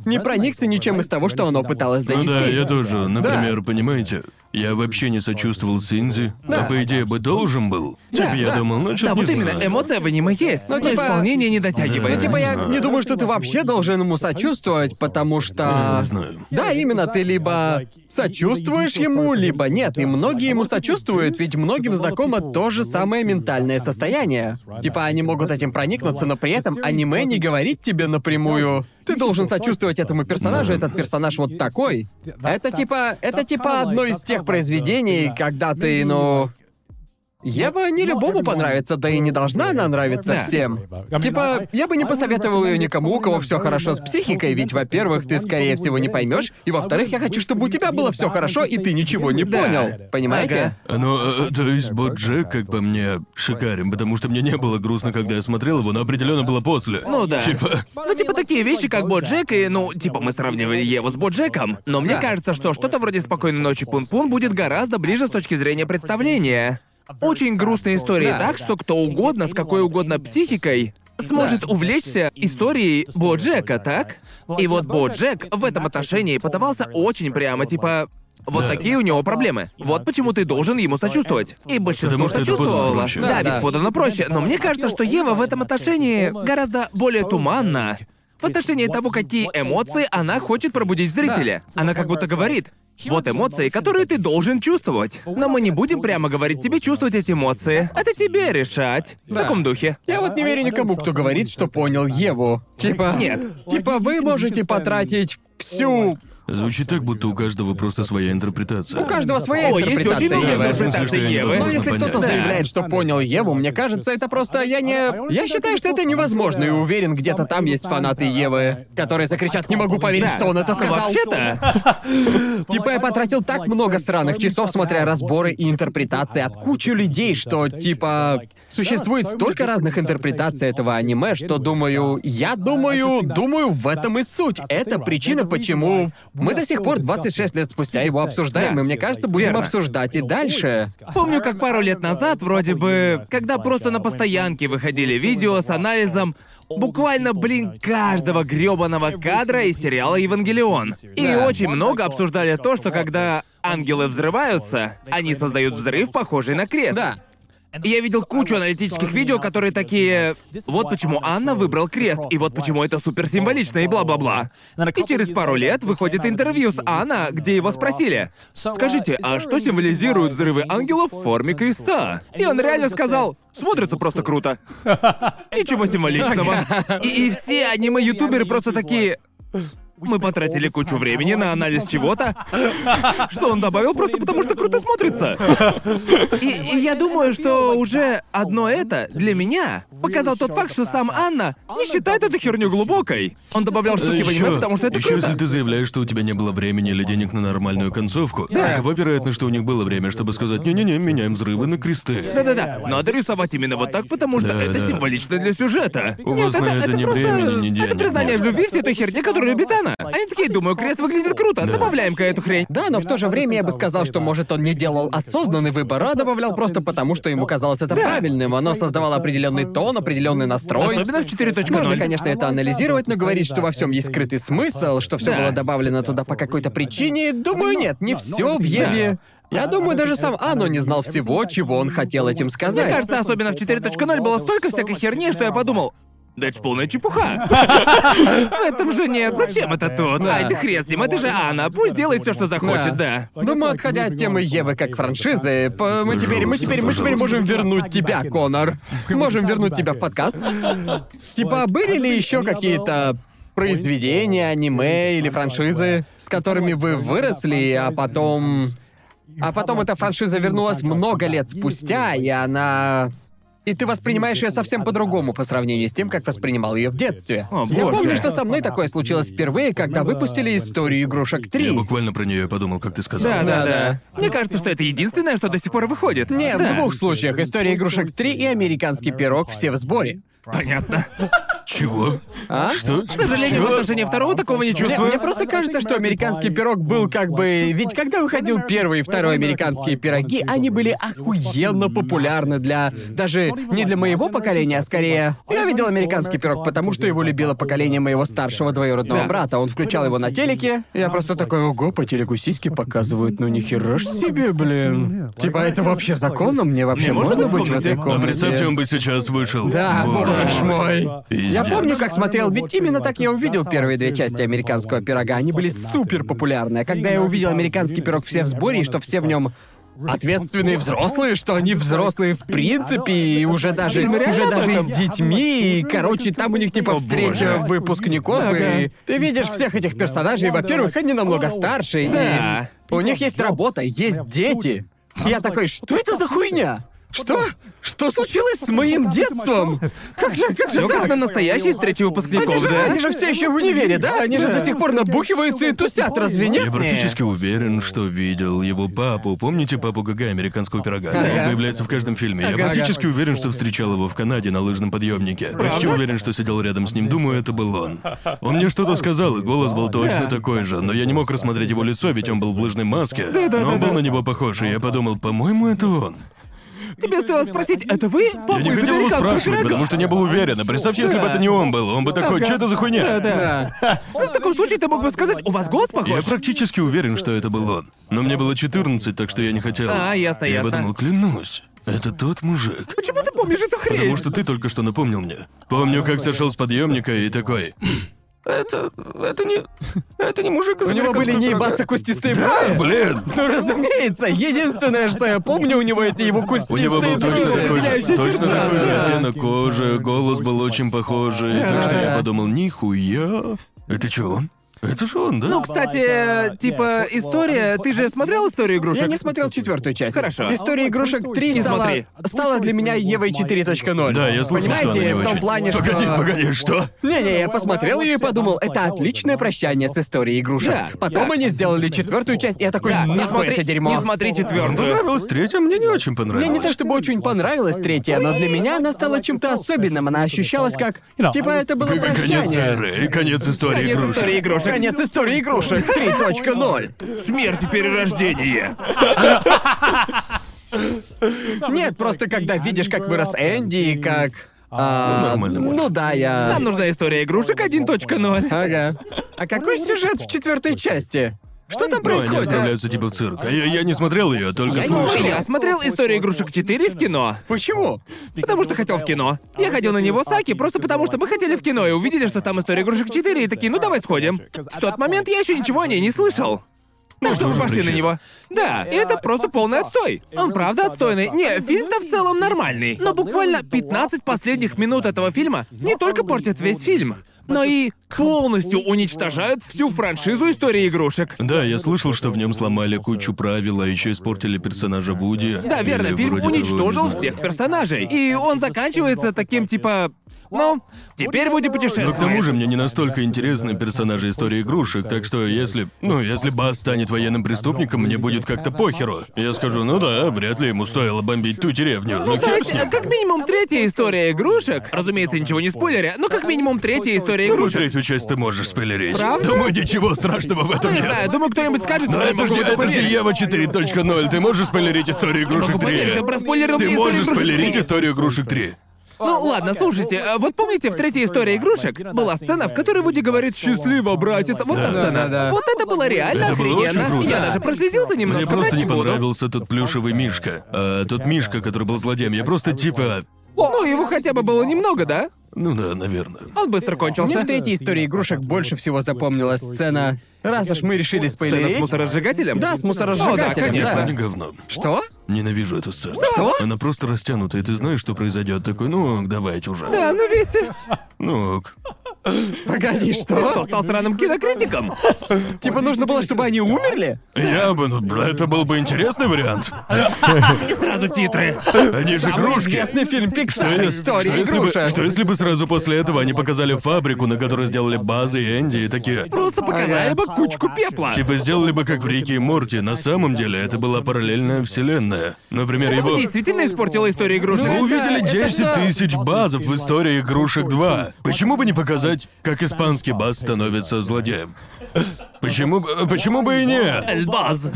[0.04, 2.28] не проникся ничем из того, что оно пыталось Ну донести.
[2.32, 3.08] да, я тоже.
[3.08, 4.22] Например, понимаете,
[4.56, 7.98] я вообще не сочувствовал Синзи, а по идее бы должен был.
[8.10, 9.66] Типа я думал, ну что Да, не вот именно, знаю.
[9.66, 12.20] эмоция в аниме есть, Ну, но типа- исполнение не Ну, дотягивает.
[12.20, 12.70] типа, я знаю.
[12.70, 15.98] не думаю, что ты вообще должен ему сочувствовать, потому что...
[16.00, 16.46] Не знаю.
[16.50, 19.98] Да, именно, ты либо сочувствуешь ему, либо нет.
[19.98, 24.56] И многие ему сочувствуют, ведь многим знакомо то же самое ментальное состояние.
[24.82, 28.86] Типа, они могут этим проникнуться, но при этом аниме не говорит тебе напрямую.
[29.04, 32.06] Ты должен сочувствовать этому персонажу, этот персонаж вот такой.
[32.42, 36.50] Это типа, это типа одно из тех произведений, когда ты, ну...
[37.42, 40.40] Ева не любому понравится, да и не должна она нравиться Да.
[40.40, 40.80] всем.
[41.22, 45.26] Типа, я бы не посоветовал ее никому, у кого все хорошо с психикой, ведь, во-первых,
[45.28, 48.64] ты, скорее всего, не поймешь, и во-вторых, я хочу, чтобы у тебя было все хорошо,
[48.64, 49.62] и ты ничего не Да.
[49.62, 49.90] понял.
[50.10, 50.76] Понимаете?
[50.88, 55.12] Ну, э, то есть Боджек, как по мне, шикарен, потому что мне не было грустно,
[55.12, 57.02] когда я смотрел его, но определенно было после.
[57.06, 57.42] Ну да.
[57.42, 61.78] Типа, Ну, типа такие вещи, как Боджек, и, ну, типа мы сравнивали Еву с Боджеком.
[61.86, 62.20] Но мне Да.
[62.20, 66.80] кажется, что что-то вроде «Спокойной ночи, Пун-Пун» будет гораздо ближе с точки зрения представления.
[67.20, 68.38] Очень грустные истории Да.
[68.38, 74.18] так, что кто угодно, с какой угодно психикой, сможет увлечься историей Боджека, так?
[74.58, 78.08] И вот Боджек в этом отношении подавался очень прямо, типа...
[78.44, 78.68] Вот Да.
[78.68, 79.70] такие у него проблемы.
[79.76, 81.56] Вот почему ты должен ему сочувствовать.
[81.66, 82.94] И большинство Потому что это сочувствовало.
[82.94, 83.20] проще.
[83.20, 83.60] Да, Да, ведь да.
[83.60, 84.26] подано проще.
[84.28, 87.98] Но мне кажется, что Ева в этом отношении гораздо более туманна.
[88.40, 91.62] В отношении того, какие эмоции она хочет пробудить в зрителе.
[91.74, 92.68] Она как будто говорит,
[93.06, 95.20] вот эмоции, которые ты должен чувствовать.
[95.26, 97.88] Но мы не будем прямо говорить тебе чувствовать эти эмоции.
[97.94, 99.16] Это тебе решать.
[99.26, 99.42] В Да.
[99.42, 99.98] таком духе.
[100.06, 102.62] Я вот не верю никому, кто говорит, что понял Еву.
[102.78, 103.16] Типа...
[103.18, 103.40] Нет.
[103.68, 106.18] Типа, вы можете потратить всю...
[106.46, 109.00] звучит так, будто у каждого просто своя интерпретация.
[109.00, 110.74] У каждого своя О, есть интерпретация очень много Евы.
[110.74, 111.56] Смысле, что я не Евы.
[111.58, 115.32] Но если кто-то заявляет, что понял Еву, мне кажется, это просто я не.
[115.32, 119.76] Я считаю, что это невозможно, и уверен, где-то там есть фанаты Евы, которые закричат: Не
[119.76, 120.36] могу поверить, Да.
[120.36, 120.96] что он это сказал.
[121.00, 122.02] Вообще-то,
[122.72, 127.68] Типа я потратил так много сраных часов, смотря разборы и интерпретации от кучи людей, что
[127.68, 128.40] типа
[128.76, 134.60] существует столько разных интерпретаций этого аниме, что думаю, я думаю, думаю, в этом и суть.
[134.68, 138.80] Это причина, почему мы до сих пор 26 лет спустя его обсуждаем, Да.
[138.82, 139.64] и мне кажется, будем Верно.
[139.64, 140.88] обсуждать и дальше.
[141.14, 146.36] помню, как пару лет назад, вроде бы, когда просто на постоянке выходили видео с анализом
[146.68, 150.94] буквально, блин, каждого грёбаного кадра из сериала «Евангелион».
[151.14, 151.46] И Да.
[151.46, 156.94] очень много обсуждали то, что когда ангелы взрываются, они создают взрыв, похожий на крест.
[156.96, 157.18] Да.
[157.82, 160.36] Я видел кучу аналитических видео, которые такие...
[160.66, 164.50] Вот почему Анна выбрал крест, и вот почему это супер символично, и бла-бла-бла.
[164.76, 170.32] И через пару лет выходит интервью с Анна, где его спросили, «Скажите, а что символизируют
[170.32, 174.58] взрывы ангелов в форме креста?» И он реально сказал, «Смотрится просто круто».
[175.52, 176.64] Ничего символичного.
[177.02, 179.18] И, и все аниме-ютуберы просто такие...
[179.98, 182.34] Мы потратили кучу времени на анализ чего-то,
[183.30, 185.36] что он добавил просто потому, что круто смотрится.
[186.40, 191.10] И, и я думаю, что уже одно это для меня показал тот факт, что сам
[191.10, 193.36] Анна не считает эту херню глубокой.
[193.52, 195.26] Он добавлял, А типа аниме, потому что это ещё, круто.
[195.26, 198.76] если ты заявляешь, что у тебя не было времени или денег на нормальную концовку, Да.
[198.76, 202.32] какова вероятность, что у них было время, чтобы сказать «не-не-не, меняем взрывы на кресты».
[202.34, 202.80] Да-да-да.
[202.86, 204.86] Надо рисовать именно вот так, потому что Да, это да.
[204.88, 206.16] символично для сюжета.
[206.24, 207.20] У вас на это ни просто...
[207.20, 208.40] времени, ни Это денег признание нет.
[208.40, 210.10] в любви всей той херни, которую любит она.
[210.10, 212.66] Они такие, думаю, крест выглядит круто, добавляем-ка эту хрень.
[212.68, 215.70] Да, но в то же время я бы сказал, что, может, он не делал осознанный
[215.70, 218.54] выбор, а добавлял просто потому, что ему казалось это правильным.
[218.54, 220.96] Оно создавало определенный тон, определенный настрой.
[220.96, 221.72] Особенно в 4.0.
[221.72, 225.38] Можно, конечно, это анализировать, но говорить, что во всем есть скрытый смысл, что все Да.
[225.38, 229.18] было добавлено туда по какой-то причине, думаю, нет, не все в Еве.
[229.50, 232.92] Я думаю, даже сам Ано не знал всего, чего он хотел этим Мне сказать.
[232.92, 235.94] кажется, особенно в 4.0 было столько всякой херни, что я подумал,
[236.36, 237.46] да это ж полная чепуха.
[237.48, 239.34] В этом же нет.
[239.36, 240.26] Зачем это тут?
[240.26, 241.70] Ай, ты хрен с ним, это же Анна.
[241.70, 243.28] Пусть делает все, что захочет, да.
[243.34, 247.90] Думаю, отходя от темы Евы как франшизы, мы теперь, мы теперь, мы теперь можем вернуть
[247.90, 248.76] тебя, Конор.
[249.08, 250.38] Можем вернуть тебя в подкаст.
[251.34, 253.16] Типа, были ли еще какие-то
[253.54, 258.68] произведения, аниме или франшизы, с которыми вы выросли, а потом...
[259.40, 263.10] А потом эта франшиза вернулась много лет спустя, и она...
[263.66, 267.48] И ты воспринимаешь ее совсем по-другому по сравнению с тем, как воспринимал ее в детстве.
[267.50, 267.96] О, Я боже.
[267.96, 271.64] помню, что со мной такое случилось впервые, когда выпустили историю игрушек 3.
[271.66, 273.28] Я буквально про нее подумал, как ты сказал.
[273.28, 274.00] Да, да, да.
[274.16, 276.30] Мне кажется, что это единственное, что до сих пор выходит.
[276.30, 276.74] Нет, Да.
[276.74, 277.40] в двух случаях.
[277.40, 280.20] История игрушек 3 и американский пирог все в сборе.
[280.44, 281.04] Понятно.
[281.66, 282.14] Чего?
[282.48, 282.70] А?
[282.72, 283.02] Что?
[283.02, 285.08] К сожалению, в отношении второго такого не Мне, чувствую.
[285.08, 287.72] мне просто кажется, что американский пирог был как бы...
[287.72, 292.92] Ведь когда выходил первый и второй американские пироги, они были охуенно популярны для...
[293.10, 295.36] Даже не для моего поколения, а скорее...
[295.50, 299.26] Я видел американский пирог, потому что его любило поколение моего старшего двоюродного Да.
[299.26, 299.58] брата.
[299.58, 300.84] Он включал его на телеке.
[300.94, 305.32] Я просто такой, ого, по телеку сиськи показывают, ну нихера ж себе, блин.
[305.36, 306.62] Типа, это вообще законно?
[306.64, 307.88] Мне вообще Не, можно можно быть в в комнате?
[307.90, 309.68] этой А представьте, он бы сейчас вышел.
[309.68, 311.08] Да, боже мой.
[311.56, 315.36] Я помню, как смотрел, ведь именно так я увидел первые две части американского пирога.
[315.36, 316.80] Они были супер популярны.
[316.80, 319.52] А когда я увидел американский пирог все в сборе, и что все в нем
[320.06, 325.78] ответственные взрослые, что они взрослые в принципе, и уже даже, уже даже и с детьми,
[325.78, 330.94] и, короче, там у них типа встреча выпускников, и ты видишь всех этих персонажей, во-первых,
[330.96, 332.10] они намного старше, и
[332.90, 334.84] у них есть работа, есть дети.
[335.24, 336.80] Я такой, что это за хуйня?
[337.16, 337.40] Что?
[337.80, 339.80] Что случилось с моим детством?
[340.16, 340.98] Как же, как же Ну так?
[341.00, 342.84] как на настоящей встрече Они выпускников, же, да?
[342.86, 344.20] они же все еще в универе, да?
[344.20, 346.64] Они же до сих пор набухиваются и тусят, разве нет?
[346.66, 349.36] Я практически уверен, что видел его папу.
[349.36, 351.10] Помните папу ГГ американского пирога?
[351.10, 351.46] Он Ага.
[351.48, 352.44] появляется в каждом фильме.
[352.44, 352.64] Я Ага.
[352.64, 355.50] практически уверен, что встречал его в Канаде на лыжном подъемнике.
[355.56, 357.08] Почти уверен, что сидел рядом с ним.
[357.08, 358.00] Думаю, это был он.
[358.40, 360.80] Он мне что-то сказал, и голос был точно такой же.
[360.80, 363.26] Но я не мог рассмотреть его лицо, ведь он был в лыжной маске.
[363.32, 366.16] но он был на него похож, и я подумал, по-моему, это он.
[367.00, 368.30] Тебе стоило спросить, это вы?
[368.32, 370.60] Папа Я не хотел его спрашивать, пирога?» потому что не был уверен.
[370.60, 371.88] А представь, если бы это не он был.
[371.90, 373.20] Он бы такой, что это за хуйня?
[373.20, 374.00] Да.
[374.14, 376.24] Ну, в таком случае ты мог бы сказать, у вас голос Я похож?
[376.24, 377.90] практически уверен, что это был он.
[378.10, 379.90] Но мне было 14, так что я не хотел.
[379.92, 380.70] А, ясно, Я ясно.
[380.70, 382.94] подумал, клянусь, это тот мужик.
[382.96, 383.98] Почему ты помнишь эту хрень?
[383.98, 385.46] Потому что ты только что напомнил мне.
[385.68, 387.74] Помню, как сошел с подъемника и такой.
[388.46, 388.90] Это.
[389.24, 389.58] это не.
[390.18, 391.66] Это не мужик из У него были не пирога».
[391.66, 392.78] ебаться кустистые Да, брови.
[392.78, 393.22] блин!
[393.34, 397.44] Ну, разумеется, единственное, что я помню, у него это его У кустистые него был точно
[397.46, 397.62] брови.
[397.62, 402.46] такой же, точно такой же оттенок кожи, голос был очень похожий, так что я подумал,
[402.46, 403.56] нихуя.
[403.88, 404.50] Это что, он?
[404.82, 405.48] Это же он, да?
[405.48, 407.78] Ну, кстати, типа, история...
[407.82, 409.02] Ты же смотрел историю игрушек?
[409.02, 410.14] Я не смотрел четвертую часть.
[410.14, 410.52] Хорошо.
[410.54, 412.06] История игрушек 3 Не стала, смотри.
[412.26, 414.12] стала для меня Евой 4.0.
[414.12, 415.40] да, я слышал, что она Понимаете, не в том очень.
[415.40, 415.80] плане, что...
[415.82, 416.84] Погоди, погоди, что?
[417.02, 420.72] Не-не, я посмотрел ее и подумал, это отличное прощание с историей игрушек.
[420.72, 421.34] Да, Потом да.
[421.34, 423.90] они сделали четвертую часть, и я такой, Да, не смотри, это дерьмо.
[423.94, 424.76] не смотри Мне четвертую.
[424.76, 426.54] понравилась третья, мне не очень Мне понравилось.
[426.58, 430.06] не то чтобы очень понравилась третья, но для меня она стала чем-то особенным.
[430.08, 431.00] Она ощущалась как...
[431.32, 432.58] Типа это было К- Конец прощание.
[432.60, 434.16] эры конец истории Конец игрушек.
[434.16, 434.65] истории игрушек.
[434.66, 437.24] Конец истории игрушек 3.0.
[437.24, 438.76] Смерть и перерождение.
[441.68, 444.32] Нет, просто когда видишь, как вырос Энди и как...
[444.70, 445.76] а, нормальный мульт.
[445.76, 446.48] ну да, я...
[446.48, 448.48] Нам нужна история игрушек 1.0.
[448.50, 448.98] Ага.
[449.36, 451.38] А какой сюжет в четвертой части?
[451.68, 452.42] Что там Ну, они происходит?
[452.44, 453.40] отправляются типа в цирк.
[453.42, 455.24] А я, я не смотрел ее, только Я не смотрел.
[455.24, 457.36] Я смотрел историю игрушек 4 в кино.
[457.48, 458.00] Почему?
[458.36, 459.38] Потому что хотел в кино.
[459.58, 462.40] Я ходил на него Саки, просто потому что мы хотели в кино и увидели, что
[462.40, 464.40] там история игрушек 4, и такие, ну давай сходим.
[464.54, 466.62] В тот момент я еще ничего о ней не слышал.
[467.20, 468.18] Так что мы пошли на него.
[468.50, 470.22] Да, и это просто полный отстой.
[470.36, 471.30] Он правда отстойный.
[471.30, 472.96] Не, фильм-то в целом нормальный.
[473.00, 477.16] Но буквально 15 последних минут этого фильма не только портят весь фильм.
[477.48, 481.34] Но и полностью уничтожают всю франшизу истории игрушек.
[481.38, 485.60] Да, я слышал, что в нем сломали кучу правил, а еще испортили персонажа Вуди.
[485.64, 488.06] Да, верно, фильм уничтожил всех персонажей.
[488.10, 490.12] И он заканчивается таким типа.
[490.50, 490.82] Ну,
[491.16, 492.12] теперь Вуди Но путешествует.
[492.16, 495.88] к тому же мне не настолько интересны персонажи истории игрушек, так что если...
[496.00, 499.22] Ну, если Бас станет военным преступником, мне будет как-то похеру.
[499.36, 502.18] Я скажу, ну да, вряд ли ему стоило бомбить ту деревню.
[502.20, 502.90] Ну, Ну, то хер есть, с ним.
[502.90, 504.84] как минимум, третья история игрушек.
[504.92, 507.78] Разумеется, ничего не спойлеря, но как минимум третья история игрушек.
[507.78, 509.16] третью часть ты можешь спойлерить.
[509.18, 509.46] Правда?
[509.48, 511.10] Думаю, ничего страшного в Ну, этом не нет.
[511.10, 513.12] знаю, думаю, кто-нибудь скажет, Но это ж могу не, это это ж не поверить.
[513.12, 514.30] Ева 4.0.
[514.30, 516.78] Ты можешь спойлерить историю игрушек могу поверить, 3?
[516.78, 517.80] ты можешь спойлерить 3.
[517.80, 518.76] историю игрушек 3.
[519.18, 523.20] Ну ладно, слушайте, а вот помните, в третьей истории игрушек была сцена, в которой Вуди
[523.22, 524.56] говорит «Счастливо, братец».
[524.64, 525.10] Вот та сцена.
[525.12, 525.50] Да-да-да.
[525.52, 527.08] Вот это было реально Это было очень охрененно.
[527.08, 527.28] круто.
[527.28, 528.98] Я даже прослезился немножко, Мне просто врать не буду.
[529.04, 530.64] понравился тот плюшевый мишка.
[530.70, 533.24] А тот мишка, который был злодеем, я просто типа...
[533.56, 535.30] Ну, его хотя бы было немного, да?
[535.54, 536.42] Ну да, наверное.
[536.54, 537.32] Он быстро кончился.
[537.32, 540.18] Мне в третьей истории игрушек больше всего запомнилась сцена.
[540.50, 541.78] Раз уж мы решили Сцена с спойлерить.
[541.80, 542.58] мусоросжигателем?
[542.60, 543.44] Да, с мусоросжигателем.
[543.50, 543.94] О, да, конечно.
[543.94, 544.06] да.
[544.06, 544.52] Не говно.
[544.68, 545.02] Что?
[545.28, 546.14] Ненавижу эту сцену.
[546.32, 546.54] Что?
[546.60, 548.64] Она просто растянута, и ты знаешь, что произойдет.
[548.64, 549.88] Такой, ну, давайте уже.
[549.90, 550.48] Да, ну ведь...
[551.18, 551.74] Ну, ок.
[552.66, 553.64] Погоди, Ты что, что?
[553.64, 554.92] стал сраным кинокритиком?
[555.60, 557.20] Типа нужно было, чтобы они умерли?
[557.36, 559.70] Я бы, ну, это был бы интересный вариант.
[560.68, 561.56] И сразу титры.
[561.94, 562.70] Они же игрушки.
[562.70, 564.88] известный фильм Что, Pixar если- «История что если бы, игрушек».
[564.90, 568.78] что если бы сразу после этого они показали фабрику, на которой сделали базы и Энди,
[568.78, 569.26] и такие...
[569.26, 571.14] Просто показали бы кучку пепла.
[571.14, 572.80] Типа сделали бы как в Рике и Морти.
[572.80, 575.36] На самом деле это была параллельная вселенная.
[575.50, 576.20] Например, Это бы его...
[576.20, 577.66] действительно испортило историю игрушек.
[577.66, 581.12] Мы увидели это 10 же- тысяч базов в истории игрушек 2.
[581.22, 584.54] Почему бы не показать, как испанский баз становится злодеем?
[585.40, 587.04] Почему, бы- почему бы и нет?
[587.08, 587.70] Эльбаз.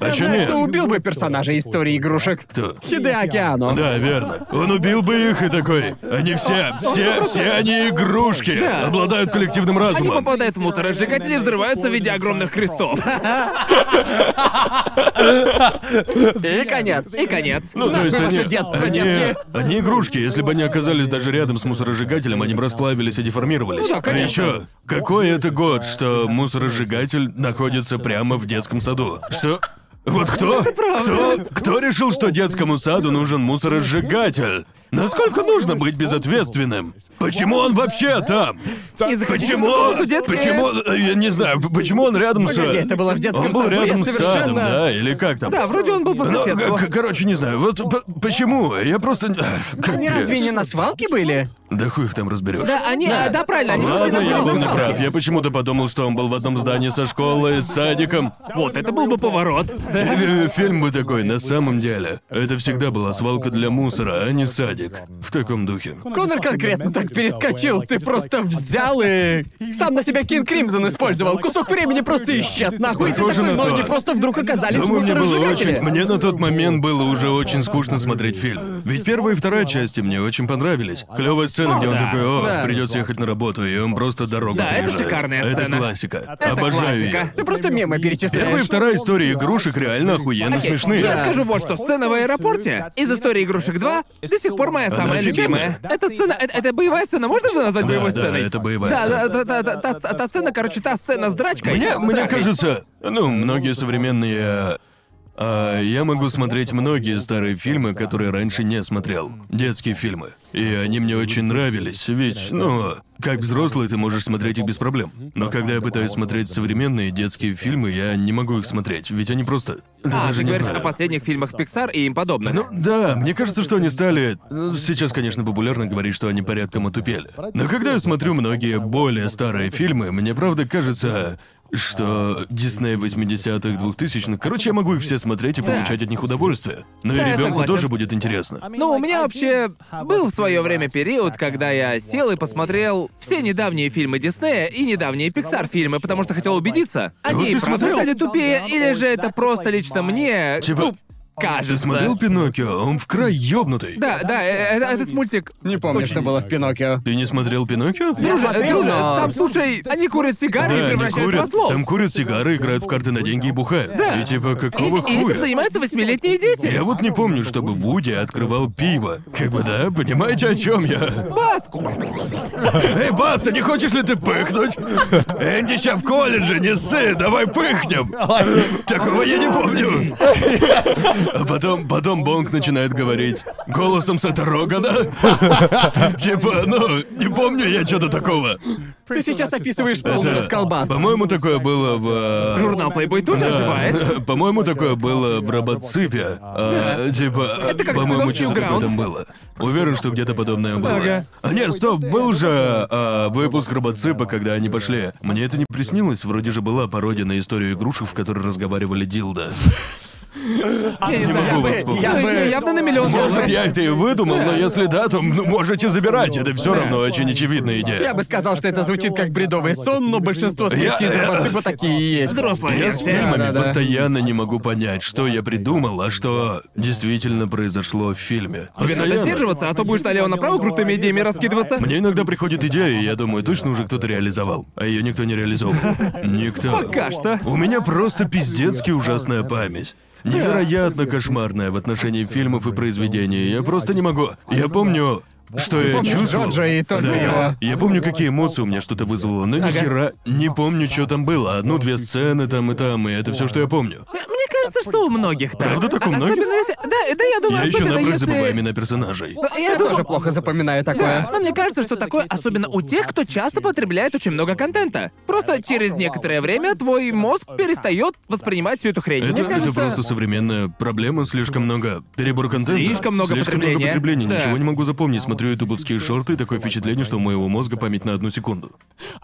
[0.00, 0.50] А чё Кто нет?
[0.50, 2.40] убил бы персонажа истории игрушек?
[2.48, 2.76] Кто?
[2.84, 3.72] Хидеаки Анно.
[3.74, 4.46] Да, верно.
[4.52, 5.94] Он убил бы их и такой.
[6.10, 8.58] Они все, все, все они игрушки.
[8.86, 10.24] Обладают коллективным Они разумом.
[10.24, 12.98] попадают в мусоросжигатель и взрываются в виде огромных крестов.
[16.42, 17.14] И конец.
[17.14, 17.64] И конец.
[17.74, 19.36] Ну, то есть Нахуй они, ваше детство, они, детки.
[19.54, 20.18] они игрушки.
[20.18, 23.82] Если бы они оказались даже рядом с мусоросжигателем, они бы расплавились и деформировались.
[23.82, 24.42] Ну да, а конечно.
[24.42, 26.26] еще, какой это год, что
[26.92, 29.18] мусоросжигатель находится прямо в детском саду?
[29.30, 29.60] Что?
[30.04, 30.62] Вот кто?
[31.02, 31.38] Кто?
[31.54, 34.66] Кто решил, что детскому саду нужен мусоросжигатель?
[34.92, 36.94] Насколько нужно быть безответственным?
[37.18, 38.58] Почему он вообще там?
[38.98, 39.96] Почему?
[40.26, 40.68] Почему?
[40.86, 42.54] э, Я не знаю, почему он рядом с...
[42.54, 45.14] Погоди, это было в детском Он был саду, я рядом с совершенно- садом, да, или
[45.14, 45.50] как там?
[45.50, 46.76] Да, вроде он был по Ну, соседству.
[46.76, 47.58] к- короче, не знаю.
[47.58, 48.74] Вот п- почему?
[48.76, 49.28] Я просто...
[49.28, 49.36] Они
[49.82, 50.10] Капец.
[50.10, 51.48] разве не на свалке были?
[51.70, 52.66] Да хуй их там разберешь.
[52.66, 54.58] Да, они, а, да, правильно, они Ладно, на я был свалку.
[54.78, 55.00] неправ.
[55.00, 58.34] Я почему-то подумал, что он был в одном здании со школой, с садиком.
[58.54, 59.72] Вот это был бы поворот.
[59.94, 62.20] Э, Фильм бы такой, на самом деле.
[62.28, 64.81] Это всегда была свалка для мусора, а не садик.
[64.88, 65.96] В таком духе.
[66.02, 67.82] Конор конкретно так перескочил.
[67.82, 69.44] Ты просто взял и...
[69.74, 71.38] Сам на себя Кинг Кримзон использовал.
[71.38, 73.10] Кусок времени просто исчез, нахуй.
[73.10, 73.74] Похоже на но то.
[73.74, 75.80] они просто вдруг оказались Думаю, мне было очень...
[75.80, 78.82] Мне на тот момент было уже очень скучно смотреть фильм.
[78.84, 81.04] Ведь первая и вторая части мне очень понравились.
[81.16, 82.04] Клевая сцена, где он да.
[82.06, 82.62] такой, о, Да.
[82.62, 85.04] придется ехать на работу, и он просто дорогу Да, это переезжает.
[85.08, 85.76] шикарная Это сцена.
[85.78, 86.36] классика.
[86.38, 87.18] Это Обожаю классика.
[87.18, 87.32] ее.
[87.36, 88.44] Ты просто мемы перечисляешь.
[88.44, 91.00] Первая и вторая история игрушек реально охуенно Окей, смешные.
[91.00, 91.76] Я скажу вот что.
[91.76, 95.78] Сцена в аэропорте из истории игрушек 2 до сих пор моя самая любимая.
[95.82, 98.46] Эта сцена, это, это боевая сцена, можно же назвать Да, боевой да, сценой?
[98.46, 99.28] это боевая да, сцена.
[99.28, 101.76] Да, да, да, да, та, та сцена, короче, та сцена с драчкой.
[101.76, 104.78] Мне, мне кажется, ну, многие современные...
[105.36, 109.32] а, я могу смотреть многие старые фильмы, которые раньше не смотрел.
[109.48, 110.34] Детские фильмы.
[110.52, 115.10] И они мне очень нравились, ведь, ну, как взрослый ты можешь смотреть их без проблем.
[115.34, 119.44] Но когда я пытаюсь смотреть современные детские фильмы, я не могу их смотреть, ведь они
[119.44, 119.78] просто...
[120.04, 120.80] Да А, даже ты не говоришь знаю.
[120.80, 122.52] о последних фильмах Pixar и им подобных.
[122.52, 124.36] Ну да, мне кажется, что они стали...
[124.76, 127.30] Сейчас, конечно, популярно говорить, что они порядком отупели.
[127.54, 131.38] Но когда я смотрю многие более старые фильмы, мне правда кажется,
[131.74, 134.36] что Дисней 80-х, 2000-х...
[134.38, 136.84] Короче, я могу их все смотреть и получать от них удовольствие.
[137.02, 137.74] Но Да, и я ребенку согласен.
[137.74, 138.60] тоже будет интересно.
[138.68, 139.70] Ну, у меня вообще
[140.04, 144.84] был в свое время период, когда я сел и посмотрел все недавние фильмы Диснея и
[144.84, 147.96] недавние Pixar фильмы, потому что хотел убедиться, они Вот ты правда смотрел?
[147.96, 150.94] стали тупее, или же это просто лично мне, Типа, ну,
[151.42, 151.76] Ты кажется.
[151.76, 152.84] смотрел Пиноккио?
[152.84, 153.96] Он в край ёбнутый.
[153.98, 155.52] Да, да, э- э- этот мультик.
[155.62, 157.00] Не помню, что было в Пиноккио.
[157.04, 158.12] Ты не смотрел Пиноккио?
[158.14, 161.44] Друже, смотрел, друже, но- там, слушай, они курят сигары и Да, они превращают в курят,
[161.48, 161.68] ослов.
[161.72, 163.96] там курят сигары, играют в карты на деньги и бухают.
[163.96, 164.20] Да.
[164.20, 165.38] И типа, И, какого и этим хуя?
[165.38, 166.66] занимаются восьмилетние дети.
[166.72, 169.18] Я вот не помню, чтобы Вуди открывал пиво.
[169.36, 170.98] Как бы да, понимаете, о чем я?
[171.30, 171.68] Бас!
[172.96, 174.76] Эй, Бас, а не хочешь ли ты пыхнуть?
[174.76, 178.12] Энди ща в колледже, не ссы, давай пыхнем.
[178.86, 180.16] Такого я не помню.
[181.34, 184.92] А потом, потом Бонг начинает говорить голосом Сета Рогана.
[186.18, 188.58] Типа, ну, не помню я что-то такого.
[189.06, 190.88] Ты сейчас описываешь полный расколбас.
[190.88, 192.08] По-моему, такое было в...
[192.08, 194.24] э, Журнал Playboy тоже оживает.
[194.26, 196.38] По-моему, такое было в Робоципе.
[196.40, 198.80] А, типа, Это как по-моему, что-то Newgrounds.
[198.80, 199.26] там было.
[199.58, 200.96] Уверен, что где-то подобное было.
[200.96, 201.26] Ага.
[201.42, 205.10] А нет, стоп, был же а, выпуск Робоципа, когда они пошли.
[205.20, 209.50] Мне это не приснилось, вроде же была пародия на историю игрушек, в которой разговаривали Дилда.
[210.34, 211.50] Я не знаю.
[211.56, 212.02] могу бы- вспомнить.
[212.02, 215.20] я Ну, бы- явно на миллион Может, я это и выдумал, но если да, то
[215.20, 216.36] ну, можете забирать.
[216.36, 218.00] Это все равно очень очевидная идея.
[218.00, 221.62] Я бы сказал, что это звучит как бредовый сон, но большинство Я- смертей из Робоципа
[221.62, 222.32] такие и есть.
[222.32, 223.62] Взрослая Я с фильмами Да-да-да.
[223.62, 228.68] постоянно не могу понять, что я придумал, а что действительно произошло в фильме.
[228.80, 231.78] Тебе надо сдерживаться, а то будешь налево-направо крутыми идеями раскидываться.
[231.78, 234.66] Мне иногда приходит идея, и я думаю, точно уже кто-то реализовал.
[234.76, 235.74] А ее никто не реализовал.
[236.24, 236.72] Никто.
[236.72, 237.40] Пока что.
[237.44, 239.94] У меня просто пиздецки ужасная память.
[240.24, 243.48] Невероятно кошмарная в отношении фильмов и произведений.
[243.48, 244.28] Я просто не могу.
[244.50, 245.22] Я помню,
[245.58, 246.44] что я помнишь чувствовал.
[246.46, 247.14] Джорджа и только Да.
[247.16, 247.54] его?
[247.60, 251.24] Я помню, какие эмоции у меня что-то вызвало, но ни хера не помню, что там
[251.24, 251.58] было.
[251.58, 254.06] Одну-две сцены там и там, и это все, что я помню.
[254.12, 255.68] Мне кажется, что у многих так.
[255.68, 256.32] Правда так у многих?
[256.34, 256.74] Особенно если...
[256.74, 258.26] Да, да, я думаю, Я еще особенно напрочь если...
[258.26, 259.36] забываю имена персонажей.
[259.56, 261.28] Я, Я думаю, тоже плохо запоминаю такое.
[261.32, 265.10] Но мне кажется, что такое особенно у тех, кто часто потребляет очень много контента.
[265.26, 269.24] Просто через некоторое время твой мозг перестает воспринимать всю эту хрень.
[269.24, 272.84] Это, Мне это кажется, просто современная проблема, слишком много перебор контента.
[272.84, 273.76] Слишком много слишком потребления.
[273.76, 274.26] много потребления.
[274.28, 274.38] Да.
[274.38, 275.22] Ничего не могу запомнить.
[275.22, 278.72] Смотрю ютубовские шорты, и такое впечатление, что у моего мозга память на одну секунду.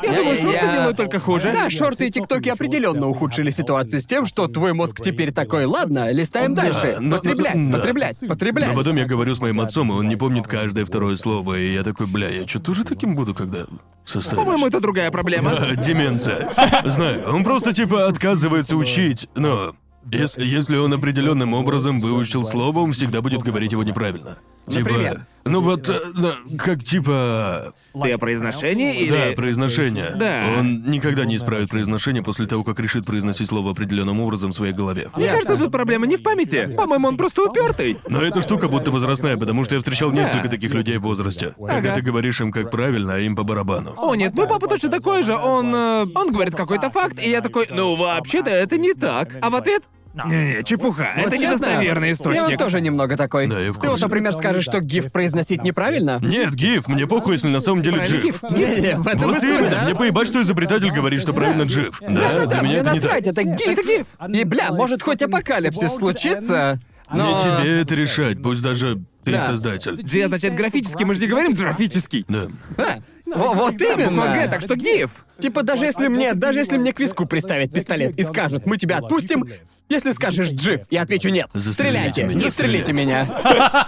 [0.02, 1.52] я думаю, Я- шорты я- делают только хуже.
[1.52, 6.10] Да, шорты и тиктоки определенно ухудшили ситуацию с тем, что твой мозг теперь такой, ладно,
[6.10, 6.96] листаем дальше.
[7.00, 7.76] но- Потреблять, да.
[7.78, 8.68] потреблять, потреблять.
[8.70, 11.72] Но потом я говорю с моим отцом, и он не помнит каждое второе слово, и
[11.74, 13.66] я такой, бля, я что, тоже таким буду, когда
[14.04, 14.42] состарюсь?
[14.44, 15.52] По-моему, это другая проблема.
[15.52, 16.48] А, деменция.
[16.84, 19.74] Знаю, он просто типа отказывается учить, но
[20.10, 24.38] если, если он определенным образом выучил слово, он всегда будет говорить его неправильно.
[24.66, 25.26] Типа, Например?
[25.48, 27.72] Ну вот, э, да, как типа,
[28.02, 29.10] Ты о произношении или...
[29.10, 30.14] да, произношение.
[30.16, 30.54] Да.
[30.58, 34.72] Он никогда не исправит произношение после того, как решит произносить слово определенным образом в своей
[34.72, 35.10] голове.
[35.16, 36.74] Мне кажется, тут проблема не в памяти.
[36.76, 37.98] По-моему, он просто упертый.
[38.08, 41.54] Но эта штука будто возрастная, потому что я встречал несколько таких людей в возрасте.
[41.58, 43.94] Когда ты говоришь им как правильно, а им по барабану.
[43.96, 45.34] О, нет, мой папа точно такой же.
[45.34, 49.36] Он, э, он говорит какой-то факт, и я такой, ну вообще-то это не так.
[49.40, 49.82] А в ответ...
[50.26, 52.42] Не-не, чепуха, Вот это честно, недостоверный Я источник.
[52.42, 53.46] вот тоже немного такой.
[53.46, 56.18] Да, я в Ты вот, например, скажешь, что гиф произносить неправильно?
[56.22, 58.24] Нет, гиф, мне похуй, если на самом деле джив.
[58.24, 58.42] гиф.
[58.44, 59.84] Не-не, в этом и Вот суть, именно, да?
[59.84, 61.98] мне поебать, что изобретатель говорит, что правильно джив.
[62.00, 63.04] Да, Да-да-да, для меня мне это не так.
[63.04, 63.68] насрать, это гиф.
[63.68, 64.06] Это гиф.
[64.40, 66.78] И, бля, может, хоть апокалипсис случится,
[67.10, 67.24] но...
[67.58, 69.46] Не тебе это решать, пусть даже ты Да.
[69.46, 70.00] создатель.
[70.02, 72.24] G означает графический, мы же не говорим графический.
[72.28, 72.46] Да.
[72.76, 72.98] Да.
[73.26, 74.48] Во- Вот Буква Г, именно.
[74.48, 75.24] так что гиф.
[75.40, 78.98] Типа даже если мне, даже если мне к виску приставят пистолет и скажут, мы тебя
[78.98, 79.44] отпустим,
[79.88, 81.50] если скажешь джив, я отвечу нет.
[81.54, 82.92] Стреляйте, меня, застрелите стреляйте.
[82.92, 83.86] меня.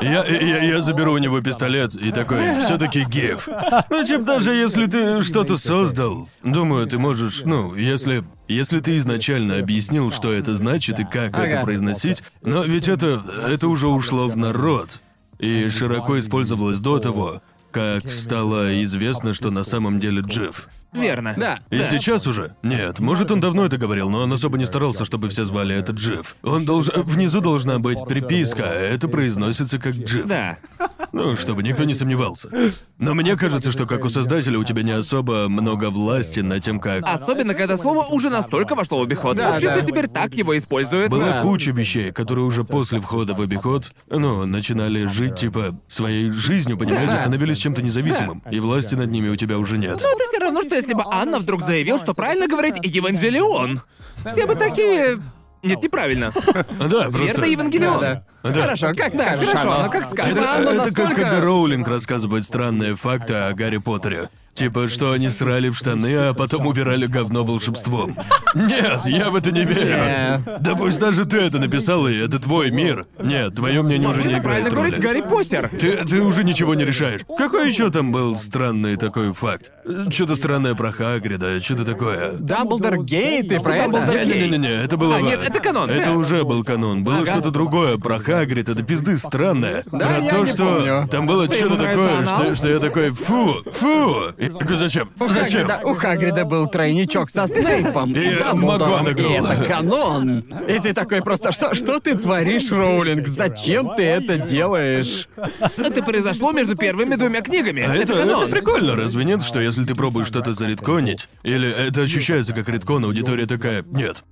[0.00, 3.48] Я, я, я заберу у него пистолет и такой, все-таки гиф.
[3.90, 8.24] Ну, типа, даже если ты что-то создал, думаю, ты можешь, ну, если.
[8.48, 11.44] Если ты изначально объяснил, что это значит и как Ага.
[11.46, 13.22] это произносить, но ведь это.
[13.46, 15.00] это уже ушло в народ.
[15.38, 20.68] И широко использовалось до того, как стало известно, что на самом деле Джив.
[20.92, 21.34] Верно.
[21.36, 21.60] Да.
[21.70, 22.54] И сейчас уже?
[22.62, 25.92] Нет, может, он давно это говорил, но он особо не старался, чтобы все звали это
[25.92, 26.36] Джив.
[26.42, 27.02] Он должен...
[27.02, 30.26] Внизу должна быть приписка, а это произносится как Джив.
[30.26, 30.58] Да.
[31.12, 32.48] Ну, чтобы никто не сомневался.
[32.98, 36.80] Но мне кажется, что как у создателя у тебя не особо много власти над тем,
[36.80, 37.02] как...
[37.04, 39.36] Особенно, когда слово уже настолько вошло в обиход.
[39.36, 39.86] Да, Общество да.
[39.86, 41.10] теперь так его использует.
[41.10, 41.42] Была Да.
[41.42, 47.16] куча вещей, которые уже после входа в обиход, ну, начинали жить, типа, своей жизнью, понимаете,
[47.18, 48.42] становились чем-то независимым.
[48.50, 50.00] И власти над ними у тебя уже нет.
[50.02, 53.82] Но это все равно, что если бы Анна вдруг заявил, что правильно говорить Евангелион.
[54.26, 55.18] Все бы такие...
[55.62, 56.30] Нет, неправильно.
[56.78, 57.18] Да, просто...
[57.18, 58.00] Верно, Евангелион.
[58.00, 58.24] Да.
[58.44, 58.52] Да.
[58.52, 59.82] Хорошо, как скажешь, хорошо, оно.
[59.84, 60.36] но как скажешь.
[60.36, 64.28] Это, как когда Роулинг рассказывает странные факты о Гарри Поттере.
[64.58, 68.16] Типа, что они срали в штаны, а потом убирали говно волшебством.
[68.54, 70.42] Нет, я в это не верю.
[70.60, 73.06] Да пусть даже ты это написал, и это твой мир.
[73.22, 75.02] Нет, твое мнение уже не играет говорить роли.
[75.06, 75.68] Гарри Поттер.
[75.68, 77.20] Ты, ты уже ничего не решаешь.
[77.38, 79.70] Какой еще там был странный такой факт?
[80.10, 82.32] Что-то странное про Хагрида, что-то такое.
[82.40, 83.92] Дамблдор гей, ты про это?
[83.92, 84.40] Дамблдор гей?
[84.42, 85.16] Не-не-не, это было...
[85.16, 86.12] А, нет, это канон, Это да.
[86.14, 87.04] уже был канон.
[87.04, 87.32] Было Ага.
[87.34, 89.84] что-то другое про Хагрид, это пизды странное.
[89.92, 91.08] Да, про я то, не что помню.
[91.08, 94.32] там было Что, что-то такое, что, что я такой, фу, фу.
[94.52, 95.10] Такой, зачем?
[95.28, 95.68] Зачем?
[95.68, 100.44] Хагрида, у Хагрида был тройничок со Снейпом, И Дамблдором, и это канон.
[100.68, 103.26] И ты такой просто, что, что ты творишь, Роулинг?
[103.26, 105.28] Зачем ты это делаешь?
[105.76, 107.82] Это произошло между первыми двумя книгами.
[107.82, 108.42] А это, канон.
[108.42, 113.04] это прикольно, разве нет, что если ты пробуешь что-то заредконить, или это ощущается как редкон,
[113.04, 114.22] аудитория такая, нет.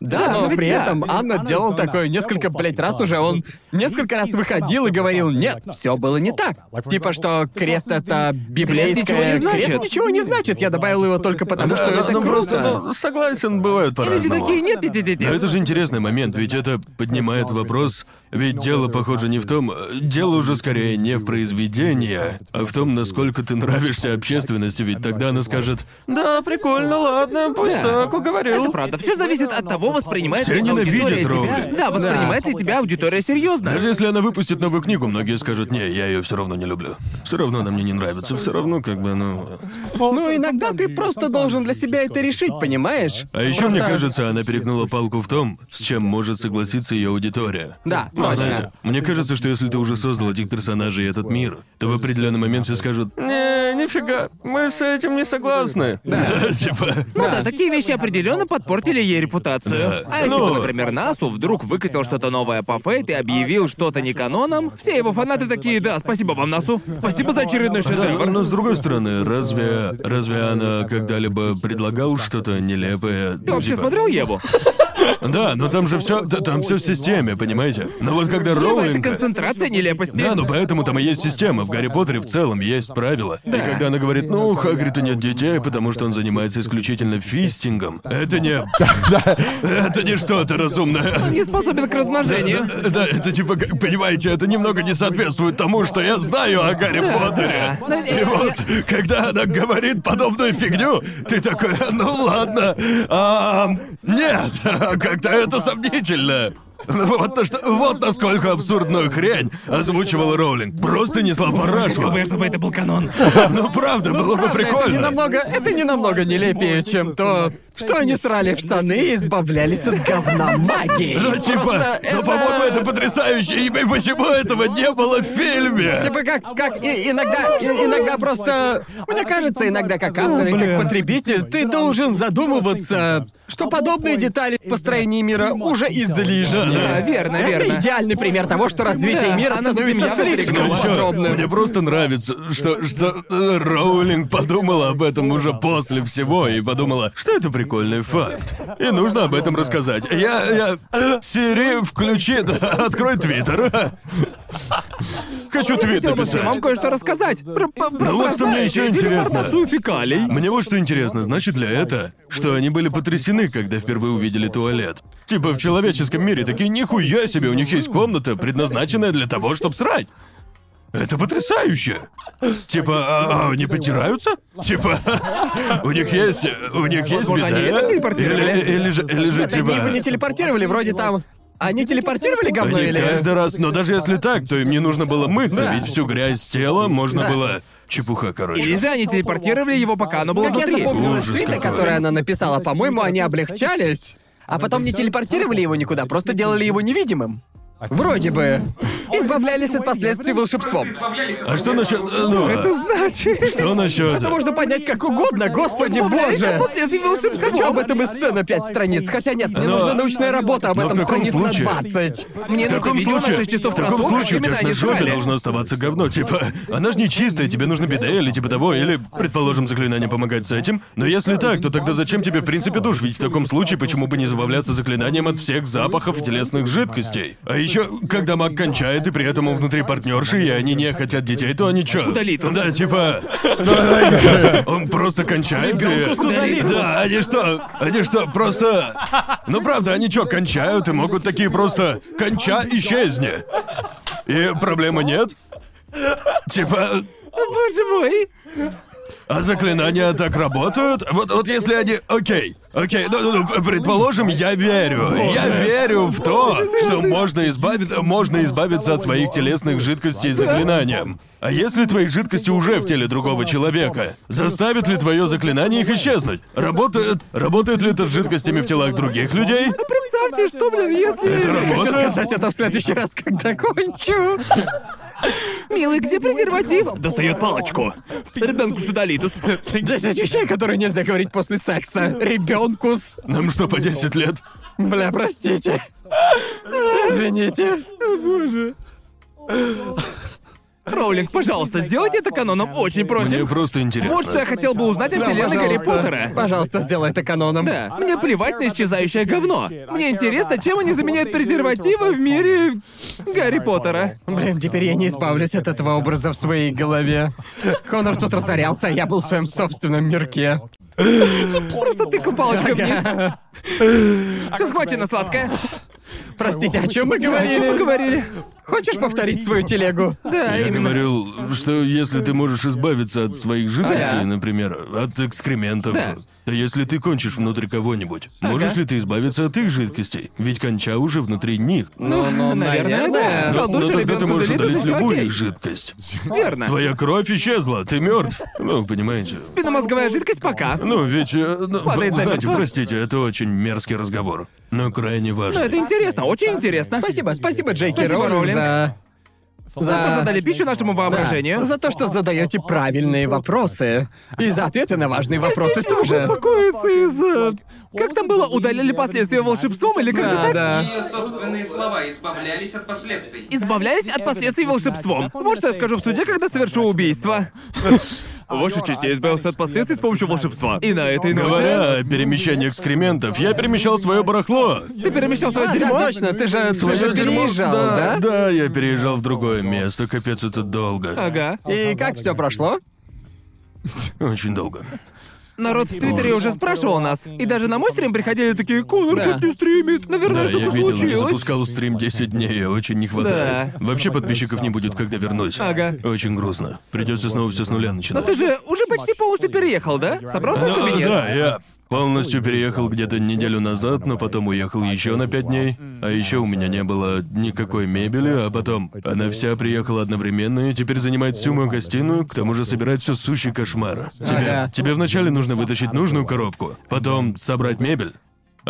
[0.00, 0.82] Да, Да, но но ведь при да.
[0.84, 3.18] этом Анна делал такое несколько, блядь, раз уже.
[3.18, 6.56] Он несколько раз выходил и говорил, нет, все было не так.
[6.88, 9.02] Типа, что крест это библейское...
[9.02, 9.66] ничего не значит.
[9.66, 10.60] Крест ничего не значит.
[10.60, 12.48] Я добавил его только потому, что Да, это ну, круто.
[12.48, 14.46] просто, ну, согласен, бывают И люди по-разному.
[14.46, 15.36] такие, нет, нет, нет, нет, Но нет.
[15.36, 19.72] это же интересный момент, ведь это поднимает вопрос, ведь дело, похоже, не в том...
[20.00, 22.18] Дело уже скорее не в произведении,
[22.52, 27.76] а в том, насколько ты нравишься общественности, ведь тогда она скажет «Да, прикольно, ладно, пусть
[27.82, 28.04] Да.
[28.04, 28.62] так, уговорил».
[28.64, 28.98] Это правда.
[28.98, 31.28] Все зависит от того, воспринимает Все ли ненавидят аудитория тебя.
[31.28, 31.76] Роулинг.
[31.76, 33.70] Да, воспринимает ли тебя аудитория серьезно.
[33.72, 36.96] Даже если она выпустит новую книгу, многие скажут «Не, я ее все равно не люблю».
[37.24, 39.48] Все равно она мне не нравится, все равно как бы, ну...
[39.98, 43.24] Ну, иногда ты просто должен для себя это решить, понимаешь?
[43.32, 47.08] А еще Просто- мне кажется, она перегнула палку в том, с чем может согласиться ее
[47.10, 47.76] аудитория.
[47.84, 51.58] Да, Ну, знаете, мне кажется, что если ты уже создал этих персонажей и этот мир,
[51.78, 56.00] то в определенный момент все скажут «Не, нифига, мы с этим не согласны».
[56.04, 56.86] Да, типа...
[57.14, 60.04] Ну да, такие вещи определенно подпортили ей репутацию.
[60.10, 60.48] А если Ну.
[60.48, 64.96] бы, например, Насу вдруг выкатил что-то новое по Фейт и объявил что-то не каноном, все
[64.96, 66.80] его фанаты такие, да, спасибо вам, Насу.
[66.90, 68.26] Спасибо за очередной Да, шедевр.
[68.26, 73.38] но с другой стороны, разве разве она когда-либо предлагал что-то нелепое?
[73.38, 74.40] Ты вообще Типа- смотрел Еву?
[75.20, 77.88] Да, но там же все, там все в системе, понимаете?
[78.00, 80.16] Но вот когда Ева— это Роулинг концентрация нелепости.
[80.16, 81.64] Да, ну поэтому там и есть система.
[81.64, 83.40] В Гарри Поттере в целом есть правила.
[83.44, 88.00] И когда она говорит, ну, у Хагрида нет детей, потому что он занимается исключительно фистингом,
[88.04, 88.60] это не...
[89.62, 91.30] Это не что-то разумное.
[91.30, 92.68] Не способен к размножению.
[92.84, 97.00] Да, да, это типа, понимаете, это немного не соответствует тому, что я знаю о Гарри
[97.00, 97.78] Поттере.
[98.20, 98.54] И вот,
[98.86, 102.76] когда она говорит подобную фигню, ты такой, ну ладно,
[103.08, 103.68] а,
[104.02, 104.50] нет,
[104.98, 106.52] как-то это сомнительно.
[106.86, 110.80] Вот, то, что, вот насколько абсурдную хрень озвучивал Роулинг.
[110.80, 112.10] Просто несла парашу.
[112.24, 113.10] чтобы это был канон.
[113.50, 115.00] Ну правда, было бы Это не прикольно.
[115.00, 120.02] намного, это не намного нелепее, чем то, что они срали в штаны и избавлялись от
[120.04, 121.18] говна магии.
[121.20, 126.00] Ну типа, Просто ну по-моему это потрясающе, и почему этого не было в фильме?
[126.02, 130.82] Типа как, как и- иногда, и- иногда просто, мне кажется, иногда как автор и как
[130.82, 136.76] потребитель, ты должен задумываться, что подобные детали в построении мира уже излишни.
[136.76, 137.80] Да, верно, Это верно.
[137.80, 141.32] идеальный пример того, что развитие Да, мира становится меня слишком Ну чё, подробным.
[141.34, 147.12] мне просто нравится, что, что э, Роулинг подумала об этом уже после всего и подумала,
[147.14, 148.54] что это прикольный факт.
[148.80, 150.04] И нужно об этом рассказать.
[150.10, 151.20] Я, я...
[151.22, 153.92] Сири, включи, открой твиттер.
[155.50, 156.60] Хочу твит всем вам написать.
[156.60, 157.44] кое-что рассказать.
[157.44, 159.44] Про, про, про- Ну вот что мне ещё интересно.
[159.66, 160.18] фекалий.
[160.26, 165.02] Мне вот что интересно, значит ли это, что они были потрясены, когда впервые увидели туалет?
[165.26, 169.76] Типа в человеческом мире такие нихуя себе, у них есть комната, предназначенная для того, чтобы
[169.76, 170.08] срать.
[170.92, 172.08] Это потрясающе.
[172.66, 174.30] Типа, а, а они потираются?
[174.62, 174.98] Типа,
[175.84, 177.46] у них есть, у них есть беда.
[177.46, 178.58] они это телепортировали?
[178.60, 179.68] Или, или же, или же Нет, типа.
[179.68, 181.22] они его не телепортировали, вроде там.
[181.58, 183.00] Они телепортировали говно Они или.
[183.00, 185.74] каждый раз, но даже если так, то им не нужно было мыться, Да.
[185.74, 187.28] ведь всю грязь с тела можно Да.
[187.30, 187.62] было.
[187.86, 188.62] Чепуха, короче.
[188.62, 190.82] Или же они телепортировали его, пока оно было Как я внутри.
[190.84, 191.70] запомнила из Ужас твита, какой.
[191.70, 196.80] который она написала, по-моему, они облегчались, а потом не телепортировали его никуда, просто делали его
[196.80, 197.42] невидимым.
[197.88, 198.60] Вроде бы.
[199.12, 200.86] Избавлялись от последствий волшебством.
[201.46, 202.00] А что насчет.
[202.00, 203.48] э, Ну, Это значит...
[203.48, 204.16] что насчет.
[204.16, 206.58] Это можно понять как угодно, господи Избавляясь от боже!
[206.64, 207.50] последствий волшебства.
[207.50, 210.78] Хочу об этом эссе на пять страниц, хотя нет, мне Но- нужна научная работа об
[210.78, 212.26] этом страниц случае- на 20.
[212.48, 215.04] Мне В нужно таком на случае, 6 часов в таком случае у тебя на жопе
[215.06, 216.08] должно оставаться говно.
[216.08, 216.40] Типа,
[216.70, 220.52] она же не чистая, тебе нужно биде или типа того, или, предположим, заклинание помогает с
[220.52, 220.82] этим.
[220.96, 223.00] Но если так, то тогда зачем тебе в принципе душ?
[223.00, 227.36] Ведь в таком случае почему бы не избавляться заклинанием от всех запахов и телесных жидкостей?
[227.46, 227.69] А еще,
[228.08, 231.66] когда маг кончает, и при этом он внутри партнерши, и они не хотят детей, то
[231.66, 232.08] они чё?
[232.08, 232.54] Удалитус.
[232.54, 233.22] Да, типа.
[234.66, 236.62] Он просто кончает и...
[236.62, 237.62] Да, они что?
[237.78, 238.94] Они что, просто...
[239.46, 242.00] Ну правда, они что, кончают и могут такие просто...
[242.18, 243.42] Конча, исчезни.
[244.26, 245.30] И проблемы нет?
[246.50, 247.02] Типа...
[247.32, 248.28] Боже мой.
[249.30, 251.04] А заклинания так работают?
[251.12, 252.00] Вот, вот если они...
[252.08, 255.14] Окей, окей, ну, ну, ну, предположим, я верю.
[255.32, 261.20] Я верю в то, что можно, избавить, можно избавиться от своих телесных жидкостей заклинанием.
[261.38, 266.40] А если твои жидкости уже в теле другого человека, заставит ли твое заклинание их исчезнуть?
[266.56, 269.68] Работает, работает ли это с жидкостями в телах других людей?
[269.70, 271.32] Представьте, что, блин, если...
[271.32, 272.10] Это Хочу работает?
[272.10, 274.40] сказать это в следующий раз, когда кончу.
[275.70, 276.94] Милый, где презерватив?
[276.94, 277.94] Достает палочку.
[278.34, 279.32] Ребенку с удалитус.
[279.72, 282.16] Десять вещей, которые нельзя говорить после секса.
[282.20, 283.18] Ребенкус.
[283.24, 284.36] Нам что, по 10 лет?
[284.78, 285.82] Бля, простите.
[287.10, 287.84] Извините.
[290.86, 293.46] Роулинг, пожалуйста, сделайте это каноном, очень Мне просим.
[293.46, 294.16] просто интересно.
[294.16, 296.02] Вот что я хотел бы узнать о вселенной Гарри Пожалуйста.
[296.02, 296.30] Поттера.
[296.34, 297.64] Пожалуйста, сделай это каноном.
[297.64, 299.68] Да, мне плевать на исчезающее говно.
[299.90, 302.72] Мне интересно, чем они заменяют презервативы в мире
[303.26, 304.18] Гарри Поттера.
[304.26, 307.30] Блин, теперь я не избавлюсь от этого образа в своей голове.
[307.88, 310.60] Конор тут разорялся, а я был в своем собственном мирке.
[310.96, 313.04] Просто тыкал палочкой вниз.
[314.54, 315.50] Все схвачено, сладкое.
[316.40, 317.78] Простите, о чем мы О чем мы говорили?
[317.78, 318.24] говорили?
[318.64, 320.16] Хочешь повторить свою телегу?
[320.24, 320.88] Да, Я именно.
[320.88, 326.16] говорил, что если ты можешь избавиться от своих жидкостей, например, от экскрементов, Да.
[326.50, 330.32] То если ты кончишь внутри кого-нибудь, можешь ли ты избавиться от их жидкостей?
[330.36, 331.92] Ведь конча уже внутри них.
[331.96, 333.52] Ну, ну, наверное, да.
[333.54, 335.26] Но, но тогда ты можешь удалить любую окей.
[335.26, 335.94] их жидкость.
[336.24, 336.66] Верно.
[336.66, 338.40] Твоя кровь исчезла, ты мертв.
[338.58, 339.36] Ну, понимаете.
[339.44, 340.76] Спинномозговая жидкость пока.
[340.82, 345.60] Ну, ведь, э, ну, Падает знаете, простите, это очень мерзкий разговор, но крайне важно.
[345.60, 346.98] Но это интересно, очень интересно.
[346.98, 348.54] Спасибо, спасибо, Джейки Спасибо, Роулинг, Роулинг.
[348.54, 348.96] за...
[349.74, 351.60] За то, что дали пищу нашему воображению.
[351.60, 354.08] Да, за то, что задаете правильные вопросы.
[354.38, 356.26] И за ответы на важные вопросы тоже.
[356.26, 357.56] Успокоиться из-за...
[357.96, 360.54] Как там было, удалили последствия волшебством или как-то Да, так?
[360.54, 360.80] да.
[360.80, 363.46] Ее собственные слова избавлялись от последствий.
[363.50, 365.28] Избавляясь от последствий волшебством.
[365.32, 367.48] Вот что я скажу в суде, когда совершу убийство.
[368.50, 370.78] Ваша честь, я избавился от последствий с помощью волшебства.
[370.82, 371.46] И на этой ноте...
[371.46, 374.80] Говоря о перемещении экскрементов, я перемещал свое барахло.
[375.02, 375.98] Ты перемещал свое А, дерьмо?
[375.98, 377.42] да, точно, ты же, ты Свое же дерьмо.
[377.44, 378.18] переезжал, да, да?
[378.20, 380.06] да, я переезжал в другое место.
[380.08, 381.14] Капец, это долго.
[381.16, 381.58] Ага.
[381.68, 382.78] И как все прошло?
[384.18, 384.84] Очень долго.
[385.60, 387.20] Народ в Твиттере уже спрашивал нас.
[387.26, 389.24] И даже на мой стрим приходили такие, Конор Да.
[389.34, 390.08] чуть не стримит.
[390.08, 391.28] Наверное, Да, я что-то видел, не случилось.
[391.28, 393.74] запускал стрим 10 дней, очень не хватает.
[393.78, 395.58] Вообще подписчиков не будет, когда вернусь.
[395.60, 395.96] Ага.
[396.02, 396.80] Очень грустно.
[396.90, 398.24] Придется снова все с нуля Но начинать.
[398.26, 400.18] ты же уже почти полностью переехал, да?
[400.26, 401.08] Собрался в Да, кабинет?
[401.08, 401.58] да, я
[401.90, 405.76] полностью переехал где-то неделю назад, но потом уехал еще на пять дней.
[406.00, 410.74] А еще у меня не было никакой мебели, а потом она вся приехала одновременно и
[410.74, 414.12] теперь занимает всю мою гостиную, к тому же собирает все сущий кошмар.
[414.16, 414.70] Тебе, Ага.
[414.72, 418.12] тебе вначале нужно вытащить нужную коробку, потом собрать мебель.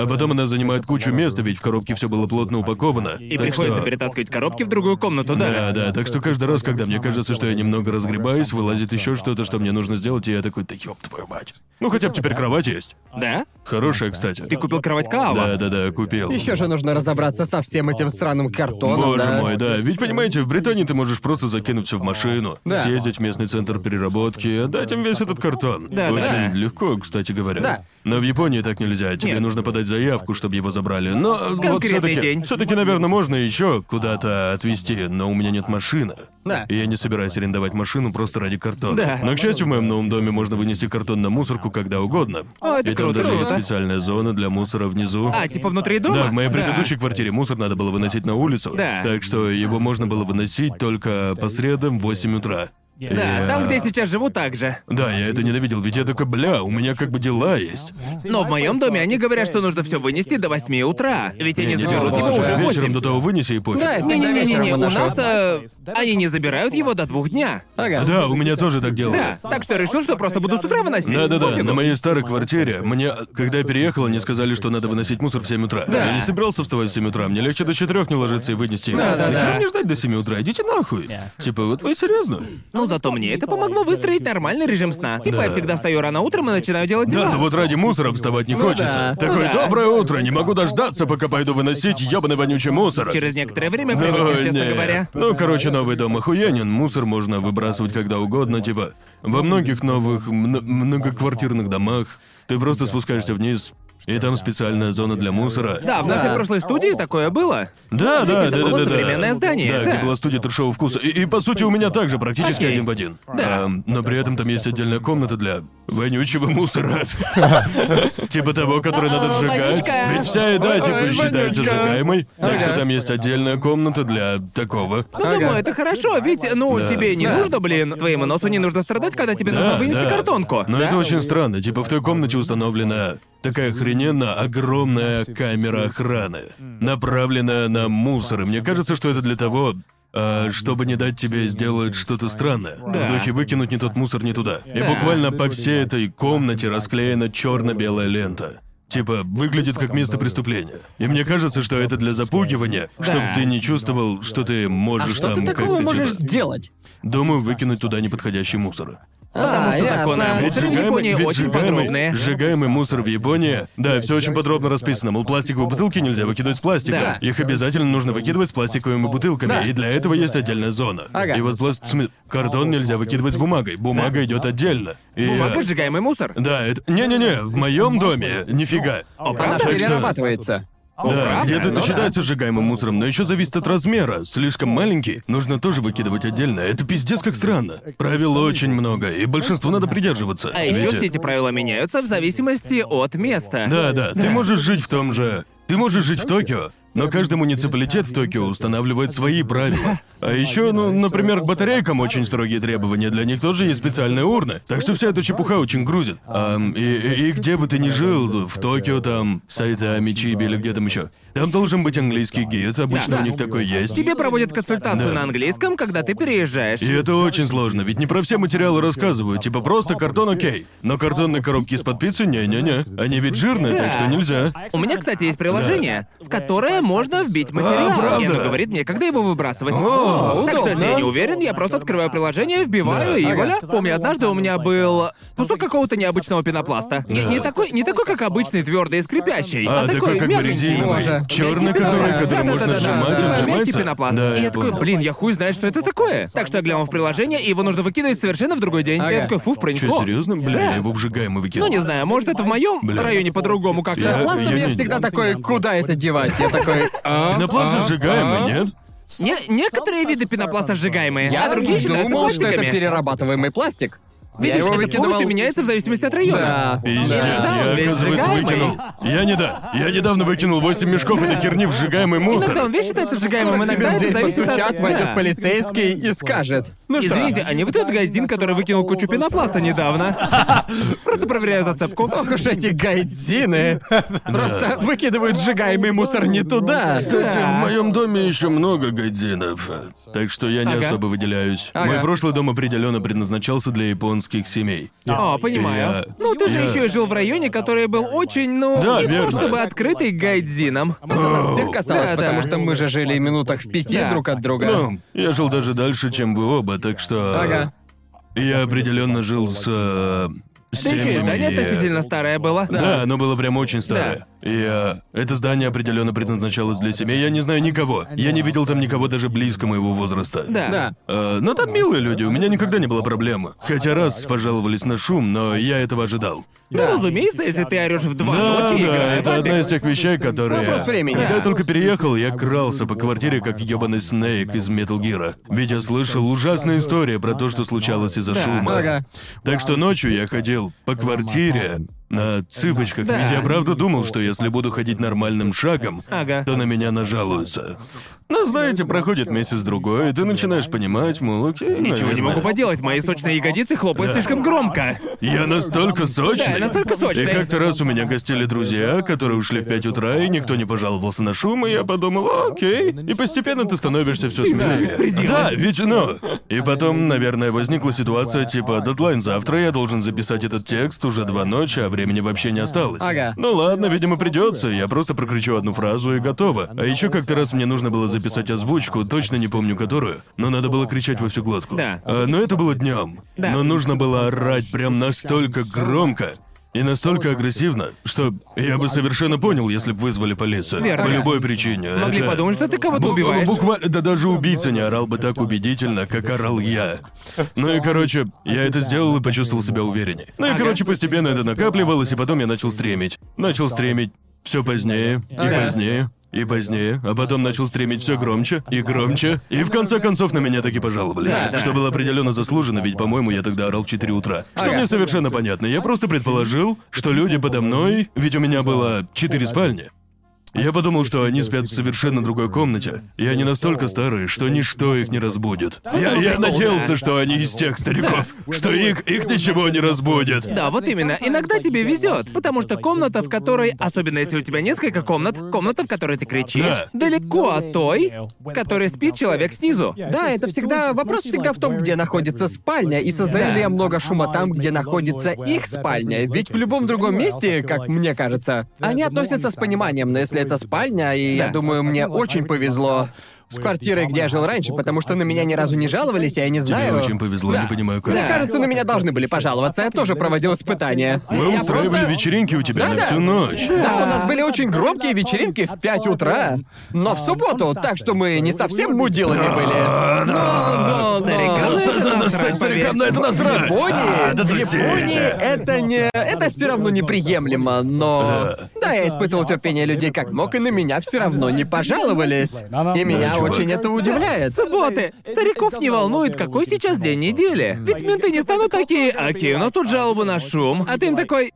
[0.02, 3.16] А потом она занимает кучу места, ведь в коробке все было плотно упаковано.
[3.18, 5.50] И Так приходится что- перетаскивать коробки в другую комнату, да?
[5.50, 9.16] Да, да, так что каждый раз, когда мне кажется, что я немного разгребаюсь, вылазит еще
[9.16, 11.54] что-то, что мне нужно сделать, и я такой, да ёб твою мать.
[11.80, 12.96] Ну хотя бы теперь кровать есть.
[13.16, 13.44] Да?
[13.64, 14.42] Хорошая, кстати.
[14.42, 15.56] Ты купил кровать Каава?
[15.56, 16.30] Да, да, да, купил.
[16.30, 19.40] Еще же нужно разобраться со всем этим сраным картоном, Боже да?
[19.40, 19.76] мой, да.
[19.76, 22.82] Ведь понимаете, в Британии ты можешь просто закинуть все в машину, Да.
[22.82, 25.88] съездить в местный центр переработки, отдать им весь этот картон.
[25.90, 26.48] Да, Очень да.
[26.52, 27.60] легко, кстати говоря.
[27.60, 27.84] Да.
[28.04, 29.14] Но в Японии так нельзя.
[29.16, 29.40] Тебе Нет.
[29.40, 31.10] нужно подать заявку, чтобы его забрали.
[31.10, 32.42] Но вот Конкретный все-таки, день.
[32.44, 36.14] все-таки, наверное, можно еще куда-то отвезти, но у меня нет машины.
[36.44, 36.64] Да.
[36.68, 38.96] И я не собираюсь арендовать машину просто ради картона.
[38.96, 39.20] Да.
[39.22, 42.44] Но, к счастью, в моем новом доме можно вынести картон на мусорку когда угодно.
[42.60, 43.62] О, это и там круто, даже есть круто.
[43.62, 45.30] специальная зона для мусора внизу.
[45.34, 46.16] А, типа внутри дома?
[46.16, 48.74] Да, в моей предыдущей квартире мусор надо было выносить на улицу.
[48.76, 49.02] Да.
[49.04, 52.70] Так что его можно было выносить только по средам в 8 утра.
[53.08, 54.76] Да, там, где я сейчас живу, так же.
[54.88, 57.92] Да, я это ненавидел, ведь я такой, бля, у меня как бы дела есть.
[58.24, 61.32] Но в моем доме они говорят, что нужно все вынести до 8 утра.
[61.36, 62.92] Ведь они не заберут делают его это уже вечером 8.
[62.92, 63.80] до того вынеси и пофиг.
[63.80, 64.98] Да, и всегда Не-не-не-не, вечером у выношу.
[64.98, 65.60] нас э,
[65.94, 67.62] они не забирают его до двух дня.
[67.76, 68.04] Ага.
[68.06, 69.16] Да, у меня тоже так делали.
[69.18, 71.12] Да, так что я решил, что просто буду с утра выносить.
[71.12, 71.66] Да-да-да, Пофигу.
[71.66, 75.46] на моей старой квартире мне, когда я переехал, они сказали, что надо выносить мусор в
[75.48, 75.84] 7 утра.
[75.86, 76.06] Да.
[76.06, 78.90] Я не собирался вставать в 7 утра, мне легче до 4 не ложиться и вынести
[78.90, 78.98] его.
[79.00, 79.30] Да-да-да.
[79.30, 81.08] Нахера мне ждать до 7 утра, идите нахуй.
[81.38, 82.40] Типа, вот вы серьезно?
[82.72, 85.18] Ну зато мне это помогло выстроить нормальный режим сна.
[85.20, 87.26] Типа я всегда встаю рано утром и начинаю делать дела.
[87.26, 89.16] Да, но вот ради мусора вставать не хочется.
[89.18, 89.26] да.
[89.26, 89.64] Такой, Ну да.
[89.64, 93.10] доброе утро, не могу дождаться, пока пойду выносить ёбаный вонючий мусор.
[93.12, 94.72] Через некоторое время Ну, привыкнешь, честно не.
[94.72, 95.08] говоря.
[95.14, 98.92] Ну, короче, новый дом охуенен, мусор можно выбрасывать когда угодно, типа,
[99.22, 103.72] во многих новых мно- многоквартирных домах ты просто спускаешься вниз,
[104.10, 105.78] и там специальная зона для мусора.
[105.82, 106.34] Да, в нашей Да.
[106.34, 107.68] прошлой студии такое было.
[107.90, 109.34] Да, да, Это да, было да, да, современное да.
[109.34, 109.90] здание, Да, да.
[109.96, 110.98] где была студия трешового вкуса.
[110.98, 112.72] И, и, по сути у меня также практически Окей.
[112.72, 113.18] один в один.
[113.36, 113.64] Да.
[113.64, 117.02] Ам, но при этом там есть отдельная комната для вонючего мусора.
[118.28, 119.60] Типа того, который надо О, сжигать.
[119.70, 119.92] вонючка.
[120.12, 121.62] Ведь вся еда Ой, типа считается вонючка.
[121.62, 122.28] сжигаемой.
[122.38, 122.78] Так что Ага.
[122.78, 125.04] там есть отдельная комната для такого.
[125.12, 126.86] Ну, думаю, это хорошо, ведь, ну, Да.
[126.86, 127.36] тебе не Да.
[127.38, 130.10] нужно, блин, твоему носу не нужно страдать, когда тебе нужно Да, вынести да.
[130.10, 130.64] картонку.
[130.68, 131.62] Но это очень странно.
[131.62, 136.42] Типа в той комнате установлена такая охрененно огромная камера охраны,
[136.80, 138.42] направленная на мусор.
[138.42, 139.74] И мне кажется, что это для того,
[140.12, 142.76] а, чтобы не дать тебе сделать что-то странное.
[142.78, 143.08] Да.
[143.08, 144.60] В духе выкинуть не тот мусор не туда.
[144.66, 144.88] И Да.
[144.88, 148.60] буквально по всей этой комнате расклеена черно-белая лента.
[148.88, 150.80] Типа, выглядит как место преступления.
[150.98, 155.14] И мне кажется, что это для запугивания, чтобы ты не чувствовал, что ты А можешь
[155.14, 156.28] что там ты такого как-то можешь типа...
[156.28, 156.72] сделать?
[157.04, 158.98] Думаю, выкинуть туда неподходящий мусор.
[159.32, 160.40] Потому А, что законы о ясно.
[160.42, 162.14] мусоре в Японии ведь очень сжигаемый- подробные.
[162.16, 163.68] Сжигаемый мусор в Японии.
[163.76, 165.12] Да, все очень подробно расписано.
[165.12, 167.00] Мол, пластиковые бутылки нельзя выкидывать с пластиком.
[167.00, 167.18] Да.
[167.20, 169.50] Их обязательно нужно выкидывать с пластиковыми бутылками.
[169.50, 169.62] Да.
[169.64, 171.04] И для этого есть отдельная зона.
[171.12, 171.34] Ага.
[171.36, 171.84] И вот пласт...
[172.28, 173.76] картон нельзя выкидывать с бумагой.
[173.76, 174.96] Бумага идет отдельно.
[175.14, 176.32] И, Бумага э, сжигаемый мусор.
[176.36, 176.82] Да, это.
[176.90, 179.02] Не-не-не, в моем доме нифига.
[179.16, 180.66] Она Так что- перерабатывается.
[181.04, 181.82] Да, где-то это Ну да.
[181.82, 184.24] считается сжигаемым мусором, но еще зависит от размера.
[184.24, 186.60] Слишком маленький, нужно тоже выкидывать отдельно.
[186.60, 187.80] Это пиздец как странно.
[187.96, 190.50] Правил очень много, и большинству надо придерживаться.
[190.54, 193.66] А еще все эти правила меняются в зависимости от места.
[193.68, 195.44] Да, да, ты можешь жить в том же...
[195.66, 199.98] Ты можешь жить в Токио, но каждый муниципалитет в Токио устанавливает свои правила.
[200.20, 203.08] А еще, ну, например, к батарейкам очень строгие требования.
[203.10, 204.60] Для них тоже есть специальные урны.
[204.66, 206.18] Так что вся эта чепуха очень грузит.
[206.76, 210.72] И, и- и где бы ты ни жил, в Токио там, Сайтами, Чиби или где
[210.74, 212.78] там еще, там должен быть английский гид.
[212.78, 213.22] Обычно Да.
[213.22, 213.94] у них такой есть.
[213.96, 215.14] Тебе проводят консультацию Да.
[215.14, 216.82] на английском, когда ты переезжаешь.
[216.82, 220.66] И это очень сложно, ведь не про все материалы рассказывают, типа просто картон окей.
[220.82, 223.00] Но картонные коробки из-под пиццы не-не-не.
[223.00, 224.52] Они ведь жирные, так что нельзя.
[224.72, 227.92] У меня, кстати, есть приложение, в которое можно вбить материал.
[227.92, 228.22] А, правда?
[228.22, 229.74] И оно говорит мне, когда его выбрасывать.
[229.74, 230.90] О, так что, если удобно.
[230.90, 233.18] я не уверен, я просто открываю приложение, вбиваю Да.
[233.18, 233.58] и вуаля.
[233.68, 237.04] Помню, однажды у меня был кусок какого-то необычного пенопласта.
[237.08, 240.28] Не, не такой, не такой, как обычный твердый и скрипящий, А, а, такой, такой как
[240.28, 241.04] бы резиновый.
[241.28, 242.78] Черный, который, который можно Да-да-да-да.
[242.78, 243.78] сжимать, он мягкий сжимается.
[243.78, 244.16] пенопласт.
[244.16, 246.28] Да, и я такой, блин, я хуй знает, что это такое.
[246.32, 249.00] Так что я глянул в приложение, и его нужно выкидывать совершенно в другой день.
[249.02, 250.00] И я такой, фу, Че, пронесло.
[250.02, 250.36] серьезно?
[250.36, 251.66] Бля, я его вжигаем и выкинул.
[251.68, 254.20] Ну, не знаю, может, это в моем районе по-другому как-то.
[254.22, 256.32] Пластом я всегда такой, куда это девать?
[256.38, 256.69] Я такой,
[257.04, 257.34] а?
[257.34, 258.68] Пенопласт же сжигаемый, нет?
[259.18, 262.70] Не, некоторые виды пенопласта сжигаемые, Я а другие считаются думал, что это пластиками.
[262.78, 264.00] перерабатываемый пластик.
[264.38, 265.04] Я Видишь, его это выкидывал.
[265.04, 266.40] полностью меняется в зависимости от района.
[266.40, 266.80] Да.
[266.84, 268.42] Пиздец, Да, я, ведь оказывается, сжигаемый.
[268.44, 268.76] выкинул.
[269.02, 269.70] Я не да.
[269.74, 272.58] Я недавно выкинул 8 мешков этой херни в сжигаемый Иногда мусор.
[272.64, 274.46] он весь считается сжигаемым, иногда в это зависит от...
[274.46, 275.14] постучат, войдет Да.
[275.14, 276.72] полицейский и скажет.
[276.88, 277.08] Ну что?
[277.08, 280.16] Извините, а не вы тот гайдин, который выкинул кучу пенопласта недавно?
[281.04, 282.04] Просто проверяю зацепку.
[282.04, 283.80] Ох уж эти гайдзины.
[284.24, 286.96] Просто выкидывают сжигаемый мусор не туда.
[286.98, 289.68] Кстати, в моем доме еще много гайдзинов,
[290.12, 290.86] так что я не Ага.
[290.86, 291.70] особо выделяюсь.
[291.74, 291.86] Ага.
[291.92, 294.90] Мой прошлый дом определенно предназначался для японских семей.
[295.06, 295.76] О, понимаю.
[295.78, 299.00] Я- Ну, ты же я- еще и жил в районе, который был очень, ну, Да,
[299.02, 299.30] не верно.
[299.30, 300.96] то чтобы открытый к гайдзинам.
[301.02, 302.22] Это нас всех касалось, Да, да.
[302.22, 304.10] потому что мы же жили минутах в пяти Да.
[304.10, 304.66] друг от друга.
[304.66, 307.40] Ну, я жил даже дальше, чем вы оба, так что...
[307.40, 307.72] Ага.
[308.36, 309.64] Я определенно жил с...
[309.66, 310.28] э,
[310.72, 312.66] Да еще и семьями, здание э, относительно старое было.
[312.70, 314.26] Да, оно было прям очень старое.
[314.42, 317.20] И э, это здание определенно предназначалось для семей.
[317.20, 318.06] Я не знаю никого.
[318.16, 320.46] Я не видел там никого даже близко моего возраста.
[320.48, 320.68] Да.
[320.68, 320.94] Да.
[321.08, 323.52] Э, но там милые люди, у меня никогда не было проблемы.
[323.58, 326.44] Хотя раз пожаловались на шум, но я этого ожидал.
[326.70, 329.66] Ну, разумеется, если ты орешь в два Да, ночи, да, играя в это одна из
[329.66, 330.60] тех вещей, которые...
[330.60, 331.16] Вопрос времени.
[331.16, 335.34] Когда я только переехал, я крался по квартире, как ебаный Снейк из Metal Gear.
[335.50, 338.40] Ведь я слышал ужасные истории про то, что случалось из-за Да.
[338.44, 338.78] шума.
[338.78, 339.04] Ага.
[339.44, 341.80] Так что ночью я ходил по квартире
[342.10, 343.20] на цыпочках, Да.
[343.20, 346.42] ведь я правда думал, что если буду ходить нормальным шагом, Ага.
[346.44, 347.78] то на меня нажалуются.
[348.30, 352.22] Но знаете, проходит месяц-другой, и ты начинаешь понимать, мол, окей, Ничего не наверное.
[352.22, 354.98] могу поделать, мои сочные ягодицы хлопают слишком громко.
[355.20, 356.54] Я настолько сочный.
[356.54, 357.24] Да, настолько сочный.
[357.24, 360.64] И как-то раз у меня гостили друзья, которые ушли в 5 утра, и никто не
[360.64, 362.92] пожаловался на шум, и я подумал, окей.
[362.92, 364.78] И постепенно ты становишься все смелее.
[364.78, 365.26] беспредела.
[365.26, 366.18] Да, ведь ну.
[366.48, 371.44] И потом, наверное, возникла ситуация типа, дедлайн завтра, я должен записать этот текст уже два
[371.44, 373.02] ночи, а времени вообще не осталось.
[373.02, 373.34] Ага.
[373.36, 374.68] Ну ладно, видимо, придется.
[374.68, 376.70] Я просто прокричу одну фразу и готово.
[376.78, 380.68] А еще как-то раз мне нужно было записать озвучку, точно не помню которую, но надо
[380.68, 381.76] было кричать во всю глотку.
[381.76, 382.00] Да.
[382.04, 383.20] А, но это было днем.
[383.36, 383.50] Да.
[383.52, 386.32] Но нужно было орать прям настолько громко
[386.72, 390.82] и настолько агрессивно, что я бы совершенно понял, если бы вызвали полицию.
[390.84, 391.04] Верно.
[391.04, 391.96] По любой причине.
[391.96, 393.46] Могли Это- подумать, что ты кого-то Бу- убиваешь.
[393.46, 397.00] Буквально, да даже убийца не орал бы так убедительно, как орал я.
[397.56, 400.28] Ну и короче, я это сделал и почувствовал себя увереннее.
[400.38, 403.18] Ну и короче, постепенно это накапливалось, и потом я начал стремить.
[403.36, 404.12] Начал стремить
[404.44, 405.64] все позднее и Ага.
[405.64, 406.10] позднее.
[406.32, 410.38] И позднее, а потом начал стремить все громче и громче, и в конце концов на
[410.38, 411.32] меня таки пожаловались.
[411.34, 411.58] Да, да.
[411.58, 414.44] Что было определенно заслужено, ведь, по-моему, я тогда орал в 4 утра.
[414.54, 414.76] Что Ага.
[414.76, 415.66] мне совершенно понятно.
[415.66, 419.90] Я просто предположил, что люди подо мной, ведь у меня было 4 спальни.
[420.54, 424.96] Я подумал, что они спят в совершенно другой комнате, и они настолько старые, что ничто
[424.96, 425.80] их не разбудит.
[425.94, 430.52] Я, я надеялся, что они из тех стариков, что их, их ничего не разбудит.
[430.52, 431.16] Да, вот именно.
[431.20, 435.84] Иногда тебе везет, потому что комната, в которой, особенно если у тебя несколько комнат, комната,
[435.84, 436.88] в которой ты кричишь, Да.
[436.92, 439.94] далеко от той, в которой спит человек снизу.
[439.96, 440.92] Да, это всегда...
[440.92, 444.70] Вопрос всегда в том, где находится спальня, и создаю ли я много шума там, где
[444.72, 446.26] находится их спальня.
[446.26, 450.54] Ведь в любом другом месте, как мне кажется, они относятся с пониманием, но если если
[450.56, 453.08] это спальня, и я думаю, мне очень повезло
[453.48, 456.40] с квартирой, где я жил раньше, потому что на меня ни разу не жаловались, и
[456.40, 456.98] я не Тебе знаю.
[456.98, 457.62] очень повезло, Да.
[457.62, 458.14] не понимаю как.
[458.14, 459.82] Мне кажется, на меня должны были пожаловаться.
[459.82, 461.20] Я тоже проводил испытания.
[461.28, 463.06] Мы Я устраивали просто- вечеринки у тебя на Да-да.
[463.06, 463.66] всю ночь.
[463.68, 466.58] Да, у нас были очень громкие вечеринки в 5 утра.
[466.92, 470.26] Но в субботу, так что мы не совсем мудилами были.
[470.26, 471.69] Но, но, Старикам но...
[472.54, 473.64] старикам на это насрать!
[473.64, 474.42] Японии, А, да.
[474.42, 476.08] Японии это не...
[476.12, 478.54] Это все равно неприемлемо, но...
[478.80, 482.56] Да, я испытывал терпение людей как мог, и на меня все равно не пожаловались.
[482.96, 484.54] И меня очень это удивляет.
[484.54, 485.12] Субботы.
[485.24, 487.78] Стариков не волнует, какой сейчас день недели.
[487.80, 490.86] Ведь менты не станут такие, окей, нас тут жалоба на шум.
[490.88, 491.52] А ты им такой,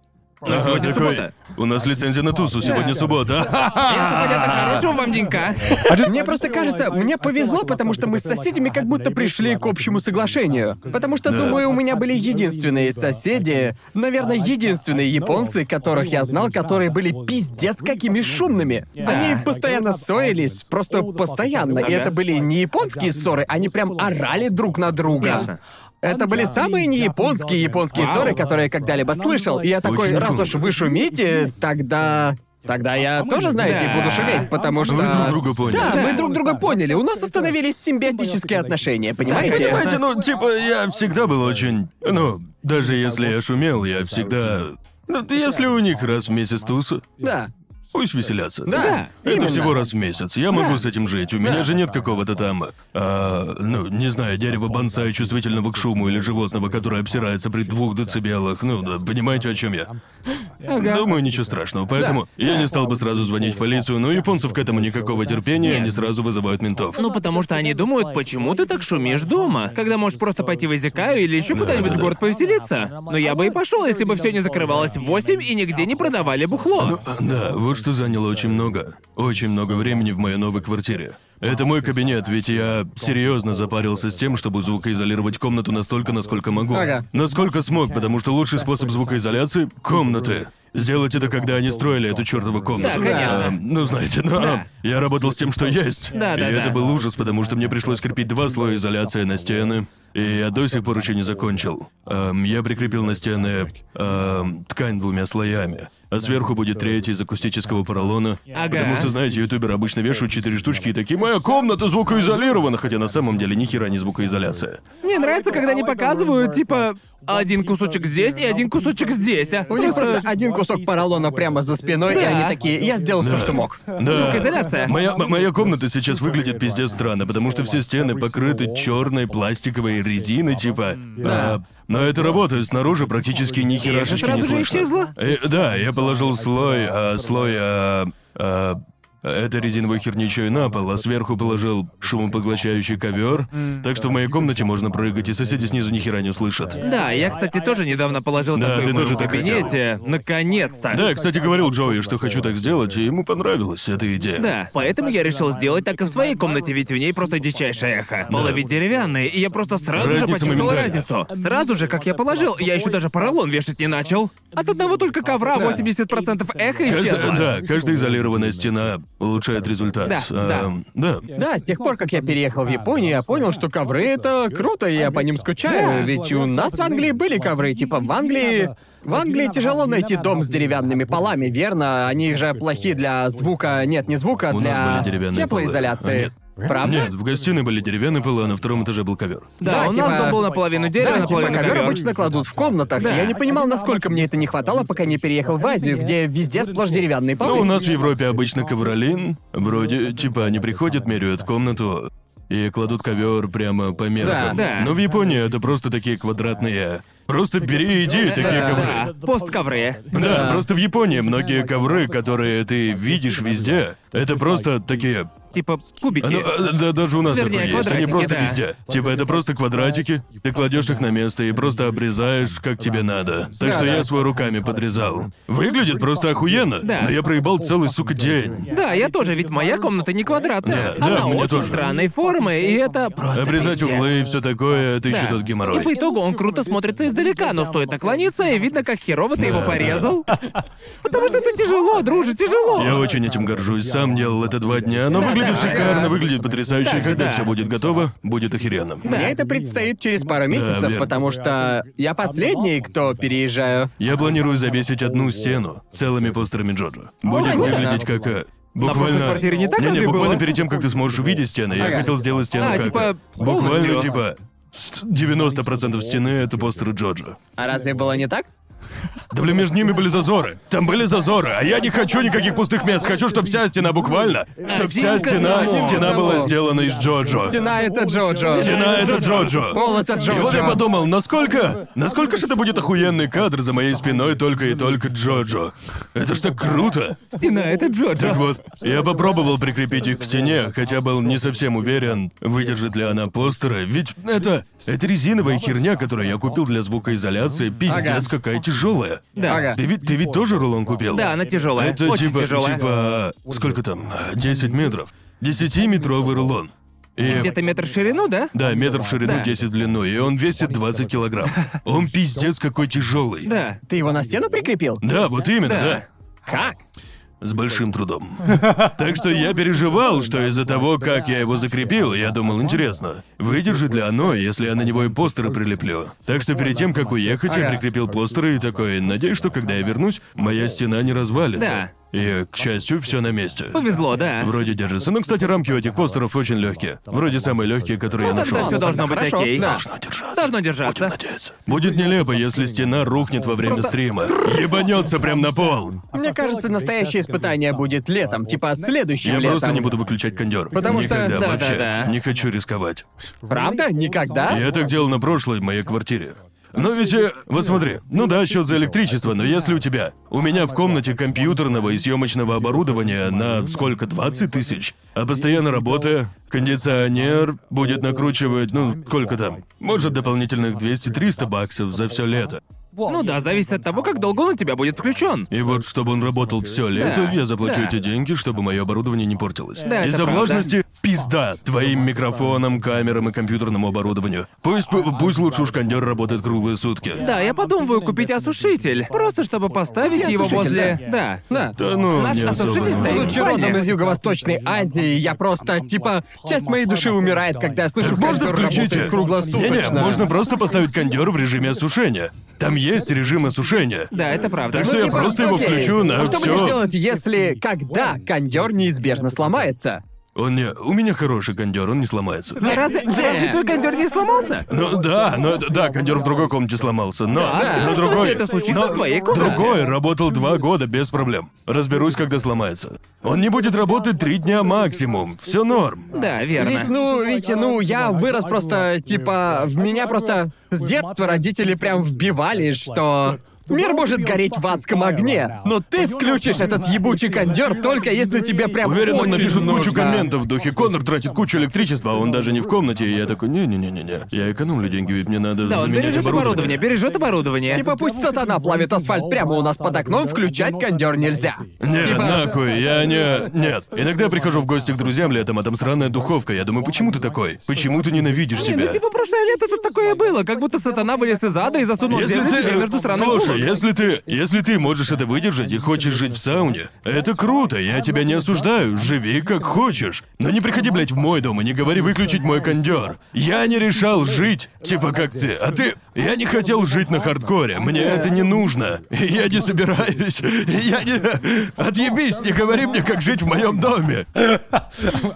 [0.47, 1.35] Ага, сегодня такой, суббота.
[1.57, 3.45] У нас лицензия на тусу, сегодня суббота.
[3.45, 5.55] понятно, хорошего вам денька.
[6.09, 10.01] Мне просто кажется, мне повезло, потому что мы с соседями как будто пришли к общему
[10.01, 10.79] соглашению.
[10.93, 16.91] Потому что, думаю, у меня были единственные соседи, наверное, единственные японцы, которых я знал, которые
[16.91, 18.87] были пиздец какими шумными.
[18.97, 21.79] Они постоянно ссорились, просто постоянно.
[21.81, 25.27] И это были не японские ссоры, они прям орали друг на друга.
[25.29, 25.59] Ясно.
[26.05, 29.61] Это были самые неяпонские японские ссоры, которые я когда-либо слышал.
[29.61, 32.35] И я такой, Очень раз уж вы шумите, тогда...
[32.67, 34.95] Тогда я тоже, знаете, буду шуметь, потому что...
[34.95, 35.77] Вы друг друга поняли.
[35.77, 36.95] Да, мы друг друга поняли.
[36.95, 39.67] У нас установились симбиотические отношения, понимаете?
[39.69, 41.89] Понимаете, ну, типа, я всегда был очень...
[42.01, 44.63] Ну, даже если я шумел, я всегда...
[45.09, 47.49] Ну, если у них раз в месяц туса, Да.
[47.95, 48.65] Пусть веселятся.
[48.67, 49.49] Да, Это именно.
[49.49, 50.37] всего раз в месяц.
[50.37, 51.33] Я могу с этим жить.
[51.33, 52.65] У меня же нет какого-то там...
[52.93, 57.97] а, ну, не знаю, дерева бонсай чувствительного к шуму или животного, которое обсирается при двух
[57.97, 58.63] децибелах.
[58.63, 59.87] Ну, да, понимаете, о чем я?
[60.59, 61.87] Думаю, ничего страшного.
[61.87, 65.27] Поэтому я не стал бы сразу звонить в полицию, но у японцев к этому никакого
[65.27, 66.97] терпения, они сразу вызывают ментов.
[66.99, 70.75] Ну, потому что они думают, почему ты так шумишь дома, когда можешь просто пойти в
[70.75, 72.01] Изикаю или еще куда-нибудь в да.
[72.01, 73.01] город повеселиться.
[73.03, 75.97] Но я бы и пошел, если бы все не закрывалось в 8 и нигде не
[75.97, 77.01] продавали бухло.
[77.21, 78.97] Да, вот что заняло очень много.
[79.17, 81.17] Очень много времени в моей новой квартире.
[81.41, 86.75] Это мой кабинет, ведь я серьезно запарился с тем, чтобы звукоизолировать комнату настолько, насколько могу.
[86.75, 87.05] Ага.
[87.13, 90.49] Насколько смог, потому что лучший способ звукоизоляции— комнаты.
[90.75, 93.01] Сделать это, когда они строили эту чертову комнату.
[93.01, 93.47] Да, конечно.
[93.47, 96.11] А, ну, знаете, но я работал с тем, что есть.
[96.13, 96.71] Да, и да, это да.
[96.71, 99.87] был ужас, потому что мне пришлось крепить два слоя изоляции на стены.
[100.15, 101.91] И я до сих пор еще не закончил.
[102.07, 105.89] Эм, я прикрепил на стены эм, ткань двумя слоями.
[106.15, 108.39] А сверху будет третий из акустического поролона.
[108.55, 108.79] Ага.
[108.79, 113.09] Потому что, знаете, ютуберы обычно вешают четыре штучки и такие «Моя комната звукоизолирована», хотя на
[113.09, 114.79] самом деле ни хера не звукоизоляция.
[115.03, 116.97] Мне нравится, когда они показывают, типа,
[117.27, 119.67] один кусочек здесь и один кусочек здесь, а.
[119.69, 122.29] У них просто один кусок поролона прямо за спиной, и Да.
[122.29, 123.81] они такие, я сделал все, что мог.
[123.87, 123.99] Да.
[124.17, 124.89] Звукоизоляция.
[124.89, 130.03] Моя, м- моя комната сейчас выглядит пиздец странно, потому что все стены покрыты черной пластиковой
[130.03, 130.97] резиной, типа.
[131.25, 134.77] а, но это работает, снаружи практически ни херашечки не же слышно.
[134.79, 135.09] исчезло?
[135.17, 138.07] Э, да, я положил слой, а, слой, а,
[138.37, 138.81] а,
[139.25, 143.49] этой резиновой херничой на пол, а сверху положил шумопоглощающий ковер,
[143.83, 146.79] так что в моей комнате можно прыгать, и соседи снизу ни хера не услышат.
[146.91, 149.99] Да, я, кстати, тоже недавно положил Да, такой ты в тоже так кабинете.
[150.05, 150.95] Наконец-то.
[150.97, 154.39] Да, кстати, говорил Джоуи, что хочу так сделать, и ему понравилась эта идея.
[154.41, 157.97] Да, поэтому я решил сделать так и в своей комнате, ведь в ней просто дичайшее
[158.01, 158.29] эхо.
[158.31, 161.27] Полы ведь деревянные, и я просто сразу же Разница почувствовал моментальна.
[161.27, 161.43] разницу.
[161.43, 164.31] Сразу же, как я положил, я еще даже поролон вешать не начал.
[164.55, 167.35] От одного только ковра 80% эхо Каждая, исчезло.
[167.37, 170.09] да, каждая изолированная стена улучшает результат.
[170.31, 171.19] Да, Эм, да.
[171.39, 174.87] Да, с тех пор, как я переехал в Японию, я понял, что ковры это круто,
[174.87, 176.05] и я по ним скучаю.
[176.05, 178.71] Ведь у нас в Англии были ковры, типа в Англии.
[179.03, 182.09] В Англии тяжело найти дом с деревянными полами, верно?
[182.09, 183.85] Они же плохи для звука.
[183.85, 186.05] Нет, не звука, У нас для были деревянные теплоизоляции.
[186.07, 186.21] полы.
[186.21, 186.33] А, нет.
[186.57, 186.89] Правда?
[186.95, 189.41] Нет, в гостиной были деревянные полы, а на втором этаже был ковер.
[189.59, 191.85] Да, Да, у типа- нас дом был наполовину дерева, Да, типа наполовину ковер ковер.
[191.85, 193.03] обычно кладут в комнатах.
[193.03, 193.17] Да.
[193.17, 196.65] Я не понимал, насколько мне это не хватало, пока не переехал в Азию, где везде
[196.65, 197.57] сплошь деревянные полы.
[197.57, 199.37] Ну, у нас в Европе обычно ковролин.
[199.53, 202.11] Вроде, типа, они приходят, меряют комнату
[202.49, 204.57] и кладут ковер прямо по меркам.
[204.57, 204.85] Да, да.
[204.85, 207.03] Но в Японии это просто такие квадратные.
[207.27, 209.15] Просто бери и иди, такие Да, ковры.
[209.21, 209.97] постковры.
[210.13, 216.33] Да, просто в Японии многие ковры, которые ты видишь везде, это просто такие Типа кубики.
[216.33, 217.87] Ну, а, да, даже у нас Вернее, такое есть.
[217.93, 218.43] Они просто да.
[218.45, 218.75] везде.
[218.89, 220.21] Типа это просто квадратики.
[220.43, 223.53] Ты кладешь их на место и просто обрезаешь, как тебе надо.
[223.61, 225.27] Так что я свой руками подрезал.
[225.47, 226.81] Выглядит просто охуенно.
[226.83, 227.03] Да.
[227.05, 228.69] Но я проебал целый, сука, день.
[228.75, 230.95] Да, я тоже, ведь моя комната не квадратная.
[230.95, 231.69] Да, да, Она у меня очень тоже.
[231.69, 233.95] странной формы, и это просто Обрезать пиздец.
[233.97, 235.29] углы и все такое, это еще Да.
[235.29, 235.83] тот И геморрой.
[235.85, 239.63] по итогу он круто смотрится издалека, но стоит наклониться, и видно, как херово ты его
[239.63, 240.25] порезал.
[241.03, 242.83] Потому что это тяжело, друже, тяжело.
[242.85, 243.89] Я очень этим горжусь.
[243.89, 245.09] Сам делал это два дня.
[245.11, 247.01] Но выглядит шикарно, выглядит потрясающе.
[247.03, 247.31] Когда да.
[247.31, 248.97] все будет готово, будет охеренно.
[248.97, 253.91] Мне это предстоит через пару месяцев, потому что я последний, кто переезжаю.
[253.99, 257.11] Я планирую завесить одну стену целыми постерами Джоджо.
[257.23, 258.27] Будет выглядеть как...
[258.27, 259.27] э, Буквально...
[259.27, 260.41] квартире не так Не-не, разве буквально было?
[260.41, 261.97] перед тем, как ты сможешь увидеть стены, я Ага.
[261.99, 262.85] хотел сделать стену А, как...
[262.85, 264.37] типа, Буквально, типа...
[264.75, 267.37] с- 90% стены— это постеры Джоджо.
[267.57, 268.47] А разве было не так?
[269.33, 270.59] Да блин, между ними были зазоры.
[270.71, 273.05] Там были зазоры, а я не хочу никаких пустых мест.
[273.05, 277.49] Хочу, чтобы вся стена буквально, чтобы вся стена, стена была сделана из Джоджо.
[277.49, 278.63] Стена это Джоджо.
[278.63, 279.73] Стена это Джоджо.
[279.73, 280.71] Пол это И вот я Джоджо.
[280.71, 285.73] подумал, насколько, насколько же это будет охуенный кадр за моей спиной только и только Джоджо.
[286.15, 287.17] Это ж так круто.
[287.35, 288.17] Стена, это Джоджо.
[288.29, 293.05] Так вот, я попробовал прикрепить их к стене, хотя был не совсем уверен, выдержит ли
[293.05, 294.65] она постеры, ведь это...
[294.87, 298.94] Это резиновая херня, которую я купил для звукоизоляции, пиздец, какая тяжелая.
[299.35, 299.57] Да.
[299.57, 299.75] Ага.
[299.77, 301.17] Ты ведь, ты ведь тоже рулон купил?
[301.17, 301.91] Да, она тяжелая.
[301.91, 302.77] Это Очень типа, тяжелая.
[302.77, 305.13] типа, сколько там, 10 метров.
[305.41, 306.71] 10-метровый рулон.
[307.17, 307.39] И...
[307.41, 308.49] Где-то метр в ширину, да?
[308.55, 309.45] Да, метр в ширину, Да.
[309.45, 311.49] 10 в длину, и он весит 20 килограмм.
[311.85, 313.47] Он пиздец какой тяжелый.
[313.47, 313.79] Да.
[313.89, 314.99] Ты его на стену прикрепил?
[315.01, 315.83] Да, вот именно, Да.
[315.85, 316.05] да.
[316.45, 316.77] Как?
[317.41, 318.39] С большим трудом.
[318.99, 323.95] Так что я переживал, что из-за того, как я его закрепил, я думал, интересно, выдержит
[323.95, 326.11] ли оно, если я на него и постеры прилеплю.
[326.27, 329.83] Так что перед тем, как уехать, я прикрепил постеры и такой, надеюсь, что когда я
[329.83, 331.69] вернусь, моя стена не развалится.
[331.69, 331.91] Да.
[332.15, 333.65] И, к счастью, все на месте.
[333.65, 334.43] Повезло, да.
[334.45, 335.11] Вроде держится.
[335.11, 337.01] Ну, кстати, рамки у этих постеров очень легкие.
[337.07, 338.69] Вроде самые легкие, которые Ну я тогда нашел.
[338.71, 339.59] все должно быть хорошо, окей.
[339.59, 339.71] да.
[339.73, 340.37] Должно держаться.
[340.37, 340.95] Должно держаться.
[341.05, 341.53] Будем надеяться.
[341.67, 344.25] Будет нелепо, если стена рухнет во время стрима.
[344.25, 345.95] Ебанется прям на пол.
[346.13, 349.51] Мне кажется, настоящее испытание будет летом, типа следующим Я летом.
[349.59, 350.69] просто не буду выключать кондер.
[350.69, 351.77] Потому что- Никогда да, вообще.
[351.77, 352.13] да, да.
[352.13, 353.05] Не хочу рисковать.
[353.41, 353.91] Правда?
[353.93, 354.57] Никогда?
[354.57, 356.35] Я так делал на прошлой моей квартире.
[356.77, 360.13] Но ведь, э, вот смотри, ну да, счет за электричество, но если у тебя...
[360.31, 364.95] У меня в комнате компьютерного и съемочного оборудования на сколько, 20 тысяч?
[365.15, 369.59] А постоянно работая, кондиционер будет накручивать, ну, сколько там?
[369.79, 372.63] Может, дополнительных 200-300 баксов за все лето.
[372.97, 375.47] Ну да, зависит от того, как долго он у тебя будет включен.
[375.51, 377.89] И вот, чтобы он работал все лето, Да, я заплачу да.
[377.89, 379.81] эти деньги, чтобы мое оборудование не портилось.
[379.85, 384.47] Да, Из-за влажности пизда твоим микрофонам, камерам и компьютерному оборудованию.
[384.63, 384.89] Пусть,
[385.21, 387.13] пусть лучше уж кондер работает круглые сутки.
[387.27, 389.07] Да, я подумываю купить осушитель.
[389.09, 390.99] Просто чтобы поставить его возле.
[391.11, 391.41] Да.
[391.51, 391.75] Да.
[391.77, 396.25] Да ну, Наш не особо осушитель стоит Будучи родом из Юго-Восточной Азии, я просто, типа,
[396.49, 399.95] часть моей души умирает, когда я слышу, Так можно кондёр включить работает круглосуточно.
[399.95, 402.33] Не-не, можно просто поставить кондер в режиме осушения.
[402.59, 404.07] Там есть режим осушения.
[404.11, 404.79] Да, это правда.
[404.79, 405.69] Так что я типа, просто его окей.
[405.69, 410.03] включу на А что будешь делать, если, когда кондер неизбежно сломается?
[410.37, 410.73] Он не...
[410.73, 412.57] У меня хороший кондер, он не сломается.
[412.61, 414.67] А разве, разве твой кондер не сломался?
[414.69, 418.47] Ну да, но это- да, кондер в другой комнате сломался, но, Да, но другой, это
[418.49, 419.51] случится но в твоей комнате.
[419.55, 421.51] другой работал два года без проблем.
[421.67, 422.99] Разберусь, когда сломается.
[423.23, 425.39] Он не будет работать три дня максимум.
[425.41, 426.05] Все норм.
[426.13, 426.69] Да, верно.
[426.71, 432.03] Ведь, ну, ведь, ну, я вырос просто, типа, в меня просто с детства родители прям
[432.03, 433.39] вбивали, что
[433.71, 438.69] мир может гореть в адском огне, но ты включишь этот ебучий кондер только если тебе
[438.69, 442.53] прям Уверен, он напишет кучу комментов в духе Конор тратит кучу электричества, а он даже
[442.53, 445.83] не в комнате, и я такой, не-не-не-не-не, я экономлю деньги, ведь мне надо Да, он
[445.83, 447.77] заменять бережет оборудование, бережет оборудование.
[447.77, 451.57] Типа пусть сатана плавит асфальт прямо у нас под окном, включать кондер нельзя.
[451.81, 453.51] Нет, Типа- нахуй, я не...
[453.57, 453.85] Нет.
[453.97, 456.53] Иногда я прихожу в гости к друзьям летом, а там сраная духовка.
[456.53, 457.59] Я думаю, почему ты такой?
[457.67, 458.85] Почему ты ненавидишь Не, себя?
[458.87, 462.21] ну типа прошлое лето тут такое было, как будто сатана вылез из ада и засунул
[462.21, 462.77] Если землю ты...
[462.79, 463.54] между странных Слушай, булок.
[463.57, 464.23] Если ты...
[464.27, 468.35] Если ты можешь это выдержать и хочешь жить в сауне, это круто, я тебя не
[468.35, 470.23] осуждаю, живи как хочешь.
[470.39, 473.19] Но не приходи, блядь, в мой дом и не говори выключить мой кондер.
[473.33, 475.95] Я не решал жить, типа как ты, а ты...
[476.15, 479.01] Я не хотел жить на хардкоре, мне это не нужно.
[479.11, 480.41] Я не собираюсь.
[480.41, 481.21] Я не...
[481.77, 484.27] Отъебись, не говори мне, как жить в моем доме.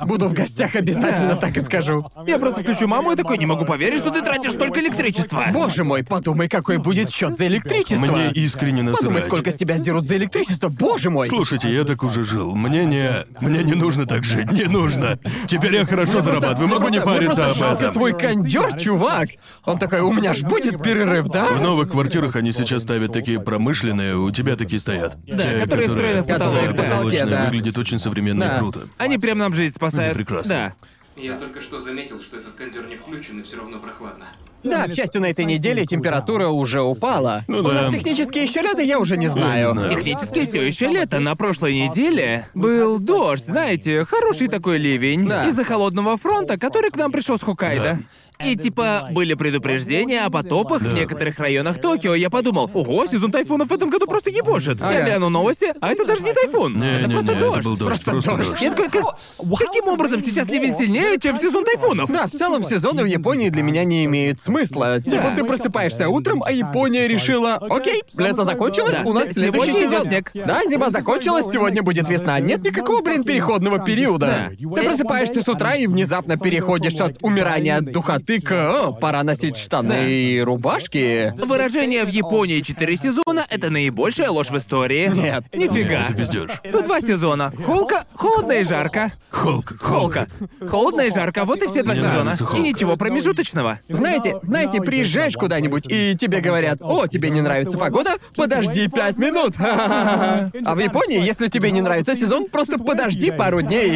[0.07, 2.09] Буду в гостях, обязательно так и скажу.
[2.27, 5.47] Я просто включу маму и такой, не могу поверить, что ты тратишь столько электричества.
[5.53, 8.08] Боже мой, подумай, какой будет счет за электричество.
[8.13, 9.01] Мне искренне насрать.
[9.01, 11.29] Подумай, сколько с тебя сдерут за электричество, боже мой.
[11.29, 12.55] Слушайте, я так уже жил.
[12.55, 13.25] Мне не...
[13.41, 15.19] Мне не нужно так жить, не нужно.
[15.49, 17.95] Теперь я хорошо зарабатываю, могу не париться об жалко этом.
[17.95, 19.29] твой кондер, чувак.
[19.65, 21.51] Он такой, у меня ж будет перерыв, В да?
[21.61, 25.17] новых квартирах они сейчас ставят такие промышленные, у тебя такие стоят.
[25.27, 26.83] Да, которые встроены в потолок, которые да.
[26.83, 27.45] потолочные, Да.
[27.47, 28.57] выглядит очень современно Да.
[28.57, 28.81] и круто.
[28.99, 30.17] Они прям нам жизнь спасают.
[30.17, 30.75] Это прекрасно.
[30.77, 31.21] Да.
[31.21, 34.27] Я только что заметил, что этот кондер не включен и все равно прохладно.
[34.65, 37.45] Да, к счастью, на этой неделе температура уже упала.
[37.49, 37.75] Ну У да.
[37.75, 39.71] нас технически еще лето, я уже не знаю.
[39.71, 39.91] знаю.
[39.91, 41.21] Технически все еще лето.
[41.21, 45.27] На прошлой неделе был дождь, знаете, хороший такой ливень.
[45.27, 45.45] Да.
[45.49, 47.99] Из-за холодного фронта, который к нам пришел с Хоккайдо.
[48.45, 52.15] И типа были предупреждения о потопах в некоторых районах Токио.
[52.15, 54.81] Я подумал, ого, сезон тайфунов в этом году просто ебошит.
[54.81, 55.03] Я Ага.
[55.05, 56.79] гляну новости, а это даже не тайфун.
[56.79, 57.59] Не, это не, просто не, дождь.
[57.59, 58.63] это был дождь, просто, дождь.
[58.63, 59.17] Я такой, как-
[59.59, 62.11] каким образом сейчас ливень сильнее, чем в сезон тайфунов?
[62.11, 65.01] Да, в целом сезоны в Японии для меня не имеют смысла.
[65.01, 70.03] Типа ты просыпаешься утром, а Япония решила, окей, лето закончилось, Да, у нас следующий сезон.
[70.07, 70.31] снег.
[70.35, 72.39] Да, зима закончилась, сегодня будет весна.
[72.39, 74.51] Нет никакого, блин, переходного периода.
[74.57, 79.57] Ты просыпаешься с утра и внезапно переходишь от умирания от духоты к «О, пора носить
[79.57, 81.33] штаны и рубашки.
[81.39, 85.09] Выражение в Японии четыре сезона— это наибольшая ложь в истории.
[85.15, 85.45] Нет.
[85.55, 86.05] Нифига.
[86.05, 86.51] Это пиздёж.
[86.65, 87.51] Ну, два сезона.
[87.65, 89.11] Холка, холодно и жарко.
[89.31, 90.29] Холк, Холка.
[90.69, 92.23] Холодно и жарко, вот и все два Мне сезона.
[92.25, 92.63] нравится И Холк.
[92.63, 93.81] ничего промежуточного.
[93.89, 98.17] Знаете, знаете, приезжаешь куда-нибудь, и тебе говорят, о, тебе не нравится погода?
[98.37, 99.57] Подожди пять минут.
[99.57, 100.51] Ха-ха-ха.
[100.67, 103.89] А в Японии, если тебе не нравится сезон, просто подожди пару дней,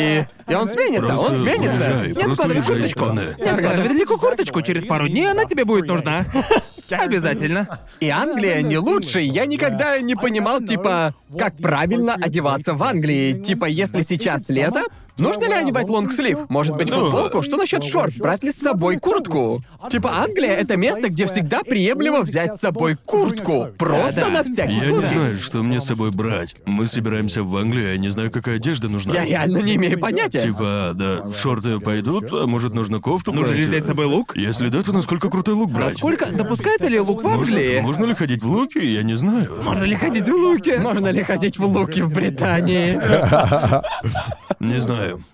[0.48, 1.72] и, и он сменится, Просто он сменится.
[1.74, 2.98] уезжай, Не просто откладывай уезжай из курточку.
[3.04, 3.36] страны.
[3.38, 6.24] Не откладывай далеко курточку, через пару дней она тебе будет нужна.
[7.01, 7.81] Обязательно.
[8.01, 9.20] И Англия не лучше.
[9.20, 13.32] Я никогда не понимал, типа, как правильно одеваться в Англии.
[13.40, 14.82] Типа, если сейчас лето,
[15.19, 16.48] нужно ли одевать лонгслив?
[16.48, 17.43] Может быть, футболку?
[17.43, 18.16] Что насчет шорт?
[18.16, 19.62] Брать ли с собой куртку?
[19.90, 23.69] Типа, Англия— это место, где всегда приемлемо взять с собой куртку.
[23.78, 25.06] Просто на всякий Я не случай.
[25.14, 26.55] знаю, что мне с собой брать.
[26.66, 29.14] Мы собираемся в Англию, я не знаю, какая одежда нужна.
[29.14, 30.40] Я реально не имею понятия.
[30.40, 33.60] Типа, да, шорты пойдут, а может нужно кофту Нужно брать?
[33.60, 34.36] ли взять с собой лук?
[34.36, 35.97] Если да, то насколько крутой лук брать?
[35.98, 36.27] Сколько?
[36.27, 37.80] Допускается ли лук в Можно, Англии?
[37.80, 38.94] можно ли ходить в луке?
[38.94, 39.62] Я не знаю.
[39.62, 40.78] Можно ли ходить в луке?
[40.78, 42.98] Можно ли ходить в луки в Британии?
[44.60, 45.24] Не знаю.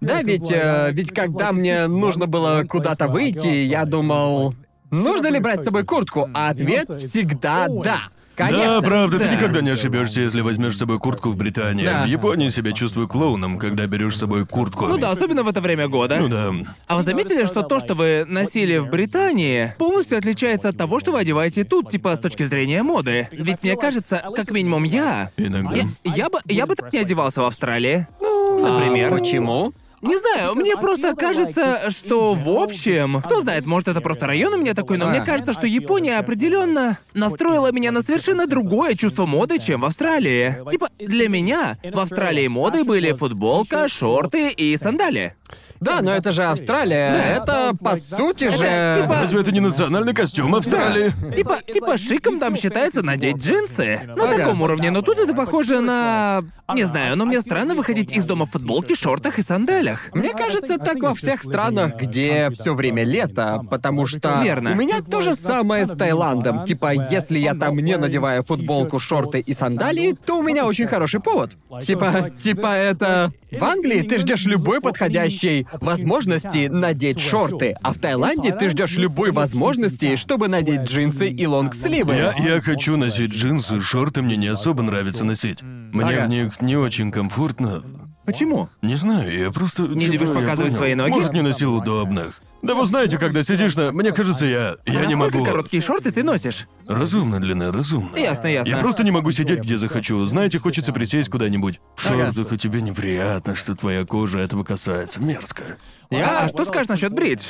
[0.00, 4.54] Да, ведь, э, ведь когда мне нужно было куда-то выйти, я думал,
[4.90, 6.28] нужно ли брать с собой куртку?
[6.34, 7.98] А ответ всегда да.
[8.46, 8.80] Конечно.
[8.80, 9.34] Да, правда, ты Да.
[9.34, 11.84] никогда не ошибешься, если возьмешь с собой куртку в Британии.
[11.84, 12.04] Да.
[12.04, 14.86] В Японии себя чувствую клоуном, когда берешь с собой куртку.
[14.86, 16.18] Ну да, особенно в это время года.
[16.20, 16.52] Ну да.
[16.86, 21.12] А вы заметили, что то, что вы носили в Британии, полностью отличается от того, что
[21.12, 23.28] вы одеваете тут, типа с точки зрения моды?
[23.32, 25.30] Ведь мне кажется, как минимум я.
[25.36, 25.76] Иногда.
[25.76, 28.06] Я, я бы, я бы так не одевался в Австралии.
[28.20, 29.12] Ну, например.
[29.12, 29.72] А почему?
[30.02, 34.58] Не знаю, мне просто кажется, что в общем, кто знает, может это просто район у
[34.58, 39.60] меня такой, но мне кажется, что Япония определенно настроила меня на совершенно другое чувство моды,
[39.60, 40.56] чем в Австралии.
[40.70, 45.36] Типа, для меня в Австралии моды были футболка, шорты и сандали.
[45.82, 47.36] Да, но это же Австралия.
[47.36, 48.56] Это, по сути же...
[49.02, 51.12] типа- Разве это не национальный костюм Австралии?
[51.34, 54.00] Типа, типа шиком там считается надеть джинсы.
[54.06, 54.36] На Ага.
[54.38, 56.42] таком уровне, но тут это похоже на...
[56.72, 60.10] Не знаю, но мне странно выходить из дома в футболке, шортах и сандалях.
[60.14, 64.72] Мне кажется, так во всех странах, где все время лето, потому что Верно.
[64.72, 66.64] у меня то же самое с Таиландом.
[66.64, 71.20] Типа, если я там не надеваю футболку, шорты и сандалии, то у меня очень хороший
[71.20, 71.50] повод.
[71.82, 73.32] Типа, типа это...
[73.52, 79.32] В Англии ты ждешь любой подходящей возможности надеть шорты, а в Таиланде ты ждешь любой
[79.32, 82.14] возможности, чтобы надеть джинсы и лонгсливы.
[82.14, 85.62] Я, я хочу носить джинсы, шорты мне не особо нравится носить.
[85.62, 86.26] Мне Ага.
[86.26, 87.82] в них не очень комфортно.
[88.24, 88.68] Почему?
[88.82, 89.82] Не знаю, я просто...
[89.82, 90.76] Не любишь я показывать понял.
[90.76, 91.10] свои ноги?
[91.10, 92.40] Может, не носил удобных.
[92.62, 93.90] Да вы знаете, когда сидишь на...
[93.90, 94.76] Мне кажется, я...
[94.86, 95.44] Я не могу...
[95.44, 96.68] короткие шорты ты носишь?
[96.86, 98.16] Разумно, длина, разумно.
[98.16, 98.70] Ясно, ясно.
[98.70, 100.24] Я просто не могу сидеть, где захочу.
[100.26, 101.80] Знаете, хочется присесть куда-нибудь.
[101.96, 102.32] В Ага.
[102.32, 105.20] шортах, и тебе неприятно, что твоя кожа этого касается.
[105.20, 105.76] Мерзко.
[106.10, 107.48] Я- А что скажешь насчет бридж?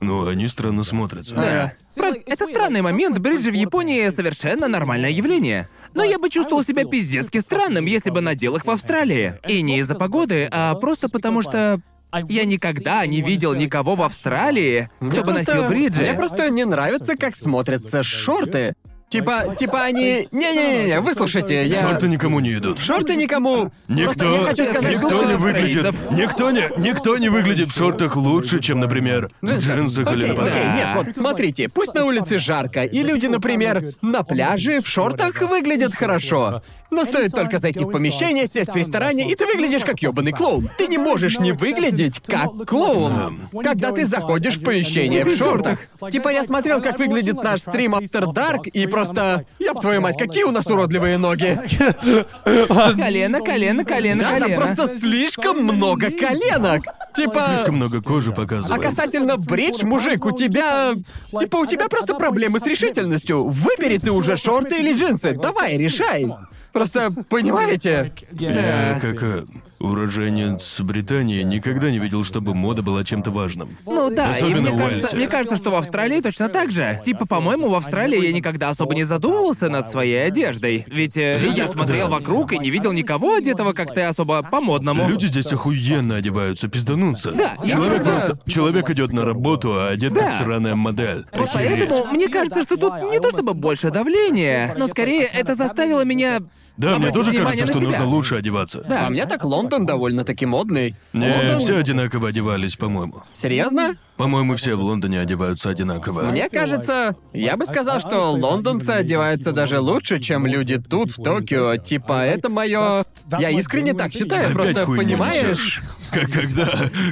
[0.00, 1.34] Ну, они странно смотрятся.
[1.34, 1.72] Да.
[1.96, 3.18] Правда, это странный момент.
[3.18, 5.68] Бриджи в Японии совершенно нормальное явление.
[5.94, 9.34] Но я бы чувствовал себя пиздецки странным, если бы надел их в Австралии.
[9.48, 11.80] И не из-за погоды, а просто потому что
[12.28, 16.02] я никогда не видел никого в Австралии, кто Мне бы просто- носил бриджи.
[16.02, 18.74] Мне просто не нравится, как смотрятся шорты.
[19.08, 20.28] Типа, типа они...
[20.32, 21.80] Не-не-не, выслушайте, я...
[21.80, 22.78] Шорты никому не идут.
[22.78, 23.72] Шорты никому...
[23.86, 26.18] Просто Никто, я хочу сказать, никто не выглядит, австралийцев.
[26.18, 30.44] никто не, никто не выглядит в шортах лучше, чем, например, в джинсах или Окей, на
[30.44, 35.40] окей, нет, вот смотрите, пусть на улице жарко, и люди, например, на пляже в шортах
[35.40, 36.62] выглядят хорошо.
[36.90, 40.70] Но стоит только зайти в помещение, сесть в ресторане, и ты выглядишь как ёбаный клоун.
[40.78, 45.78] Ты не можешь не выглядеть как клоун, когда ты заходишь в помещение в шортах.
[46.10, 49.44] Типа я смотрел, как выглядит наш стрим After Dark, и просто...
[49.58, 51.60] Ёб твою мать, какие у нас уродливые ноги.
[52.98, 54.56] Колено, колено, колено, Да, там колено.
[54.60, 56.82] просто слишком много коленок.
[57.14, 57.44] Типа...
[57.54, 58.82] Слишком много кожи А показывает.
[58.82, 60.94] касательно бридж, мужик, у тебя...
[61.38, 63.44] Типа, у тебя просто проблемы с решительностью.
[63.44, 65.32] Выбери ты уже шорты или джинсы.
[65.32, 66.26] Давай, решай.
[66.78, 68.12] Просто, понимаете?
[68.32, 69.22] Я как...
[69.22, 69.44] э,
[69.80, 73.76] уроженец Британии, никогда не видел, чтобы мода была чем-то важным.
[73.86, 75.16] Ну да, и Особенно мне в кажется, Уэльсе.
[75.16, 77.00] мне кажется, что в Австралии точно так же.
[77.04, 80.84] Типа, по-моему, в Австралии я никогда особо не задумывался над своей одеждой.
[80.88, 85.08] Ведь э, я смотрел вокруг и не видел никого одетого как-то особо по-модному.
[85.08, 87.32] Люди здесь охуенно одеваются, пиздануться.
[87.32, 88.50] Да, я человек просто- просто...
[88.50, 90.22] Человек идет на работу, а одет Да.
[90.26, 91.24] как сраная модель.
[91.32, 91.88] Вот Охереть.
[91.88, 96.40] поэтому мне кажется, что тут не то чтобы больше давления, но скорее это заставило меня.
[96.78, 97.98] Да, мне тоже внимание кажется, на что себя.
[97.98, 98.84] нужно лучше одеваться.
[98.88, 99.06] Да.
[99.06, 100.94] А мне так Лондон довольно-таки модный.
[101.12, 101.58] Не, Лондон...
[101.58, 103.24] все одинаково одевались, по-моему.
[103.32, 103.96] Серьезно?
[104.16, 106.22] По-моему, все в Лондоне одеваются одинаково.
[106.30, 111.76] Мне кажется, я бы сказал, что лондонцы одеваются даже лучше, чем люди тут, в Токио.
[111.76, 113.04] Типа, это мое.
[113.38, 115.42] Я искренне так считаю, Опять просто хуйню понимаешь.
[115.42, 115.82] несёшь.
[116.10, 116.64] Как когда...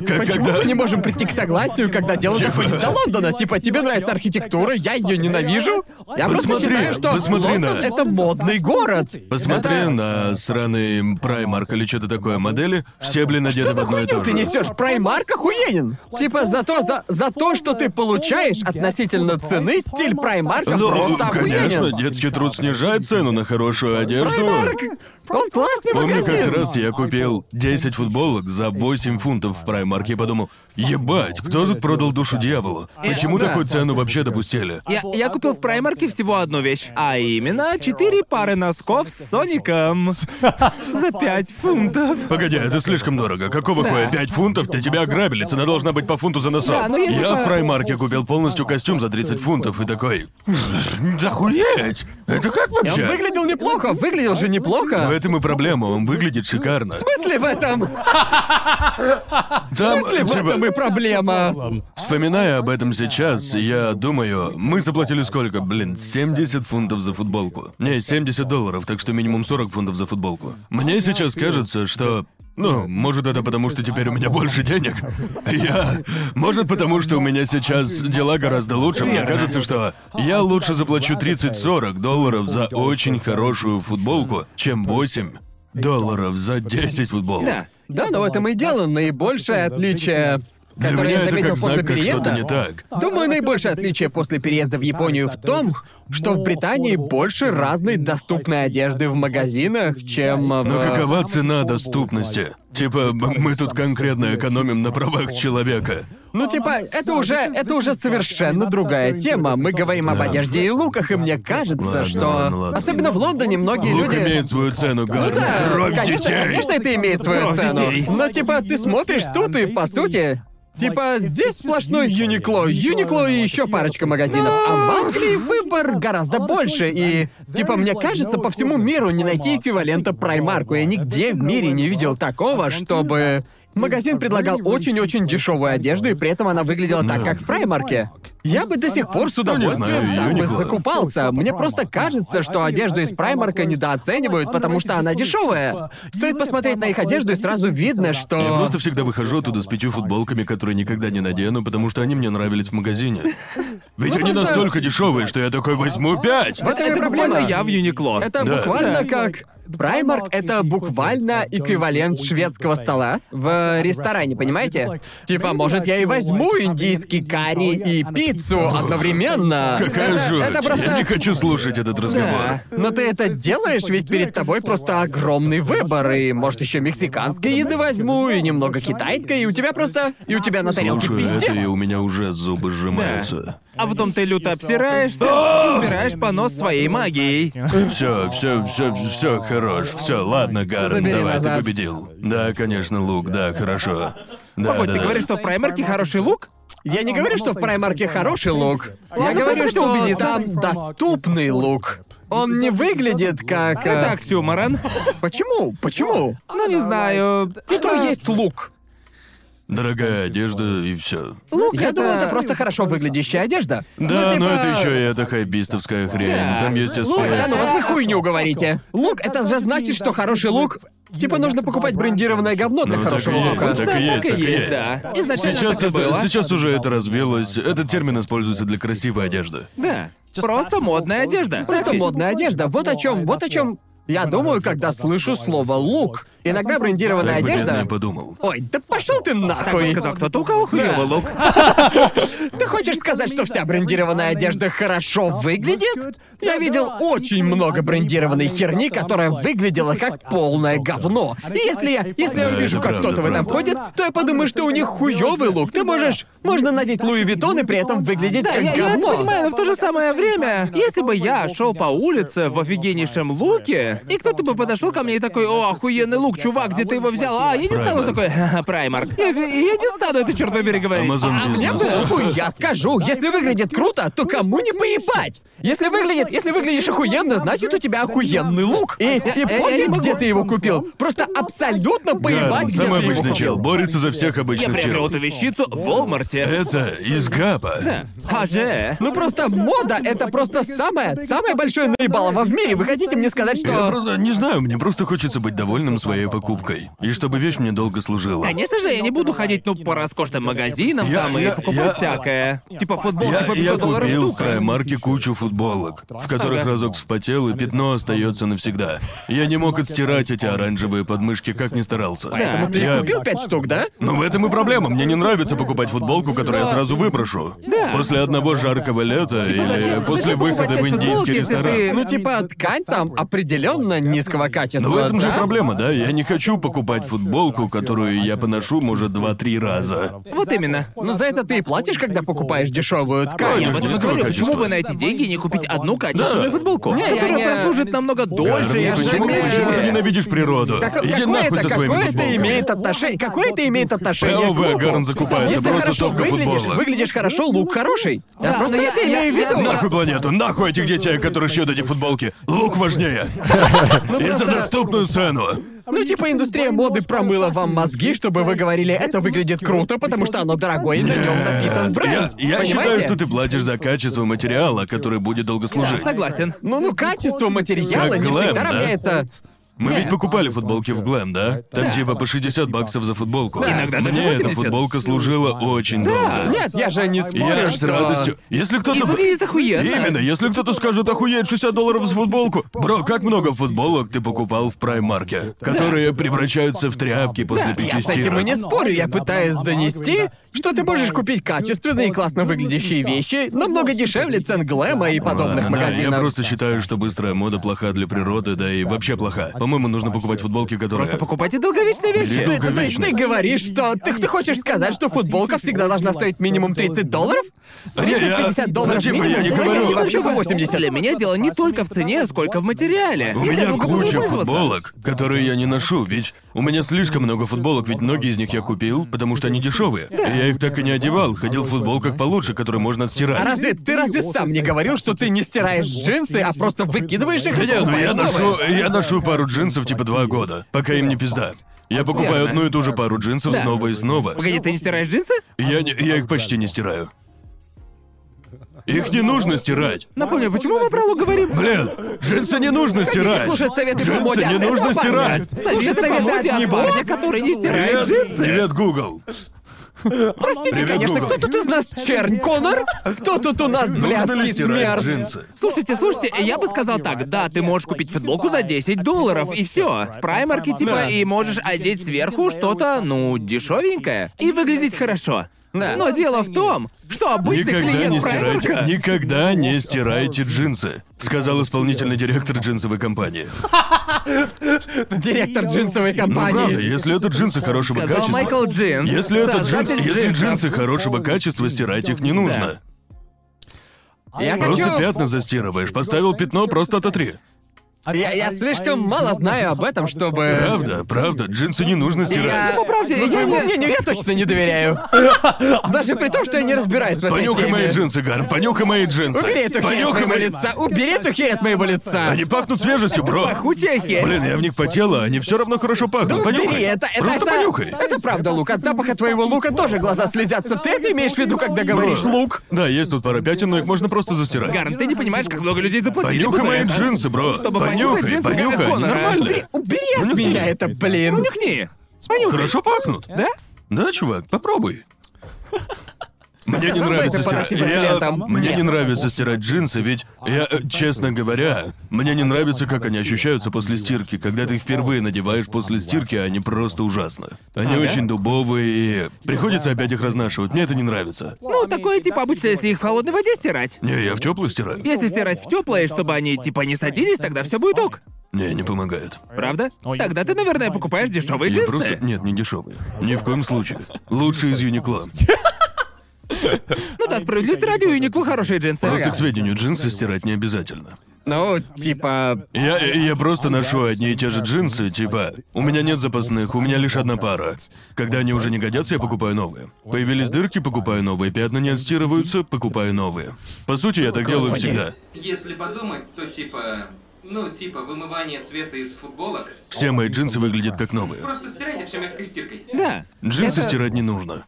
[0.07, 0.59] Как Почему когда...
[0.59, 3.33] мы не можем прийти к согласию, когда дело Типа- доходит до Лондона?
[3.33, 5.85] Типа, тебе нравится архитектура, я ее ненавижу.
[6.17, 9.09] Я просто Посмотри, считаю, что посмотри Лондон на- это модный город.
[9.31, 12.85] Посмотри Это- на сраный Праймарк или что-то такое модели.
[13.01, 14.37] Все, блин, одеты в одно и то ты же.
[14.37, 14.69] несешь?
[14.77, 15.97] Праймарк охуенен.
[16.19, 21.27] Типа за то, за, за то, что ты получаешь относительно цены, стиль Праймарка Ну, просто
[21.33, 21.97] конечно, охуенен.
[21.99, 24.35] детский труд снижает цену на хорошую одежду.
[24.35, 24.81] Праймарк!
[25.29, 26.45] Он классный Помню, магазин.
[26.45, 30.13] как раз я купил 10 футболок за 8 фунтов в Праймарке.
[30.13, 32.89] И подумал, ебать, кто тут продал душу дьяволу?
[33.03, 33.47] Почему да.
[33.49, 34.83] такую цену вообще допустили?
[34.89, 40.11] Я, я купил в праймарке всего одну вещь, а именно четыре пары носков с Соником
[40.93, 42.19] за пять фунтов.
[42.29, 43.49] Погоди, это слишком дорого.
[43.49, 43.91] Какого Да.
[43.91, 44.09] хуя?
[44.11, 44.69] 5 фунтов?
[44.69, 46.71] Ты тебя ограбили, цена должна быть по фунту за носок.
[46.75, 50.29] Да, но я я типа- в Праймарке купил полностью костюм за 30 фунтов и такой...
[51.21, 52.05] Да хуеть!
[52.27, 53.07] Это как И Он вообще?
[53.07, 54.97] выглядел неплохо, выглядел же В неплохо.
[55.13, 56.95] этом и проблема, он выглядит шикарно.
[56.95, 57.81] В смысле в этом?
[57.83, 61.83] В Там, смысле в типа, этом и проблема?
[61.97, 67.73] Вспоминая об этом сейчас, я думаю, мы заплатили сколько, блин, 70 фунтов за футболку.
[67.79, 70.55] Не, 70 долларов, так что минимум 40 фунтов за футболку.
[70.71, 72.27] Мне сейчас кажется, что...
[72.57, 74.97] Ну, может это потому, что теперь у меня больше денег.
[75.47, 76.03] Я...
[76.35, 79.05] Может потому, что у меня сейчас дела гораздо лучше.
[79.05, 85.33] Мне кажется, что я лучше заплачу 30-40 долларов за очень хорошую футболку, чем 8
[85.75, 87.45] долларов за 10 футболок.
[87.45, 87.67] Да.
[87.89, 88.87] Да, но в этом и дело.
[88.87, 90.41] Наибольшее отличие,
[90.77, 92.33] Для которое меня я это заметил как после знак, как что-то переезда.
[92.33, 93.01] не так.
[93.01, 95.73] Думаю, наибольшее отличие после переезда в Японию в том,
[96.11, 100.65] что в Британии больше разной доступной одежды в магазинах, чем в...
[100.65, 102.55] Но какова цена доступности?
[102.75, 106.05] Типа, мы тут конкретно экономим на правах человека.
[106.35, 109.57] Ну, типа, это уже, это уже совершенно другая тема.
[109.57, 112.27] Мы говорим об одежде и луках, и мне кажется, Ладно, что...
[112.27, 112.77] ладно, ладно.
[112.77, 114.17] Особенно в Лондоне многие Лук люди...
[114.17, 115.31] имеет свою цену, Гарн.
[115.31, 116.45] Ну да, Кровь конечно, детей.
[116.45, 117.91] конечно, это имеет свою Кровь цену.
[117.91, 118.05] детей.
[118.11, 120.43] Но типа ты смотришь тут и по сути.
[120.79, 124.53] Типа, здесь сплошной Юникло, Юникло и еще парочка магазинов.
[124.69, 126.91] А в Англии выбор гораздо больше.
[126.91, 130.75] И, типа, мне кажется, по всему миру не найти эквивалента Праймарку.
[130.75, 133.43] Я нигде в мире не видел такого, чтобы
[133.77, 138.11] магазин предлагал очень-очень дешевую одежду, и при этом она выглядела так, как в Праймарке.
[138.43, 139.77] Я бы до сих пор с удовольствием
[140.15, 141.33] знаю, там бы закупался.
[141.33, 145.91] Мне просто кажется, что одежду из Праймарка недооценивают, потому что она дешевая.
[146.15, 148.37] Стоит посмотреть на их одежду, и сразу видно, что...
[148.39, 152.15] Я просто всегда выхожу оттуда с пятью футболками, которые никогда не надену, потому что они
[152.15, 153.23] мне нравились в магазине.
[153.97, 156.63] Ведь Ну, они просто- настолько дешевые, что я такой возьму пять.
[156.63, 157.41] Вот это проблема.
[157.41, 158.21] я в Юникло.
[158.23, 158.57] Это Да.
[158.57, 159.43] буквально как...
[159.77, 165.01] Праймарк— это буквально эквивалент шведского стола в ресторане, понимаете?
[165.27, 169.77] Типа, может, я и возьму индийский карри и пиццу одновременно.
[169.79, 170.45] Какая это, жуть.
[170.45, 170.85] это просто...
[170.87, 172.27] Я не хочу слушать этот разговор.
[172.31, 172.63] Да.
[172.71, 177.77] Но ты это делаешь, ведь перед тобой просто огромный выбор, и может еще мексиканской еды
[177.77, 180.13] возьму, и немного китайской, и у тебя просто...
[180.27, 181.51] И у тебя на тарелке Слушаю пиздец.
[181.51, 183.61] это, и у меня уже зубы сжимаются.
[183.77, 187.53] А потом ты люто обсираешься и убираешь понос своей магией.
[187.91, 189.89] Все, все, все, все, хорош.
[189.89, 191.59] Все, ладно, Гарн, Забери давай, назад.
[191.59, 192.13] ты победил.
[192.19, 194.15] Да, конечно, Лук, да, хорошо.
[194.57, 195.05] Да, Погодь, да, ты да.
[195.05, 196.49] говоришь, что в праймарке хороший лук?
[196.85, 198.91] Я не говорю, что в праймарке хороший лук.
[199.11, 200.25] Я Ладно, говорю, просто что убедиться.
[200.25, 202.01] там доступный лук.
[202.29, 203.87] Он не выглядит как...
[203.87, 204.79] э, Это оксюморон.
[205.21, 205.73] Почему?
[205.81, 206.37] Почему?
[206.49, 207.53] Ну, не знаю.
[207.71, 208.73] Что есть лук?
[209.69, 211.35] Дорогая одежда и все.
[211.51, 211.97] Лук Я это...
[211.97, 213.85] думаю, это просто хорошо выглядящая одежда.
[213.97, 214.61] Да, ну, но типа...
[214.61, 216.29] это еще и эта хайбистовская хрень.
[216.29, 216.61] Да.
[216.63, 217.37] Там есть Лук, аспект.
[217.37, 218.81] да ну вас вы хуйню говорите.
[218.93, 220.79] Лук, это же значит, что хороший лук...
[221.21, 223.75] Типа нужно покупать брендированное говно для Ну, так хорошего есть, лука.
[223.75, 224.71] так и есть, так и так есть, есть.
[224.71, 225.13] да.
[225.15, 226.21] Изначально Сейчас, так и это- было.
[226.23, 227.57] сейчас уже это развилось.
[227.57, 229.67] Этот термин используется для красивой одежды.
[229.77, 230.11] Да.
[230.35, 231.65] Просто модная одежда.
[231.67, 232.67] Просто модная одежда.
[232.67, 233.79] Вот о чем, вот о чем.
[234.09, 236.27] Я думаю, когда слышу слово лук.
[236.51, 237.73] Иногда брендированная Так одежда.
[237.73, 238.37] бедный подумал.
[238.41, 239.93] Ой, да пошел ты нахуй!
[239.93, 241.25] Сказал кто-то, у кого хуёвый лук.
[242.59, 246.19] Ты хочешь сказать, что вся брендированная одежда хорошо выглядит?
[246.41, 251.37] Я видел очень много брендированной херни, которая выглядела как полное говно.
[251.53, 254.65] И если я, если я увижу, как кто-то в этом ходит, то я подумаю, что
[254.65, 255.73] у них хуёвый лук.
[255.73, 259.01] Ты можешь, можно надеть Louis Vuitton и при этом выглядеть Да, как я, я это
[259.01, 259.17] говно.
[259.17, 263.31] понимаю, но в то же самое время, если бы я шел по улице в офигеннейшем
[263.31, 266.97] луке, и кто-то бы подошел ко мне и такой, о, охуенный лук, чувак, где ты
[266.97, 267.39] его взял?
[267.39, 268.07] А, я не стану Primark.
[268.09, 269.19] такой, «Ха-ха, Primark.
[269.19, 269.33] Я, я
[269.77, 271.05] не стану это, черт побери, говорить.
[271.07, 273.01] Амазон А мне похуй, я скажу.
[273.01, 275.43] Если выглядит круто, то кому не поебать?
[275.61, 278.97] Если выглядит, если выглядишь охуенно, значит у тебя охуенный лук.
[278.99, 280.87] И, и я пофиг, где ты его купил.
[280.99, 283.57] Просто абсолютно поебать, Гарн, где самый его обычный чел, купил.
[283.57, 285.17] борется за всех Я обычных приобрел чел.
[285.17, 286.41] эту вещицу в Волмарте.
[286.41, 287.79] Это из Гапа.
[288.31, 288.97] А же.
[289.01, 292.77] Ну просто мода— это просто самое, самое большое наебалово в мире.
[292.77, 293.89] Вы хотите мне сказать, Я что...
[293.91, 296.91] просто не знаю, мне просто хочется быть довольным своей покупкой.
[297.01, 298.43] И чтобы вещь мне долго служила.
[298.43, 301.77] Конечно же, я не буду ходить, ну, по роскошным магазинам Я- там и я- покупать
[301.77, 302.63] я- всякое.
[302.79, 304.45] Типа футболки Я, по 500 я долларов купил в штука.
[304.45, 306.71] праймарке кучу футболок, в которых Ага.
[306.71, 308.99] разок вспотел, и пятно остается навсегда.
[309.29, 312.29] Я не мог отстирать эти оранжевые подмышки, как ни старался.
[312.29, 312.99] Поэтому ты я...
[312.99, 313.87] купил пять штук, да?
[314.01, 314.89] Ну в этом и проблема.
[314.91, 317.57] Мне не нравится покупать футболку, которую я сразу выброшу.
[317.67, 317.91] Да.
[317.93, 321.75] После одного жаркого лета или зачем- после зачем выхода покупать в футболок, индийский если ресторан.
[321.77, 324.89] ты- Ну типа ткань там определенно низкого качества.
[324.89, 325.37] Но в этом же и да?
[325.37, 325.91] проблема, да?
[325.91, 330.23] Я не хочу покупать футболку, которую я поношу, может, два-три раза.
[330.33, 330.87] Вот именно.
[330.97, 333.63] Ну за это ты и платишь, когда покупаешь дешевую ткань.
[333.63, 336.51] Я об этом и говорю, почему бы на эти деньги не купить одну качественную Да.
[336.51, 340.27] футболку, Не, я которая не- прослужит намного дольше я же почему, не- почему ты ненавидишь
[340.27, 340.79] природу?
[340.81, 343.19] Как- Иди какое нахуй это, со своими какое это имеет отношение?
[343.19, 344.37] Какое это имеет отношение?
[344.49, 344.79] Луку?
[344.79, 346.75] Гарн закупается, Если просто топка выглядишь, футбола.
[346.75, 348.23] выглядишь хорошо, лук хороший.
[348.41, 349.61] Я Да, просто но я- это я- имею в я- виду.
[349.61, 352.33] Нахуй планету, нахуй этих детей, которые шьют эти футболки.
[352.47, 353.29] Лук важнее.
[354.21, 355.47] И за доступную цену.
[355.87, 360.41] Ну, типа, индустрия моды промыла вам мозги, чтобы вы говорили, это выглядит круто, потому что
[360.41, 362.33] оно дорогое, и на нем написан Я, бренд.
[362.39, 363.03] я считаю, Понимаете?
[363.07, 366.03] что ты платишь за качество материала, который будет долго служить.
[366.03, 366.55] Согласен.
[366.61, 368.71] Ну, ну, качество материала Как не глэм, всегда да?
[368.73, 369.27] равняется.
[369.79, 370.11] Мы ведь Нет.
[370.11, 371.61] покупали футболки в Глэм, да?
[371.71, 373.63] Там типа по 60 баксов за футболку.
[373.63, 374.55] Иногда даже Мне эта 80.
[374.55, 376.47] футболка служила очень долго.
[376.51, 378.39] Нет, я же не И спорю, я с что- радостью.
[378.49, 379.05] Если И кто-то...
[379.05, 379.83] выглядит охуенно.
[379.87, 382.65] Именно, если кто-то скажет охуеть 60 долларов за футболку.
[382.73, 388.01] Бро, как много футболок ты покупал в праймарке, которые превращаются в тряпки после пяти Я
[388.03, 392.45] с этим и не спорю, я пытаюсь донести, что ты можешь купить качественные и классно
[392.47, 396.21] выглядящие вещи намного дешевле цен глэма и подобных Ладно, да, я магазинов.
[396.21, 399.51] просто считаю, что быстрая мода плоха для природы, да и вообще плоха.
[399.67, 400.99] По-моему, нужно покупать футболки, которые...
[400.99, 402.37] Просто покупайте долговечные вещи.
[402.37, 403.11] Ты, ты- долговечные.
[403.11, 407.45] ты говоришь, что ты, ты хочешь сказать, что футболка всегда должна стоить минимум 30 долларов?
[407.95, 409.15] А не, я- 30-50 долларов Зачем?
[409.15, 409.31] минимум?
[409.33, 409.95] Я не Да говорю.
[409.95, 410.77] вообще по 80.
[410.77, 413.33] Для меня дело не только в цене, сколько в материале.
[413.37, 418.01] У меня куча футболок, которые я не ношу, ведь у меня слишком много футболок, ведь
[418.01, 420.09] многие из них я купил, потому что они дешевые.
[420.11, 423.45] И я их так и не одевал, ходил в футболках получше, которые можно А отстирать.
[423.45, 427.57] разве ты разве сам не говорил, что ты не стираешь джинсы, а просто выкидываешь их?
[427.57, 431.09] Да и не, ну я ношу, я ношу пару джинсов типа два года, пока им
[431.09, 431.53] не пизда.
[431.89, 432.51] Я покупаю Верно.
[432.51, 433.63] одну и ту же пару джинсов Да.
[433.63, 434.33] снова и снова.
[434.33, 435.35] Погоди, ты не стираешь джинсы?
[435.57, 437.11] Я, не- я их почти не стираю.
[438.87, 440.07] Их не нужно стирать.
[440.15, 441.51] Напомню, почему мы про лук говорим?
[441.51, 441.91] Блин,
[442.23, 443.47] джинсы не нужно стирать.
[443.47, 445.49] слушать советы по джинсы моде от не нужно стирать.
[445.51, 448.37] Слушай Советы от парня, который не стирает джинсы.
[448.43, 449.23] Привет, Google.
[450.03, 451.27] Простите, Привет, конечно, Google.
[451.27, 452.85] кто тут из нас чернь, Конор?
[453.19, 455.03] Кто тут у нас блядский смерть?
[455.03, 455.47] джинсы?
[455.59, 459.65] Слушайте, слушайте, я бы сказал так, да, ты можешь купить футболку за 10 долларов, и
[459.65, 460.07] все.
[460.17, 461.11] В праймарке, типа, Да.
[461.11, 465.47] и можешь одеть сверху что-то, ну, дешевенькое, и выглядеть хорошо.
[465.81, 465.97] Да.
[465.97, 468.93] Но дело в том, что обычный Никогда клиент не стирайте, праймарка...
[468.93, 473.47] никогда не стирайте джинсы, сказал исполнительный директор джинсовой компании.
[475.19, 476.83] Директор джинсовой Ну правда, компании.
[476.83, 479.11] если это джинсы хорошего Сказал качества, Майкл Джинс.
[479.11, 480.45] если это джинсы, создатель если джинсов.
[480.45, 482.81] джинсы хорошего качества, стирать их не нужно.
[484.39, 484.99] Я Просто хочу...
[484.99, 487.35] пятна застирываешь, поставил пятно, просто ототри.
[488.13, 490.57] Я, я слишком мало знаю об этом, чтобы...
[490.65, 492.27] Правда, правда, джинсы не нужно Я...
[492.27, 492.77] стирать.
[492.77, 494.99] по правде, ну, я твоему не- мнению я точно не доверяю.
[495.93, 497.77] Даже при том, что я не разбираюсь в этой Понюхай теме.
[497.77, 499.41] мои джинсы, Гарн, понюхай мои джинсы.
[499.41, 500.49] Убери эту херь от Понюхай моего мои...
[500.49, 500.73] лица!
[500.77, 502.29] Убери эту херь от моего лица!
[502.31, 503.45] Они пахнут свежестью, бро.
[503.47, 504.23] Пахучая херь.
[504.25, 506.31] Блин, я в них потела, они все равно хорошо пахнут.
[506.39, 506.67] Ну, понюхай.
[506.69, 507.95] убери, это, это, Просто это, понюхай.
[507.99, 508.71] это правда, Лук.
[508.71, 510.77] От запаха твоего лука тоже глаза слезятся.
[510.77, 512.31] Ты это имеешь в виду, когда говоришь Бро.
[512.33, 512.63] лук?
[512.71, 514.73] Да, есть тут пара пятен, но их можно просто застирать.
[514.73, 517.55] Гарн, ты не понимаешь, как много людей заплатили Понюхай мои джинсы, бро.
[517.55, 519.69] Чтобы понюхай, понюхай, нормальные.
[519.73, 521.37] Убери от меня это, блин.
[521.37, 521.89] Понюхни.
[522.51, 523.27] Хорошо пахнут.
[523.29, 523.49] Да?
[523.91, 525.05] Да, чувак, попробуй.
[526.67, 527.71] Мне не нравится стирать.
[527.71, 528.31] Я-.
[528.33, 533.19] Мне не нравится стирать джинсы, ведь я, э, честно говоря, мне не нравится, как они
[533.19, 534.37] ощущаются после стирки.
[534.39, 537.49] Когда ты их впервые надеваешь после стирки, они просто ужасно.
[537.75, 538.03] Они Ага.
[538.03, 540.73] очень дубовые и приходится опять их разнашивать.
[540.73, 541.57] Мне это не нравится.
[541.61, 543.99] Ну, такое типа обычно, если их в холодной воде стирать.
[544.03, 545.01] Не, я в теплую стираю.
[545.05, 548.23] Если стирать в теплое, чтобы они типа не садились, тогда все будет ок.
[548.53, 549.39] Не, не помогает.
[549.55, 549.91] Правда?
[550.03, 551.91] Тогда ты, наверное, покупаешь дешевые Я джинсы.
[551.91, 552.17] просто...
[552.25, 552.97] Нет, не дешевые.
[553.21, 553.99] Ни в коем случае.
[554.31, 555.29] Лучше из Юникло.
[556.49, 559.07] Ну да, справедливости ради, у Юникло хорошие джинсы.
[559.07, 561.17] Просто, к сведению, джинсы стирать не обязательно.
[561.45, 562.67] Ну, типа...
[562.73, 566.81] Я, я просто ношу одни и те же джинсы, типа, у меня нет запасных, у
[566.81, 567.79] меня лишь одна пара.
[568.15, 569.93] Когда они уже не годятся, я покупаю новые.
[570.05, 573.55] Появились дырки, покупаю новые, пятна не отстирываются, покупаю новые.
[573.87, 575.15] По сути, я так делаю всегда.
[575.35, 577.07] Если подумать, то типа...
[577.49, 579.73] Ну, типа вымывание цвета из футболок.
[579.89, 581.45] Все мои джинсы выглядят как новые.
[581.45, 582.83] Просто стирайте все мягкой стиркой.
[582.93, 583.25] Да.
[583.45, 584.67] Джинсы Это- стирать не нужно.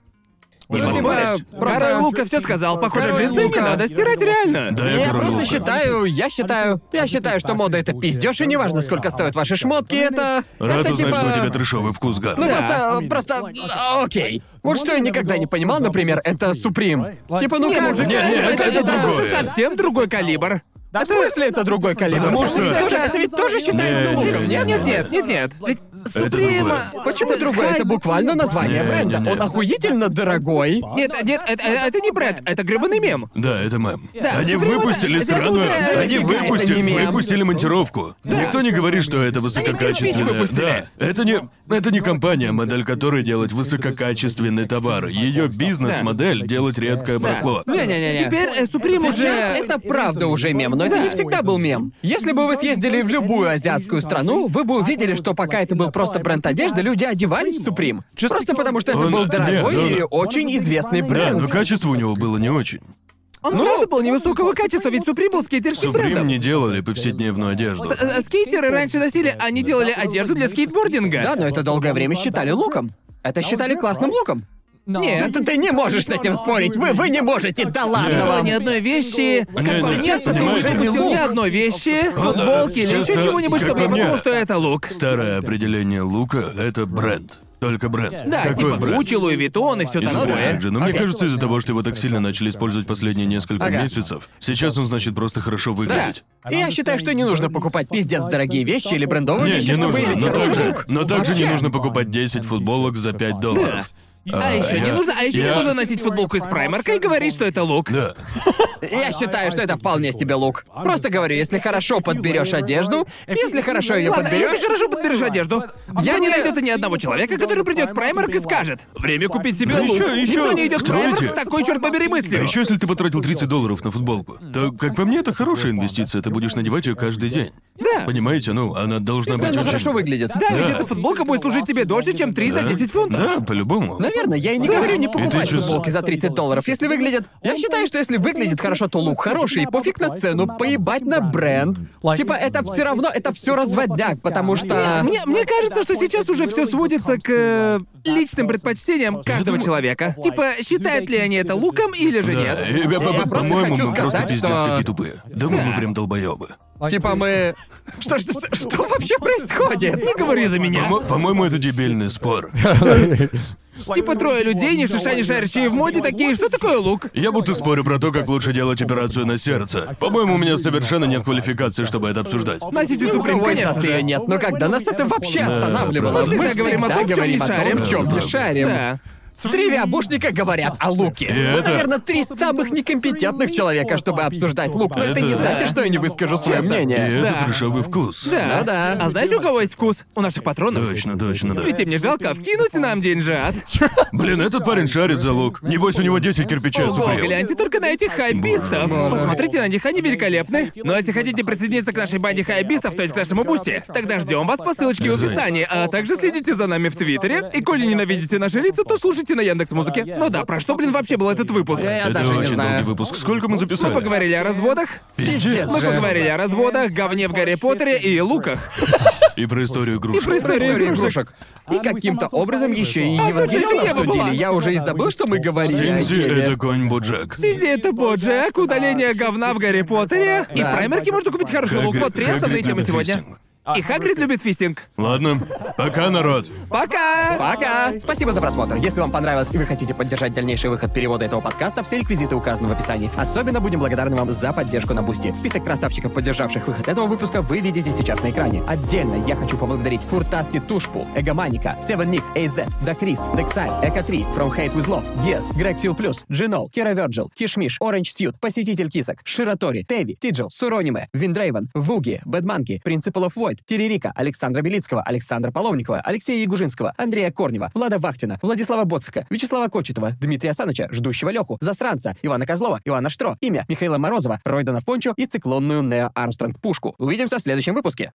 [0.68, 1.14] Не Ну, типа,
[1.58, 2.78] просто- Король Лука все сказал.
[2.78, 3.60] Похоже, Король джинсы не Лука.
[3.62, 4.68] надо стирать реально.
[4.72, 5.48] Да, я Я король просто Лука.
[5.50, 9.94] считаю, я считаю, я считаю, что мода это пиздеж, и неважно, сколько стоят ваши шмотки,
[9.94, 10.44] это...
[10.58, 11.20] Рад это узнать, типа...
[11.20, 12.36] что у тебя трешовый вкус, Гар.
[12.36, 12.98] Ну Да.
[13.08, 14.42] просто, просто, а, окей.
[14.62, 17.16] Вот что я никогда не понимал, например, это Supreme.
[17.40, 18.06] Типа, ну Не, как мужик, же...
[18.06, 19.12] Не, не, это- это другое.
[19.22, 20.60] уже совсем другой калибр.
[20.90, 22.24] В смысле это другой калибр?
[22.24, 24.66] Потому Это ведь что- тоже- Это ведь тоже считается Не, луком, не, нет?
[24.66, 25.50] Нет, нет, нет, нет.
[25.66, 25.78] Ведь
[26.14, 26.92] Другое.
[27.04, 27.66] Почему другой?
[27.66, 29.18] Это буквально название Не, бренда.
[29.18, 29.30] не, не.
[29.32, 30.82] Он охуительно дорогой.
[30.96, 33.30] Нет, нет, это, это не бренд, это гребаный мем.
[33.34, 34.08] Да, это мем.
[34.20, 35.54] Да, Они выпустили это- сраную...
[35.64, 37.06] уже- Они это выпустили, не мем.
[37.06, 38.14] выпустили монтировку.
[38.24, 40.12] Никто не говорит, что это высококачественная...
[40.12, 40.60] вещь выпустили.
[40.60, 41.40] Да, это не...
[41.70, 45.06] Это не компания, модель которой делает высококачественный товар.
[45.08, 47.62] Ее бизнес-модель делать редкое барахло.
[47.66, 48.26] Не-не-не-не.
[48.26, 49.28] Теперь э, Сейчас уже...
[49.28, 51.92] это правда уже мем, но это не всегда был мем.
[52.02, 55.87] Если бы вы съездили в любую азиатскую страну, вы бы увидели, что пока это был
[55.92, 58.00] просто бренд одежды, люди одевались в Supreme.
[58.28, 61.40] Просто потому что это Он- был нет, дорогой он- и очень известный Да, бренд.
[61.40, 62.80] но качество у него было не очень.
[63.40, 66.26] Он правда был невысокого качества, ведь Supreme был скейтерским Supreme брендом.
[66.26, 67.84] не делали повседневную одежду.
[67.88, 71.22] Э, Скейтеры раньше носили, они делали одежду для скейтбординга.
[71.22, 72.90] Да, но это долгое время считали луком.
[73.22, 74.44] Это считали классным луком.
[74.88, 75.32] Нет.
[75.34, 76.74] Ты, ты не можешь с этим спорить.
[76.74, 77.66] Вы, вы не можете.
[77.66, 78.44] Да ладно Не было вам.
[78.46, 79.46] ни одной вещи.
[79.52, 81.18] Не, не, Нет, ты уже ни лук.
[81.18, 84.00] одной вещи, футболки или еще чего-нибудь, чтобы я по мне.
[84.02, 84.88] подумал, что это лук.
[84.90, 87.38] Старое определение лука— это бренд.
[87.60, 88.22] Только бренд.
[88.28, 88.96] Да, Какой типа бренд?
[88.98, 90.52] Gucci, Louis Vuitton и все И Supreme такое.
[90.52, 91.00] также, но мне Окей.
[91.00, 93.82] кажется, из-за того, что его так сильно начали использовать последние несколько Ага.
[93.82, 95.76] месяцев, сейчас он значит просто хорошо Да.
[95.76, 96.22] выглядеть.
[96.48, 99.74] И я считаю, что не нужно покупать пиздец дорогие вещи или брендовые Не, вещи, не
[99.74, 103.90] чтобы нужно, но также, но также не нужно покупать 10 футболок за 5 долларов.
[104.32, 107.44] А еще не нужно, а еще не нужно носить футболку из праймарка и говорить, что
[107.44, 107.90] это лук.
[107.90, 108.14] Да.
[108.80, 110.64] Я считаю, что это вполне себе лук.
[110.84, 114.52] Просто говорю, если хорошо подберешь одежду, если хорошо ее Ладно, подберешь.
[114.52, 115.64] если хорошо подберешь одежду,
[116.02, 119.76] Я не найдется ни одного человека, который придет в праймарк и скажет: Время купить себе
[119.80, 119.90] лук.
[119.98, 122.42] еще- еще- Никто не идет в праймарк с такой, черт побери, А мыслью.
[122.44, 126.22] еще если ты потратил 30 долларов на футболку, то, как по мне, это хорошая инвестиция,
[126.22, 127.50] ты будешь надевать ее каждый день.
[127.78, 128.04] Да.
[128.06, 129.70] Понимаете, ну, она должна Если быть она очень...
[129.70, 130.30] хорошо выглядит.
[130.34, 132.68] Да, ведь эта футболка будет служить тебе дольше, чем 3 за Да.
[132.68, 133.20] 10 фунтов.
[133.20, 133.98] Да, по-любому.
[133.98, 136.66] Наверное, я и не говорю не покупать чё- футболки за 30 долларов.
[136.68, 137.24] Если выглядит...
[137.42, 141.20] Я считаю, что если выглядит хорошо, то лук хороший, и пофиг на цену, поебать на
[141.20, 141.78] бренд.
[142.16, 145.00] Типа, это все равно, это все разводняк, потому что...
[145.04, 150.16] Мне, мне кажется, что сейчас уже все сводится к э, личным предпочтениям каждого человека.
[150.22, 152.84] Типа, считают ли они это луком или же Да, нет?
[152.84, 155.22] и, по- по- Я просто по-моему, хочу мы просто сказать, пиздец что- какие тупые.
[155.26, 156.48] Думаю, мы прям долбоебы.
[156.90, 157.54] Типа мы...
[157.98, 159.96] Что, что, что, что вообще происходит?
[160.04, 160.84] Не говори за меня.
[160.84, 162.50] По-мо- По-моему, это дебильный спор.
[163.94, 167.06] Типа трое людей, ни шиша не шарящие в моде, такие, что такое лук?
[167.14, 169.96] Я будто спорю про то, как лучше делать операцию на сердце.
[169.98, 172.60] По-моему, у меня совершенно нет квалификации, чтобы это обсуждать.
[172.72, 175.40] Носите Ни у Supreme, кого из нас конечно ее нет, но когда нас это вообще
[175.40, 177.76] останавливало, мы всегда говорим о том, в чем не шарим.
[177.78, 178.68] в чем не шарим.
[178.68, 178.98] Да.
[179.42, 181.26] Три виабушника говорят о луке.
[181.26, 184.96] И Мы, это- наверное, три самых некомпетентных человека, чтобы обсуждать лук.
[184.96, 187.20] Но это, Это- не значит, что я не выскажу свое И мнение.
[187.20, 187.44] это Да.
[187.44, 188.24] трешовый вкус.
[188.26, 188.56] Да.
[188.58, 188.92] Ну да.
[189.00, 189.98] А знаете, у кого есть вкус?
[190.14, 190.86] У наших патронов.
[190.88, 191.62] Точно, точно, да.
[191.62, 193.54] Ведь им не жалко вкинуть нам деньжат.
[194.12, 195.62] Блин, этот парень шарит за лук.
[195.62, 197.22] Небось, у него 10 кирпичей Ого, Supreme.
[197.26, 198.90] гляньте только на этих хайбистов.
[199.10, 200.72] Посмотрите на них, они великолепны.
[200.76, 204.46] Но если хотите присоединиться к нашей банде хайбистов, то есть к нашему бусте, тогда ждем
[204.46, 207.50] вас по ссылочке в описании, а также следите за нами в Твиттере.
[207.54, 210.04] И коли ненавидите наши лица, то слушайте на Яндекс Музыке.
[210.18, 211.82] Ну да, про что, блин, вообще был этот выпуск?
[211.82, 212.70] Я, я Это даже не очень знаю.
[212.70, 213.16] долгий выпуск.
[213.16, 213.92] Сколько мы записали?
[213.92, 214.88] Мы поговорили о разводах.
[215.16, 215.68] Пиздец.
[215.70, 215.86] Мы же.
[215.86, 218.58] поговорили о разводах, говне в Гарри Поттере и луках.
[219.36, 220.24] И про историю игрушек.
[220.24, 220.98] про Про историю игрушек.
[220.98, 221.34] игрушек.
[221.70, 224.14] И каким-то образом еще и А, точно, Евангелион Ева была.
[224.24, 224.36] обсудили.
[224.36, 226.42] Я уже и забыл, что мы говорили о Синзи— Еве.
[226.42, 227.36] это конь Боджек.
[227.36, 230.46] Сиди, это Боджек, удаление говна в Гарри Поттере.
[230.54, 230.74] И в Да.
[230.74, 231.94] Праймарке можно купить хороший лук.
[231.96, 233.22] Вот три основные темы сегодня.
[233.74, 233.78] Фистинг.
[233.78, 234.82] И Хагрид любит фистинг.
[234.96, 235.38] Ладно,
[235.76, 236.46] пока, народ.
[236.68, 237.36] Пока!
[237.38, 237.92] Пока!
[238.00, 238.76] Спасибо за просмотр.
[238.76, 242.68] Если вам понравилось и вы хотите поддержать дальнейший выход перевода этого подкаста, все реквизиты указаны
[242.68, 243.10] в описании.
[243.16, 245.32] Особенно будем благодарны вам за поддержку на Boosty.
[245.32, 248.62] Список красавчиков, поддержавших выход этого выпуска, вы видите сейчас на экране.
[248.66, 254.50] Отдельно я хочу поблагодарить Фуртаски Тушпу, Эгоманика, Севен Ник, AZ, Дакрис, Дексай, Эко 3, From
[254.50, 259.18] Hate With Love, Yes, Грег Фил Плюс, Джинол, Кира Верджил, Кишмиш, Оранж Сьют, Посетитель Кисок,
[259.24, 266.00] Ширатори, Теви, Тиджил, Сурониме, Виндрейвен, Вуги, Бэдманки, Принципал оф Войд, Терерика, Александра Белицкого, Александра Половникова,
[266.00, 272.14] Алексея Ягужинского, Андрея Корнева, Влада Вахтина, Владислава Боцика, Вячеслава Кочетова, Дмитрия Саныча, Ждущего Леху, Засранца,
[272.22, 276.94] Ивана Козлова, Ивана Штро, имя Михаила Морозова, Ройдана Пончо и циклонную Нео Армстронг Пушку.
[276.98, 278.06] Увидимся в следующем выпуске.